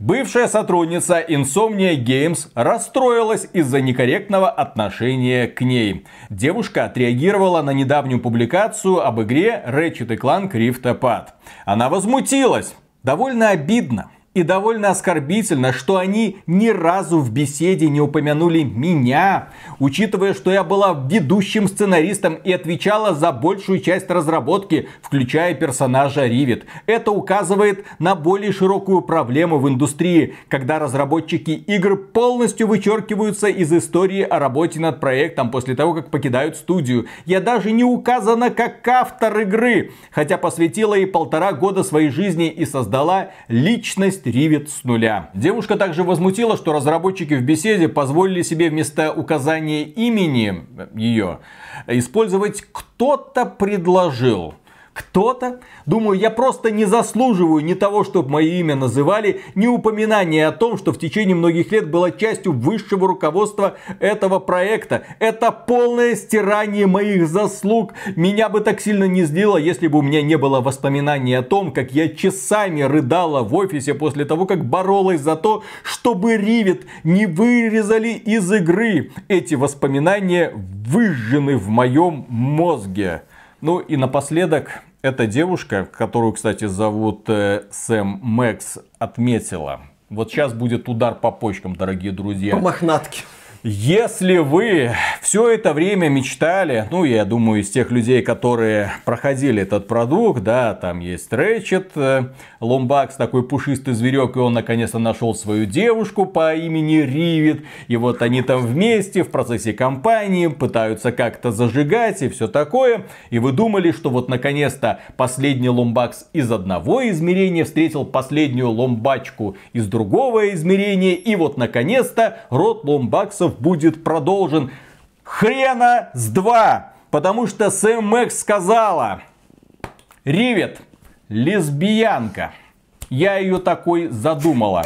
Бывшая 0.00 0.48
сотрудница 0.48 1.20
Insomnia 1.20 1.94
Games 1.94 2.48
расстроилась 2.54 3.46
из-за 3.52 3.82
некорректного 3.82 4.48
отношения 4.48 5.46
к 5.46 5.60
ней. 5.60 6.06
Девушка 6.30 6.86
отреагировала 6.86 7.60
на 7.60 7.72
недавнюю 7.72 8.18
публикацию 8.18 9.06
об 9.06 9.20
игре 9.20 9.62
Ratchet 9.68 10.18
Clank 10.18 10.52
Rift 10.52 10.84
Apart. 10.84 11.26
Она 11.66 11.90
возмутилась. 11.90 12.74
Довольно 13.02 13.50
обидно. 13.50 14.10
И 14.32 14.44
довольно 14.44 14.90
оскорбительно, 14.90 15.72
что 15.72 15.96
они 15.96 16.36
ни 16.46 16.68
разу 16.68 17.18
в 17.18 17.32
беседе 17.32 17.88
не 17.88 18.00
упомянули 18.00 18.62
меня, 18.62 19.48
учитывая, 19.80 20.34
что 20.34 20.52
я 20.52 20.62
была 20.62 20.96
ведущим 21.10 21.66
сценаристом 21.66 22.36
и 22.36 22.52
отвечала 22.52 23.12
за 23.12 23.32
большую 23.32 23.80
часть 23.80 24.08
разработки, 24.08 24.88
включая 25.02 25.54
персонажа 25.54 26.26
Ривет. 26.26 26.64
Это 26.86 27.10
указывает 27.10 27.84
на 27.98 28.14
более 28.14 28.52
широкую 28.52 29.00
проблему 29.00 29.58
в 29.58 29.68
индустрии, 29.68 30.36
когда 30.46 30.78
разработчики 30.78 31.50
игр 31.50 31.96
полностью 31.96 32.68
вычеркиваются 32.68 33.48
из 33.48 33.72
истории 33.72 34.22
о 34.22 34.38
работе 34.38 34.78
над 34.78 35.00
проектом 35.00 35.50
после 35.50 35.74
того, 35.74 35.92
как 35.92 36.12
покидают 36.12 36.54
студию. 36.54 37.08
Я 37.26 37.40
даже 37.40 37.72
не 37.72 37.82
указана 37.82 38.50
как 38.50 38.86
автор 38.86 39.40
игры, 39.40 39.90
хотя 40.12 40.38
посвятила 40.38 40.94
ей 40.94 41.08
полтора 41.08 41.52
года 41.52 41.82
своей 41.82 42.10
жизни 42.10 42.48
и 42.48 42.64
создала 42.64 43.30
личность 43.48 44.19
есть 44.20 44.36
ривет 44.36 44.70
с 44.70 44.84
нуля. 44.84 45.30
Девушка 45.34 45.76
также 45.76 46.02
возмутила, 46.02 46.56
что 46.56 46.72
разработчики 46.72 47.34
в 47.34 47.42
беседе 47.42 47.88
позволили 47.88 48.42
себе 48.42 48.70
вместо 48.70 49.12
указания 49.12 49.84
имени 49.84 50.66
ее 50.94 51.40
использовать 51.86 52.62
«кто-то 52.72 53.46
предложил». 53.46 54.54
Кто-то? 55.00 55.60
Думаю, 55.86 56.18
я 56.18 56.30
просто 56.30 56.70
не 56.70 56.84
заслуживаю 56.84 57.64
ни 57.64 57.72
того, 57.72 58.04
чтобы 58.04 58.28
мое 58.28 58.60
имя 58.60 58.74
называли, 58.74 59.40
ни 59.54 59.66
упоминания 59.66 60.46
о 60.46 60.52
том, 60.52 60.76
что 60.76 60.92
в 60.92 60.98
течение 60.98 61.34
многих 61.34 61.72
лет 61.72 61.90
была 61.90 62.10
частью 62.10 62.52
высшего 62.52 63.08
руководства 63.08 63.78
этого 63.98 64.40
проекта. 64.40 65.04
Это 65.18 65.52
полное 65.52 66.14
стирание 66.14 66.86
моих 66.86 67.26
заслуг. 67.28 67.94
Меня 68.14 68.50
бы 68.50 68.60
так 68.60 68.80
сильно 68.80 69.04
не 69.04 69.24
злило, 69.24 69.56
если 69.56 69.88
бы 69.88 70.00
у 70.00 70.02
меня 70.02 70.20
не 70.20 70.36
было 70.36 70.60
воспоминаний 70.60 71.32
о 71.34 71.42
том, 71.42 71.72
как 71.72 71.92
я 71.92 72.08
часами 72.10 72.82
рыдала 72.82 73.42
в 73.42 73.54
офисе 73.54 73.94
после 73.94 74.26
того, 74.26 74.44
как 74.44 74.66
боролась 74.66 75.22
за 75.22 75.36
то, 75.36 75.62
чтобы 75.82 76.36
Ривет 76.36 76.84
не 77.04 77.24
вырезали 77.24 78.10
из 78.10 78.52
игры. 78.52 79.12
Эти 79.28 79.54
воспоминания 79.54 80.52
выжжены 80.54 81.56
в 81.56 81.68
моем 81.68 82.26
мозге. 82.28 83.22
Ну 83.62 83.78
и 83.78 83.96
напоследок, 83.96 84.82
эта 85.02 85.26
девушка, 85.26 85.88
которую, 85.90 86.32
кстати, 86.32 86.66
зовут 86.66 87.28
э, 87.28 87.64
Сэм 87.70 88.20
Мэкс, 88.22 88.78
отметила. 88.98 89.80
Вот 90.08 90.30
сейчас 90.30 90.52
будет 90.52 90.88
удар 90.88 91.14
по 91.14 91.30
почкам, 91.30 91.74
дорогие 91.76 92.12
друзья. 92.12 92.54
По 92.54 92.60
мохнатке. 92.60 93.22
Если 93.62 94.38
вы 94.38 94.92
все 95.20 95.50
это 95.50 95.74
время 95.74 96.08
мечтали, 96.08 96.88
ну, 96.90 97.04
я 97.04 97.26
думаю, 97.26 97.60
из 97.60 97.68
тех 97.68 97.90
людей, 97.90 98.22
которые 98.22 98.90
проходили 99.04 99.60
этот 99.60 99.86
продукт, 99.86 100.42
да, 100.42 100.72
там 100.72 101.00
есть 101.00 101.30
Рэчет, 101.30 101.92
Ломбакс, 102.60 103.16
такой 103.16 103.46
пушистый 103.46 103.92
зверек, 103.92 104.36
и 104.36 104.38
он 104.38 104.54
наконец-то 104.54 104.98
нашел 104.98 105.34
свою 105.34 105.66
девушку 105.66 106.24
по 106.24 106.54
имени 106.54 107.02
Ривит, 107.02 107.62
и 107.86 107.96
вот 107.98 108.22
они 108.22 108.40
там 108.40 108.62
вместе 108.62 109.24
в 109.24 109.30
процессе 109.30 109.74
кампании 109.74 110.46
пытаются 110.46 111.12
как-то 111.12 111.52
зажигать 111.52 112.22
и 112.22 112.30
все 112.30 112.48
такое, 112.48 113.02
и 113.28 113.38
вы 113.38 113.52
думали, 113.52 113.92
что 113.92 114.08
вот 114.08 114.30
наконец-то 114.30 115.00
последний 115.18 115.68
Ломбакс 115.68 116.30
из 116.32 116.50
одного 116.50 117.06
измерения 117.10 117.66
встретил 117.66 118.06
последнюю 118.06 118.70
Ломбачку 118.70 119.58
из 119.74 119.86
другого 119.86 120.48
измерения, 120.54 121.12
и 121.12 121.36
вот 121.36 121.58
наконец-то 121.58 122.38
род 122.48 122.84
Ломбаксов 122.84 123.49
будет 123.58 124.04
продолжен. 124.04 124.70
Хрена 125.22 126.10
с 126.14 126.28
два! 126.28 126.92
Потому 127.10 127.46
что 127.48 127.70
Сэм 127.70 128.06
Мэкс 128.06 128.38
сказала, 128.38 129.22
Ривет, 130.24 130.80
лесбиянка. 131.28 132.52
Я 133.08 133.38
ее 133.38 133.58
такой 133.58 134.06
задумала. 134.08 134.84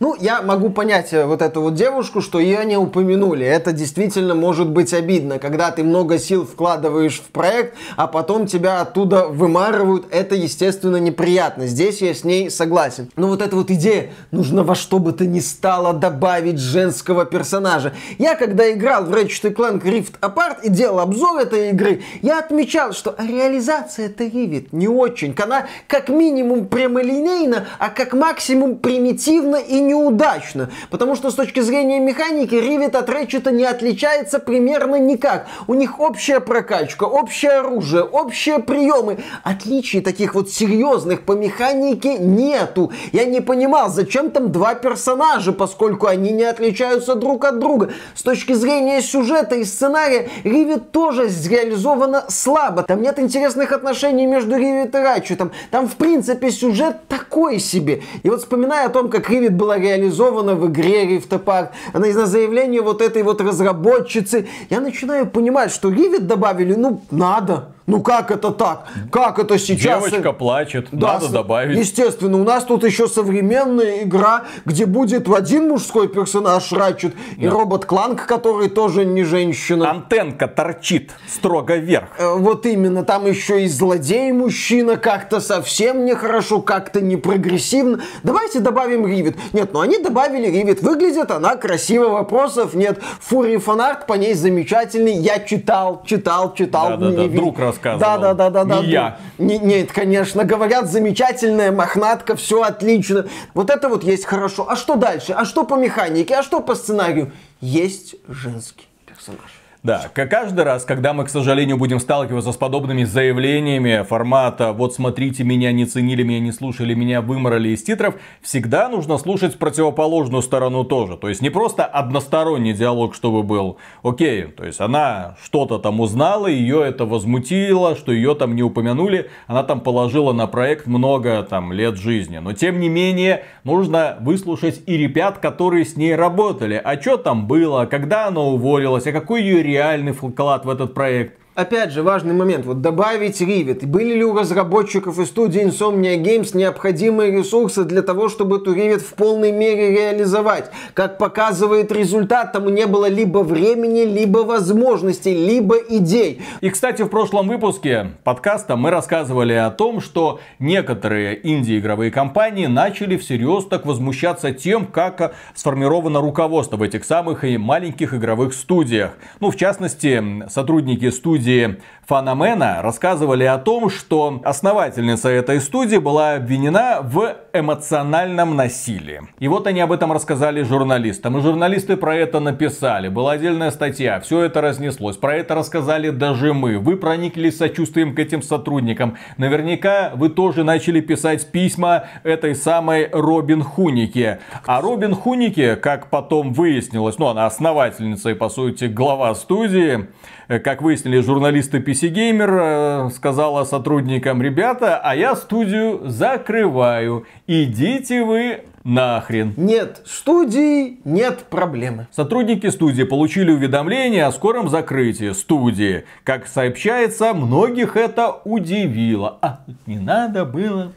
Ну, 0.00 0.16
я 0.18 0.42
могу 0.42 0.70
понять 0.70 1.12
э, 1.12 1.24
вот 1.24 1.42
эту 1.42 1.60
вот 1.60 1.74
девушку, 1.74 2.20
что 2.20 2.38
ее 2.38 2.64
не 2.64 2.76
упомянули. 2.76 3.44
Это 3.44 3.72
действительно 3.72 4.34
может 4.34 4.68
быть 4.68 4.92
обидно, 4.94 5.38
когда 5.38 5.70
ты 5.70 5.82
много 5.82 6.18
сил 6.18 6.46
вкладываешь 6.46 7.20
в 7.20 7.30
проект, 7.30 7.74
а 7.96 8.06
потом 8.06 8.46
тебя 8.46 8.80
оттуда 8.80 9.26
вымарывают. 9.26 10.06
Это, 10.10 10.34
естественно, 10.34 10.96
неприятно. 10.96 11.66
Здесь 11.66 12.00
я 12.02 12.14
с 12.14 12.24
ней 12.24 12.50
согласен. 12.50 13.10
Но 13.16 13.28
вот 13.28 13.42
эта 13.42 13.56
вот 13.56 13.70
идея, 13.70 14.10
нужно 14.30 14.64
во 14.64 14.74
что 14.74 14.98
бы 14.98 15.12
то 15.12 15.26
ни 15.26 15.40
стало 15.40 15.92
добавить 15.92 16.58
женского 16.58 17.24
персонажа. 17.24 17.92
Я, 18.18 18.34
когда 18.34 18.70
играл 18.70 19.04
в 19.04 19.12
Ratchet 19.12 19.54
Clank 19.54 19.82
Rift 19.82 20.20
Apart 20.20 20.58
и 20.62 20.70
делал 20.70 21.00
обзор 21.00 21.40
этой 21.40 21.70
игры, 21.70 22.02
я 22.22 22.38
отмечал, 22.38 22.92
что 22.92 23.14
реализация 23.18 24.06
это 24.06 24.24
Rivet 24.24 24.68
не 24.72 24.88
очень. 24.88 25.34
Она 25.42 25.66
как 25.88 26.08
минимум 26.08 26.66
прямолинейна, 26.66 27.66
а 27.78 27.88
как 27.90 28.12
максимум 28.12 28.76
примитивна 28.76 29.56
и 29.56 29.80
неудачно, 29.82 30.70
потому 30.90 31.14
что 31.14 31.30
с 31.30 31.34
точки 31.34 31.60
зрения 31.60 32.00
механики 32.00 32.54
Rivet 32.54 32.96
от 32.96 33.08
Ratchet 33.08 33.50
не 33.52 33.64
отличается 33.64 34.38
примерно 34.38 34.96
никак. 34.96 35.46
У 35.66 35.74
них 35.74 36.00
общая 36.00 36.40
прокачка, 36.40 37.04
общее 37.04 37.52
оружие, 37.52 38.02
общие 38.02 38.58
приемы. 38.58 39.18
Отличий 39.42 40.00
таких 40.00 40.34
вот 40.34 40.50
серьезных 40.50 41.22
по 41.22 41.32
механике 41.32 42.18
нету. 42.18 42.92
Я 43.12 43.24
не 43.24 43.40
понимал, 43.40 43.90
зачем 43.90 44.30
там 44.30 44.52
два 44.52 44.74
персонажа, 44.74 45.52
поскольку 45.52 46.06
они 46.06 46.30
не 46.30 46.44
отличаются 46.44 47.14
друг 47.14 47.44
от 47.44 47.58
друга. 47.58 47.90
С 48.14 48.22
точки 48.22 48.52
зрения 48.52 49.02
сюжета 49.02 49.56
и 49.56 49.64
сценария, 49.64 50.28
Rivet 50.44 50.80
тоже 50.90 51.28
реализовано 51.48 52.24
слабо. 52.28 52.82
Там 52.82 53.02
нет 53.02 53.18
интересных 53.18 53.72
отношений 53.72 54.26
между 54.26 54.56
Rivet 54.56 54.90
и 54.90 54.90
Ratchet. 54.90 55.50
Там 55.70 55.88
в 55.88 55.96
принципе 55.96 56.50
сюжет 56.50 57.08
такой 57.08 57.58
себе. 57.58 58.02
И 58.22 58.30
вот 58.30 58.40
вспоминая 58.40 58.86
о 58.86 58.88
том, 58.88 59.08
как 59.08 59.30
Rivet 59.30 59.50
была 59.50 59.71
реализована 59.78 60.54
в 60.54 60.68
игре 60.68 61.04
Rift 61.04 61.28
Apart. 61.30 61.70
Она 61.92 62.08
из-за 62.08 62.26
заявления 62.26 62.80
вот 62.80 63.00
этой 63.00 63.22
вот 63.22 63.40
разработчицы. 63.40 64.48
Я 64.70 64.80
начинаю 64.80 65.26
понимать, 65.26 65.72
что 65.72 65.90
Rivet 65.90 66.22
добавили, 66.22 66.74
ну, 66.74 67.02
надо. 67.10 67.72
Ну 67.86 68.00
как 68.00 68.30
это 68.30 68.50
так? 68.50 68.86
Как 69.10 69.38
это 69.38 69.58
сейчас? 69.58 70.04
Девочка 70.04 70.32
плачет, 70.32 70.88
да, 70.92 71.14
надо 71.14 71.28
добавить. 71.28 71.78
Естественно, 71.78 72.40
у 72.40 72.44
нас 72.44 72.64
тут 72.64 72.84
еще 72.84 73.08
современная 73.08 74.04
игра, 74.04 74.44
где 74.64 74.86
будет 74.86 75.28
один 75.28 75.68
мужской 75.68 76.08
персонаж 76.08 76.72
Рачет 76.72 77.14
да. 77.14 77.44
и 77.44 77.48
робот 77.48 77.86
Кланк, 77.86 78.26
который 78.26 78.68
тоже 78.68 79.04
не 79.04 79.24
женщина. 79.24 79.90
Антенка 79.90 80.46
торчит 80.46 81.12
строго 81.28 81.76
вверх. 81.76 82.08
Э, 82.18 82.36
вот 82.36 82.66
именно, 82.66 83.04
там 83.04 83.26
еще 83.26 83.64
и 83.64 83.68
злодей 83.68 84.30
мужчина, 84.32 84.96
как-то 84.96 85.40
совсем 85.40 86.04
нехорошо, 86.04 86.62
как-то 86.62 87.00
не 87.00 87.16
прогрессивно. 87.16 88.00
Давайте 88.22 88.60
добавим 88.60 89.06
Ривит. 89.06 89.36
Нет, 89.52 89.70
ну 89.72 89.80
они 89.80 89.98
добавили 89.98 90.46
Ривит. 90.46 90.82
Выглядит 90.82 91.30
она 91.30 91.56
красиво, 91.56 92.08
вопросов 92.10 92.74
нет. 92.74 93.00
Фури 93.20 93.56
фанарт 93.56 94.06
по 94.06 94.14
ней 94.14 94.34
замечательный. 94.34 95.14
Я 95.14 95.40
читал, 95.40 96.02
читал, 96.06 96.54
читал. 96.54 96.90
Да, 96.90 96.96
да, 96.96 97.10
да. 97.10 97.28
Друг 97.28 97.58
рассказывал. 97.72 98.00
Да, 98.00 98.34
да, 98.34 98.50
да, 98.50 98.64
да, 98.64 98.76
не 98.76 98.82
да. 98.82 98.88
я. 98.88 99.18
Не, 99.38 99.58
нет, 99.58 99.92
конечно, 99.92 100.44
говорят, 100.44 100.90
замечательная 100.90 101.72
мохнатка, 101.72 102.36
все 102.36 102.62
отлично. 102.62 103.26
Вот 103.54 103.70
это 103.70 103.88
вот 103.88 104.04
есть 104.04 104.24
хорошо. 104.24 104.68
А 104.68 104.76
что 104.76 104.96
дальше? 104.96 105.32
А 105.32 105.44
что 105.44 105.64
по 105.64 105.74
механике? 105.74 106.34
А 106.36 106.42
что 106.42 106.60
по 106.60 106.74
сценарию? 106.74 107.32
Есть 107.60 108.16
женский 108.28 108.86
персонаж. 109.06 109.61
Да, 109.82 110.08
каждый 110.14 110.62
раз, 110.62 110.84
когда 110.84 111.12
мы, 111.12 111.24
к 111.24 111.28
сожалению, 111.28 111.76
будем 111.76 111.98
сталкиваться 111.98 112.52
с 112.52 112.56
подобными 112.56 113.02
заявлениями 113.02 114.04
формата 114.08 114.72
«вот 114.72 114.94
смотрите, 114.94 115.42
меня 115.42 115.72
не 115.72 115.86
ценили, 115.86 116.22
меня 116.22 116.38
не 116.38 116.52
слушали, 116.52 116.94
меня 116.94 117.20
выморали 117.20 117.70
из 117.70 117.82
титров», 117.82 118.14
всегда 118.42 118.88
нужно 118.88 119.18
слушать 119.18 119.58
противоположную 119.58 120.42
сторону 120.42 120.84
тоже. 120.84 121.16
То 121.16 121.28
есть 121.28 121.42
не 121.42 121.50
просто 121.50 121.84
односторонний 121.84 122.74
диалог, 122.74 123.16
чтобы 123.16 123.42
был. 123.42 123.78
Окей, 124.04 124.44
то 124.44 124.64
есть 124.64 124.80
она 124.80 125.36
что-то 125.42 125.80
там 125.80 125.98
узнала, 125.98 126.46
ее 126.46 126.86
это 126.86 127.04
возмутило, 127.04 127.96
что 127.96 128.12
ее 128.12 128.36
там 128.36 128.54
не 128.54 128.62
упомянули, 128.62 129.30
она 129.48 129.64
там 129.64 129.80
положила 129.80 130.32
на 130.32 130.46
проект 130.46 130.86
много 130.86 131.42
там 131.42 131.72
лет 131.72 131.96
жизни. 131.96 132.38
Но 132.38 132.52
тем 132.52 132.78
не 132.78 132.88
менее, 132.88 133.46
нужно 133.64 134.16
выслушать 134.20 134.80
и 134.86 134.96
ребят, 134.96 135.38
которые 135.38 135.84
с 135.84 135.96
ней 135.96 136.14
работали. 136.14 136.80
А 136.84 137.00
что 137.00 137.16
там 137.16 137.48
было, 137.48 137.86
когда 137.86 138.28
она 138.28 138.42
уволилась, 138.42 139.08
а 139.08 139.12
какой 139.12 139.42
ее 139.42 139.71
реальный 139.72 140.12
вклад 140.12 140.64
в 140.64 140.70
этот 140.70 140.94
проект. 140.94 141.38
Опять 141.54 141.92
же, 141.92 142.02
важный 142.02 142.32
момент. 142.32 142.64
Вот 142.64 142.80
добавить 142.80 143.42
Rivet. 143.42 143.84
Были 143.84 144.14
ли 144.14 144.24
у 144.24 144.34
разработчиков 144.34 145.18
и 145.18 145.26
студии 145.26 145.62
Insomnia 145.62 146.16
Games 146.16 146.56
необходимые 146.56 147.30
ресурсы 147.30 147.84
для 147.84 148.00
того, 148.00 148.30
чтобы 148.30 148.56
эту 148.56 148.74
Rivet 148.74 149.00
в 149.00 149.12
полной 149.12 149.52
мере 149.52 149.90
реализовать? 149.90 150.70
Как 150.94 151.18
показывает 151.18 151.92
результат, 151.92 152.52
тому 152.52 152.70
не 152.70 152.86
было 152.86 153.06
либо 153.06 153.40
времени, 153.40 154.04
либо 154.04 154.38
возможностей, 154.38 155.34
либо 155.34 155.76
идей. 155.76 156.40
И, 156.62 156.70
кстати, 156.70 157.02
в 157.02 157.08
прошлом 157.08 157.48
выпуске 157.48 158.12
подкаста 158.24 158.76
мы 158.76 158.88
рассказывали 158.88 159.52
о 159.52 159.68
том, 159.68 160.00
что 160.00 160.40
некоторые 160.58 161.38
инди-игровые 161.46 162.10
компании 162.10 162.64
начали 162.64 163.18
всерьез 163.18 163.66
так 163.66 163.84
возмущаться 163.84 164.52
тем, 164.52 164.86
как 164.86 165.34
сформировано 165.54 166.22
руководство 166.22 166.78
в 166.78 166.82
этих 166.82 167.04
самых 167.04 167.44
и 167.44 167.58
маленьких 167.58 168.14
игровых 168.14 168.54
студиях. 168.54 169.18
Ну, 169.40 169.50
в 169.50 169.56
частности, 169.56 170.48
сотрудники 170.48 171.10
студии 171.10 171.41
студии 171.42 171.78
Фаномена 172.06 172.82
рассказывали 172.82 173.44
о 173.44 173.58
том, 173.58 173.88
что 173.88 174.40
основательница 174.44 175.28
этой 175.28 175.60
студии 175.60 175.96
была 175.96 176.34
обвинена 176.34 177.00
в 177.00 177.36
эмоциональном 177.52 178.54
насилии. 178.56 179.22
И 179.38 179.48
вот 179.48 179.66
они 179.66 179.80
об 179.80 179.92
этом 179.92 180.12
рассказали 180.12 180.62
журналистам. 180.62 181.38
И 181.38 181.40
журналисты 181.40 181.96
про 181.96 182.16
это 182.16 182.40
написали. 182.40 183.08
Была 183.08 183.32
отдельная 183.32 183.70
статья, 183.70 184.20
все 184.20 184.42
это 184.42 184.60
разнеслось. 184.60 185.16
Про 185.16 185.36
это 185.36 185.54
рассказали 185.54 186.10
даже 186.10 186.52
мы. 186.52 186.78
Вы 186.78 186.96
прониклись 186.96 187.56
сочувствием 187.56 188.14
к 188.14 188.18
этим 188.18 188.42
сотрудникам. 188.42 189.16
Наверняка 189.36 190.12
вы 190.14 190.28
тоже 190.28 190.64
начали 190.64 191.00
писать 191.00 191.50
письма 191.50 192.04
этой 192.24 192.54
самой 192.54 193.08
Робин 193.12 193.62
Хунике. 193.62 194.40
А 194.66 194.80
Робин 194.80 195.14
Хунике, 195.14 195.76
как 195.76 196.10
потом 196.10 196.52
выяснилось, 196.52 197.18
ну 197.18 197.28
она 197.28 197.46
основательница 197.46 198.30
и 198.30 198.34
по 198.34 198.48
сути 198.48 198.84
глава 198.84 199.34
студии, 199.34 200.08
Э, 200.52 200.58
как 200.58 200.82
выяснили 200.82 201.20
журналисты 201.20 201.31
PC 201.38 202.12
Gamer, 202.12 203.06
э, 203.06 203.10
сказала 203.10 203.64
сотрудникам, 203.64 204.42
ребята, 204.42 204.98
а 204.98 205.14
я 205.14 205.36
студию 205.36 206.00
закрываю. 206.04 207.26
Идите 207.46 208.24
вы 208.24 208.64
нахрен. 208.84 209.54
Нет 209.56 210.02
студии, 210.04 210.98
нет 211.04 211.44
проблемы. 211.48 212.08
Сотрудники 212.10 212.68
студии 212.68 213.04
получили 213.04 213.50
уведомление 213.50 214.26
о 214.26 214.32
скором 214.32 214.68
закрытии 214.68 215.32
студии. 215.32 216.04
Как 216.24 216.46
сообщается, 216.46 217.32
многих 217.34 217.96
это 217.96 218.40
удивило. 218.44 219.38
А 219.40 219.60
не 219.86 219.98
надо 219.98 220.44
было 220.44 220.92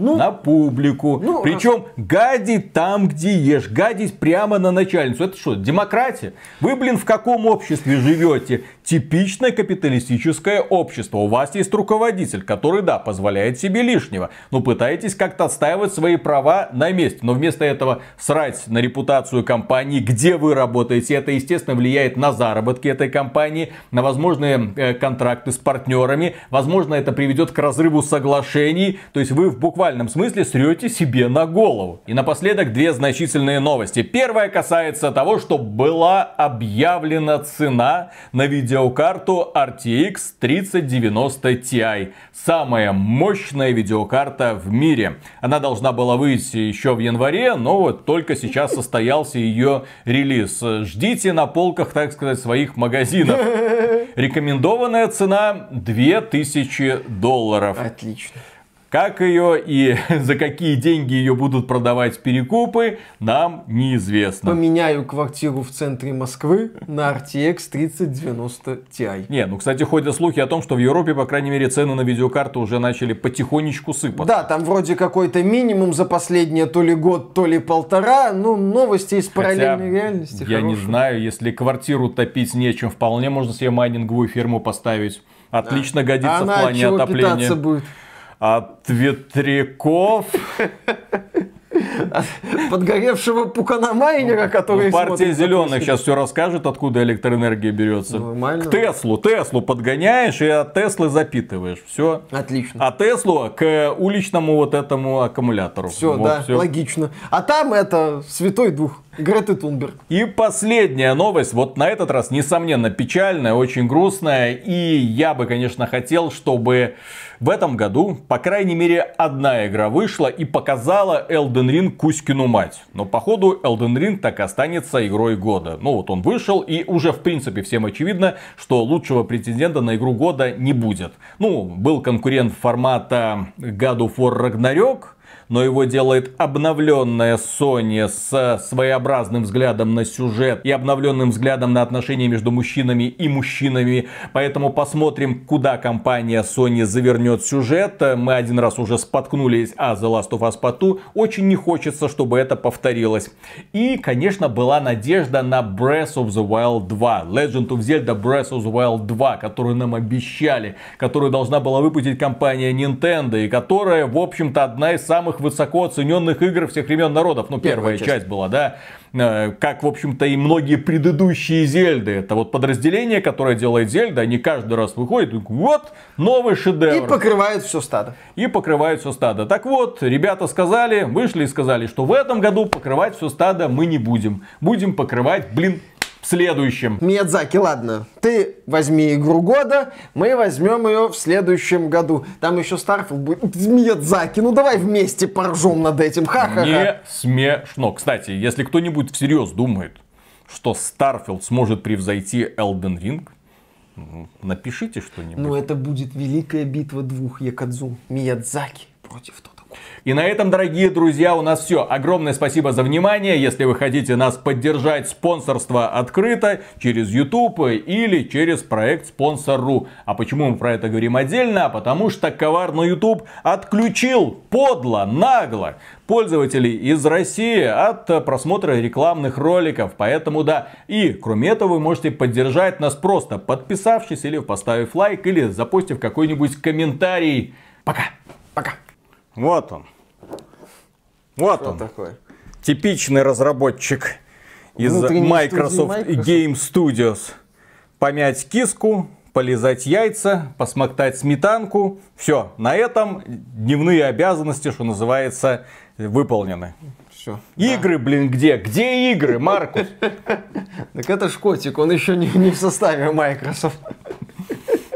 ну, 0.00 0.16
на 0.16 0.32
публику. 0.32 1.20
Ну, 1.22 1.42
Причем 1.42 1.84
раз... 1.84 1.84
гадить 1.96 2.72
там, 2.72 3.06
где 3.06 3.36
ешь. 3.36 3.68
Гадить 3.68 4.18
прямо 4.18 4.58
на 4.58 4.70
начальницу. 4.70 5.24
Это 5.24 5.36
что, 5.36 5.54
демократия? 5.54 6.32
Вы, 6.60 6.74
блин, 6.74 6.96
в 6.96 7.04
каком 7.04 7.46
обществе 7.46 7.96
живете? 7.96 8.64
Типичное 8.90 9.52
капиталистическое 9.52 10.60
общество. 10.60 11.18
У 11.18 11.28
вас 11.28 11.54
есть 11.54 11.72
руководитель, 11.72 12.42
который, 12.42 12.82
да, 12.82 12.98
позволяет 12.98 13.56
себе 13.60 13.82
лишнего. 13.82 14.30
Но 14.50 14.62
пытаетесь 14.62 15.14
как-то 15.14 15.44
отстаивать 15.44 15.94
свои 15.94 16.16
права 16.16 16.70
на 16.72 16.90
месте. 16.90 17.20
Но 17.22 17.34
вместо 17.34 17.64
этого 17.64 18.02
срать 18.18 18.64
на 18.66 18.78
репутацию 18.78 19.44
компании, 19.44 20.00
где 20.00 20.36
вы 20.36 20.56
работаете. 20.56 21.14
Это, 21.14 21.30
естественно, 21.30 21.76
влияет 21.76 22.16
на 22.16 22.32
заработки 22.32 22.88
этой 22.88 23.08
компании, 23.08 23.72
на 23.92 24.02
возможные 24.02 24.72
э, 24.74 24.94
контракты 24.94 25.52
с 25.52 25.56
партнерами. 25.56 26.34
Возможно, 26.50 26.94
это 26.94 27.12
приведет 27.12 27.52
к 27.52 27.58
разрыву 27.60 28.02
соглашений. 28.02 28.98
То 29.12 29.20
есть 29.20 29.30
вы 29.30 29.50
в 29.50 29.60
буквально 29.60 30.00
буквальном 30.00 30.08
смысле 30.08 30.44
срете 30.44 30.88
себе 30.88 31.28
на 31.28 31.46
голову. 31.46 32.00
И 32.06 32.12
напоследок 32.12 32.72
две 32.72 32.92
значительные 32.92 33.60
новости. 33.60 34.02
Первая 34.02 34.48
касается 34.48 35.12
того, 35.12 35.38
что 35.38 35.58
была 35.58 36.22
объявлена 36.22 37.38
цена 37.38 38.10
на 38.32 38.46
видеокарту 38.80 39.52
RTX 39.54 40.14
3090 40.40 41.50
Ti. 41.52 42.12
Самая 42.32 42.92
мощная 42.92 43.72
видеокарта 43.72 44.54
в 44.54 44.72
мире. 44.72 45.16
Она 45.40 45.60
должна 45.60 45.92
была 45.92 46.16
выйти 46.16 46.56
еще 46.56 46.94
в 46.94 46.98
январе, 46.98 47.54
но 47.56 47.78
вот 47.78 48.06
только 48.06 48.36
сейчас 48.36 48.74
состоялся 48.74 49.38
ее 49.38 49.84
релиз. 50.04 50.60
Ждите 50.62 51.32
на 51.32 51.46
полках, 51.46 51.92
так 51.92 52.12
сказать, 52.12 52.38
своих 52.38 52.76
магазинов. 52.76 53.38
Рекомендованная 54.16 55.08
цена 55.08 55.68
2000 55.70 57.02
долларов. 57.08 57.78
Отлично. 57.78 58.40
Как 58.90 59.20
ее 59.20 59.62
и 59.64 59.96
за 60.20 60.34
какие 60.34 60.74
деньги 60.74 61.14
ее 61.14 61.36
будут 61.36 61.68
продавать 61.68 62.18
перекупы, 62.18 62.98
нам 63.20 63.62
неизвестно. 63.68 64.50
Поменяю 64.50 65.04
квартиру 65.04 65.62
в 65.62 65.70
центре 65.70 66.12
Москвы 66.12 66.72
на 66.88 67.12
RTX 67.12 67.58
3090 67.70 68.80
Ti. 68.90 69.26
Не, 69.28 69.46
ну, 69.46 69.58
кстати, 69.58 69.84
ходят 69.84 70.12
слухи 70.16 70.40
о 70.40 70.48
том, 70.48 70.60
что 70.60 70.74
в 70.74 70.78
Европе, 70.78 71.14
по 71.14 71.24
крайней 71.24 71.50
мере, 71.50 71.68
цены 71.68 71.94
на 71.94 72.00
видеокарты 72.00 72.58
уже 72.58 72.80
начали 72.80 73.12
потихонечку 73.12 73.94
сыпаться. 73.94 74.34
Да, 74.34 74.42
там 74.42 74.64
вроде 74.64 74.96
какой-то 74.96 75.44
минимум 75.44 75.92
за 75.92 76.04
последние 76.04 76.66
то 76.66 76.82
ли 76.82 76.96
год, 76.96 77.32
то 77.32 77.46
ли 77.46 77.60
полтора. 77.60 78.32
Ну, 78.32 78.56
новости 78.56 79.14
из 79.14 79.28
параллельной 79.28 79.88
Хотя, 79.88 80.02
реальности. 80.02 80.40
Я 80.48 80.58
хорошие. 80.58 80.64
не 80.64 80.74
знаю, 80.74 81.22
если 81.22 81.52
квартиру 81.52 82.08
топить 82.08 82.54
нечем, 82.54 82.90
вполне 82.90 83.30
можно 83.30 83.52
себе 83.52 83.70
майнинговую 83.70 84.26
ферму 84.26 84.58
поставить. 84.58 85.22
Отлично 85.52 86.00
да. 86.00 86.08
годится 86.08 86.38
а 86.38 86.42
в 86.42 86.60
плане 86.60 86.88
отопления. 86.88 87.54
будет? 87.54 87.84
От 88.40 88.88
ветряков. 88.88 90.26
Подгоревшего 92.70 93.44
пуканомайнера, 93.44 94.48
который 94.48 94.86
ну, 94.86 94.92
Партия 94.92 95.32
зеленых 95.32 95.82
сейчас 95.82 96.00
все 96.00 96.14
расскажет, 96.14 96.66
откуда 96.66 97.02
электроэнергия 97.02 97.70
берется. 97.70 98.18
Нормально. 98.18 98.64
К 98.64 98.70
Теслу. 98.70 99.18
Теслу 99.18 99.62
подгоняешь 99.62 100.40
и 100.40 100.48
от 100.48 100.74
Теслы 100.74 101.10
запитываешь. 101.10 101.78
Все. 101.86 102.22
Отлично. 102.30 102.86
А 102.86 102.92
Теслу 102.92 103.50
к 103.54 103.94
уличному 103.98 104.56
вот 104.56 104.74
этому 104.74 105.20
аккумулятору. 105.20 105.88
Все, 105.88 106.14
вот, 106.14 106.24
да, 106.24 106.42
все. 106.42 106.56
логично. 106.56 107.10
А 107.30 107.42
там 107.42 107.72
это 107.72 108.22
Святой 108.26 108.72
Дух. 108.72 109.02
Греты 109.18 109.54
Тунберг. 109.54 109.94
И 110.08 110.24
последняя 110.24 111.14
новость, 111.14 111.52
вот 111.52 111.76
на 111.76 111.88
этот 111.88 112.10
раз, 112.10 112.30
несомненно, 112.30 112.90
печальная, 112.90 113.52
очень 113.52 113.86
грустная. 113.86 114.54
И 114.54 114.96
я 114.96 115.34
бы, 115.34 115.46
конечно, 115.46 115.86
хотел, 115.86 116.30
чтобы 116.30 116.94
в 117.40 117.48
этом 117.48 117.74
году, 117.74 118.18
по 118.28 118.38
крайней 118.38 118.74
мере, 118.74 119.00
одна 119.00 119.66
игра 119.66 119.88
вышла 119.88 120.26
и 120.26 120.44
показала 120.44 121.26
Elden 121.30 121.70
Ring 121.70 121.90
Кузькину 121.90 122.46
мать. 122.46 122.82
Но 122.92 123.06
походу 123.06 123.58
Elden 123.62 123.96
Ring 123.96 124.18
так 124.18 124.40
и 124.40 124.42
останется 124.42 125.06
игрой 125.06 125.36
года. 125.36 125.78
Ну 125.80 125.94
вот 125.94 126.10
он 126.10 126.20
вышел 126.20 126.60
и 126.60 126.84
уже 126.84 127.12
в 127.12 127.20
принципе 127.20 127.62
всем 127.62 127.86
очевидно, 127.86 128.36
что 128.58 128.82
лучшего 128.82 129.22
претендента 129.22 129.80
на 129.80 129.96
игру 129.96 130.12
года 130.12 130.52
не 130.52 130.74
будет. 130.74 131.14
Ну, 131.38 131.64
был 131.64 132.02
конкурент 132.02 132.52
формата 132.52 133.46
God 133.56 134.00
of 134.00 134.16
War 134.16 134.36
Ragnarok, 134.38 135.04
но 135.50 135.64
его 135.64 135.84
делает 135.84 136.32
обновленная 136.38 137.36
Sony 137.36 138.08
с 138.08 138.62
своеобразным 138.68 139.42
взглядом 139.42 139.94
на 139.94 140.04
сюжет 140.04 140.60
и 140.64 140.70
обновленным 140.70 141.30
взглядом 141.30 141.72
на 141.72 141.82
отношения 141.82 142.28
между 142.28 142.52
мужчинами 142.52 143.04
и 143.04 143.28
мужчинами. 143.28 144.08
Поэтому 144.32 144.72
посмотрим, 144.72 145.44
куда 145.44 145.76
компания 145.76 146.42
Sony 146.42 146.84
завернет 146.84 147.44
сюжет. 147.44 148.00
Мы 148.16 148.34
один 148.34 148.60
раз 148.60 148.78
уже 148.78 148.96
споткнулись 148.96 149.74
о 149.76 149.94
The 149.94 150.02
Last 150.02 150.30
of 150.30 150.40
Us 150.40 150.54
Part 150.60 151.00
Очень 151.14 151.48
не 151.48 151.56
хочется, 151.56 152.08
чтобы 152.08 152.38
это 152.38 152.54
повторилось. 152.54 153.30
И, 153.72 153.98
конечно, 153.98 154.48
была 154.48 154.80
надежда 154.80 155.42
на 155.42 155.62
Breath 155.62 156.14
of 156.14 156.28
the 156.28 156.46
Wild 156.46 156.86
2. 156.86 157.24
Legend 157.28 157.68
of 157.68 157.78
Zelda 157.80 158.14
Breath 158.14 158.50
of 158.50 158.62
the 158.62 158.70
Wild 158.70 159.06
2, 159.06 159.36
которую 159.38 159.74
нам 159.74 159.96
обещали, 159.96 160.76
которую 160.96 161.32
должна 161.32 161.58
была 161.58 161.80
выпустить 161.80 162.20
компания 162.20 162.72
Nintendo, 162.72 163.44
и 163.44 163.48
которая, 163.48 164.06
в 164.06 164.16
общем-то, 164.16 164.62
одна 164.62 164.92
из 164.92 165.04
самых 165.04 165.39
высоко 165.40 165.84
оцененных 165.84 166.42
игр 166.42 166.68
всех 166.68 166.86
времен 166.86 167.12
народов. 167.12 167.50
Ну, 167.50 167.58
первая, 167.58 167.76
первая 167.76 167.98
часть. 167.98 168.10
часть 168.10 168.26
была, 168.26 168.48
да. 168.48 168.76
Э, 169.12 169.50
как, 169.58 169.82
в 169.82 169.86
общем-то, 169.86 170.24
и 170.26 170.36
многие 170.36 170.76
предыдущие 170.76 171.66
Зельды. 171.66 172.12
Это 172.12 172.34
вот 172.34 172.52
подразделение, 172.52 173.20
которое 173.20 173.56
делает 173.56 173.90
Зельда, 173.90 174.22
они 174.22 174.38
каждый 174.38 174.74
раз 174.74 174.96
выходят, 174.96 175.34
и 175.34 175.40
вот, 175.48 175.92
новый 176.16 176.54
шедевр. 176.54 177.04
И 177.04 177.08
покрывают 177.08 177.64
все 177.64 177.80
стадо. 177.80 178.14
И 178.36 178.46
покрывают 178.46 179.00
все 179.00 179.12
стадо. 179.12 179.46
Так 179.46 179.64
вот, 179.66 180.02
ребята 180.02 180.46
сказали, 180.46 181.02
вышли 181.02 181.44
и 181.44 181.46
сказали, 181.46 181.86
что 181.86 182.04
в 182.04 182.12
этом 182.12 182.40
году 182.40 182.66
покрывать 182.66 183.16
все 183.16 183.28
стадо 183.28 183.68
мы 183.68 183.86
не 183.86 183.98
будем. 183.98 184.44
Будем 184.60 184.94
покрывать, 184.94 185.52
блин, 185.52 185.80
следующем. 186.30 186.98
Миядзаки, 187.00 187.56
ладно, 187.56 188.06
ты 188.20 188.56
возьми 188.66 189.14
игру 189.14 189.42
года, 189.42 189.92
мы 190.14 190.36
возьмем 190.36 190.86
ее 190.86 191.08
в 191.08 191.16
следующем 191.16 191.90
году. 191.90 192.24
Там 192.40 192.56
еще 192.56 192.76
Starfield 192.76 193.18
будет. 193.18 193.56
Миядзаки, 193.56 194.40
ну 194.40 194.52
давай 194.52 194.78
вместе 194.78 195.26
поржем 195.26 195.82
над 195.82 196.00
этим, 196.00 196.26
ха-ха-ха. 196.26 196.64
Не 196.64 197.00
смешно. 197.08 197.92
Кстати, 197.92 198.30
если 198.30 198.62
кто-нибудь 198.62 199.12
всерьез 199.12 199.50
думает, 199.50 199.96
что 200.48 200.72
Starfield 200.72 201.42
сможет 201.42 201.82
превзойти 201.82 202.46
Elden 202.56 202.98
Ring, 203.00 203.28
напишите 204.42 205.00
что-нибудь. 205.00 205.36
Ну 205.36 205.56
это 205.56 205.74
будет 205.74 206.14
великая 206.14 206.64
битва 206.64 207.02
двух 207.02 207.40
Якадзу. 207.40 207.96
Миядзаки 208.08 208.86
против 209.02 209.40
Тота. 209.40 209.59
И 210.04 210.14
на 210.14 210.24
этом, 210.24 210.50
дорогие 210.50 210.90
друзья, 210.90 211.34
у 211.34 211.42
нас 211.42 211.64
все. 211.64 211.86
Огромное 211.88 212.32
спасибо 212.32 212.72
за 212.72 212.82
внимание. 212.82 213.40
Если 213.40 213.64
вы 213.64 213.74
хотите 213.74 214.16
нас 214.16 214.36
поддержать, 214.36 215.08
спонсорство 215.08 215.88
открыто 215.88 216.60
через 216.78 217.10
YouTube 217.10 217.60
или 217.60 218.24
через 218.24 218.62
проект 218.62 219.06
Спонсор.ру. 219.06 219.88
А 220.04 220.14
почему 220.14 220.50
мы 220.50 220.56
про 220.56 220.72
это 220.72 220.88
говорим 220.88 221.16
отдельно? 221.16 221.68
Потому 221.68 222.10
что 222.10 222.30
коварный 222.30 222.88
YouTube 222.88 223.24
отключил 223.42 224.38
подло, 224.50 225.04
нагло 225.04 225.76
пользователей 226.06 226.76
из 226.76 227.04
России 227.06 227.62
от 227.62 228.06
просмотра 228.24 228.72
рекламных 228.72 229.38
роликов. 229.38 229.92
Поэтому 229.96 230.42
да, 230.44 230.68
и 230.88 231.12
кроме 231.12 231.50
этого 231.50 231.74
вы 231.74 231.80
можете 231.80 232.10
поддержать 232.10 232.80
нас 232.80 232.94
просто 232.94 233.38
подписавшись 233.38 234.24
или 234.24 234.38
поставив 234.38 234.94
лайк 234.94 235.26
или 235.26 235.48
запустив 235.48 236.00
какой-нибудь 236.00 236.56
комментарий. 236.56 237.54
Пока. 237.84 238.10
Пока. 238.54 238.72
Вот 239.34 239.72
он. 239.72 239.86
Вот 241.36 241.60
Что 241.60 241.70
он. 241.70 241.78
Такое? 241.78 242.16
Типичный 242.62 243.22
разработчик 243.22 244.16
из 244.76 244.92
Microsoft, 244.92 245.28
Microsoft 245.28 246.08
Game 246.08 246.52
Studios. 246.52 247.32
Помять 247.98 248.48
киску, 248.48 249.08
полизать 249.32 249.86
яйца, 249.86 250.52
посмоктать 250.58 251.18
сметанку. 251.18 252.00
Все, 252.16 252.52
на 252.58 252.76
этом 252.76 253.22
дневные 253.26 254.04
обязанности, 254.04 254.70
что 254.70 254.84
называется, 254.84 255.66
выполнены. 255.96 256.74
Все. 257.10 257.38
Игры, 257.56 257.98
да. 257.98 258.04
блин, 258.04 258.30
где? 258.30 258.56
Где 258.56 259.12
игры, 259.12 259.38
Маркус? 259.38 259.86
Так 260.92 261.08
это 261.08 261.28
ж 261.28 261.38
котик, 261.38 261.78
он 261.78 261.90
еще 261.92 262.16
не 262.16 262.50
в 262.50 262.56
составе 262.56 263.12
Microsoft. 263.12 263.78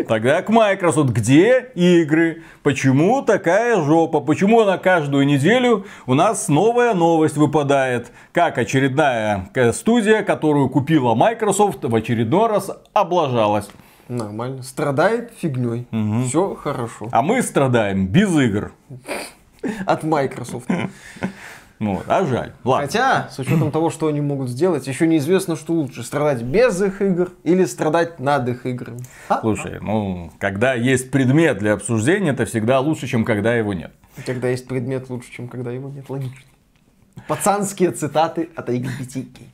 Тогда 0.06 0.42
к 0.42 0.48
Microsoft, 0.48 1.10
где 1.10 1.70
игры? 1.74 2.42
Почему 2.62 3.22
такая 3.22 3.80
жопа? 3.82 4.20
Почему 4.20 4.64
на 4.64 4.78
каждую 4.78 5.26
неделю 5.26 5.86
у 6.06 6.14
нас 6.14 6.48
новая 6.48 6.94
новость 6.94 7.36
выпадает? 7.36 8.12
Как 8.32 8.58
очередная 8.58 9.50
студия, 9.72 10.22
которую 10.22 10.68
купила 10.68 11.14
Microsoft, 11.14 11.84
в 11.84 11.94
очередной 11.94 12.48
раз 12.48 12.70
облажалась. 12.92 13.68
Нормально. 14.08 14.62
Страдает 14.62 15.32
фигней. 15.38 15.86
Угу. 15.90 16.24
Все 16.28 16.54
хорошо. 16.54 17.08
А 17.10 17.22
мы 17.22 17.42
страдаем 17.42 18.06
без 18.06 18.30
игр. 18.36 18.72
От 19.86 20.04
Microsoft. 20.04 20.68
Ну, 21.80 22.02
а 22.06 22.24
жаль. 22.24 22.52
Ладно. 22.62 22.86
Хотя, 22.86 23.28
с 23.30 23.38
учетом 23.38 23.70
того, 23.70 23.90
что 23.90 24.06
они 24.06 24.20
могут 24.20 24.48
сделать, 24.48 24.86
еще 24.86 25.06
неизвестно, 25.06 25.56
что 25.56 25.72
лучше, 25.72 26.02
страдать 26.02 26.42
без 26.42 26.80
их 26.80 27.02
игр 27.02 27.32
или 27.42 27.64
страдать 27.64 28.20
над 28.20 28.48
их 28.48 28.64
играми. 28.66 29.00
А? 29.28 29.40
Слушай, 29.40 29.78
ну, 29.80 30.30
когда 30.38 30.74
есть 30.74 31.10
предмет 31.10 31.58
для 31.58 31.72
обсуждения, 31.72 32.30
это 32.30 32.44
всегда 32.44 32.80
лучше, 32.80 33.06
чем 33.06 33.24
когда 33.24 33.54
его 33.54 33.74
нет. 33.74 33.92
Когда 34.24 34.48
есть 34.48 34.68
предмет 34.68 35.10
лучше, 35.10 35.30
чем 35.32 35.48
когда 35.48 35.72
его 35.72 35.88
нет, 35.90 36.08
логично. 36.08 36.38
Пацанские 37.26 37.90
цитаты 37.90 38.50
от 38.54 38.68
AGBT 38.68 39.14
Games. 39.14 39.53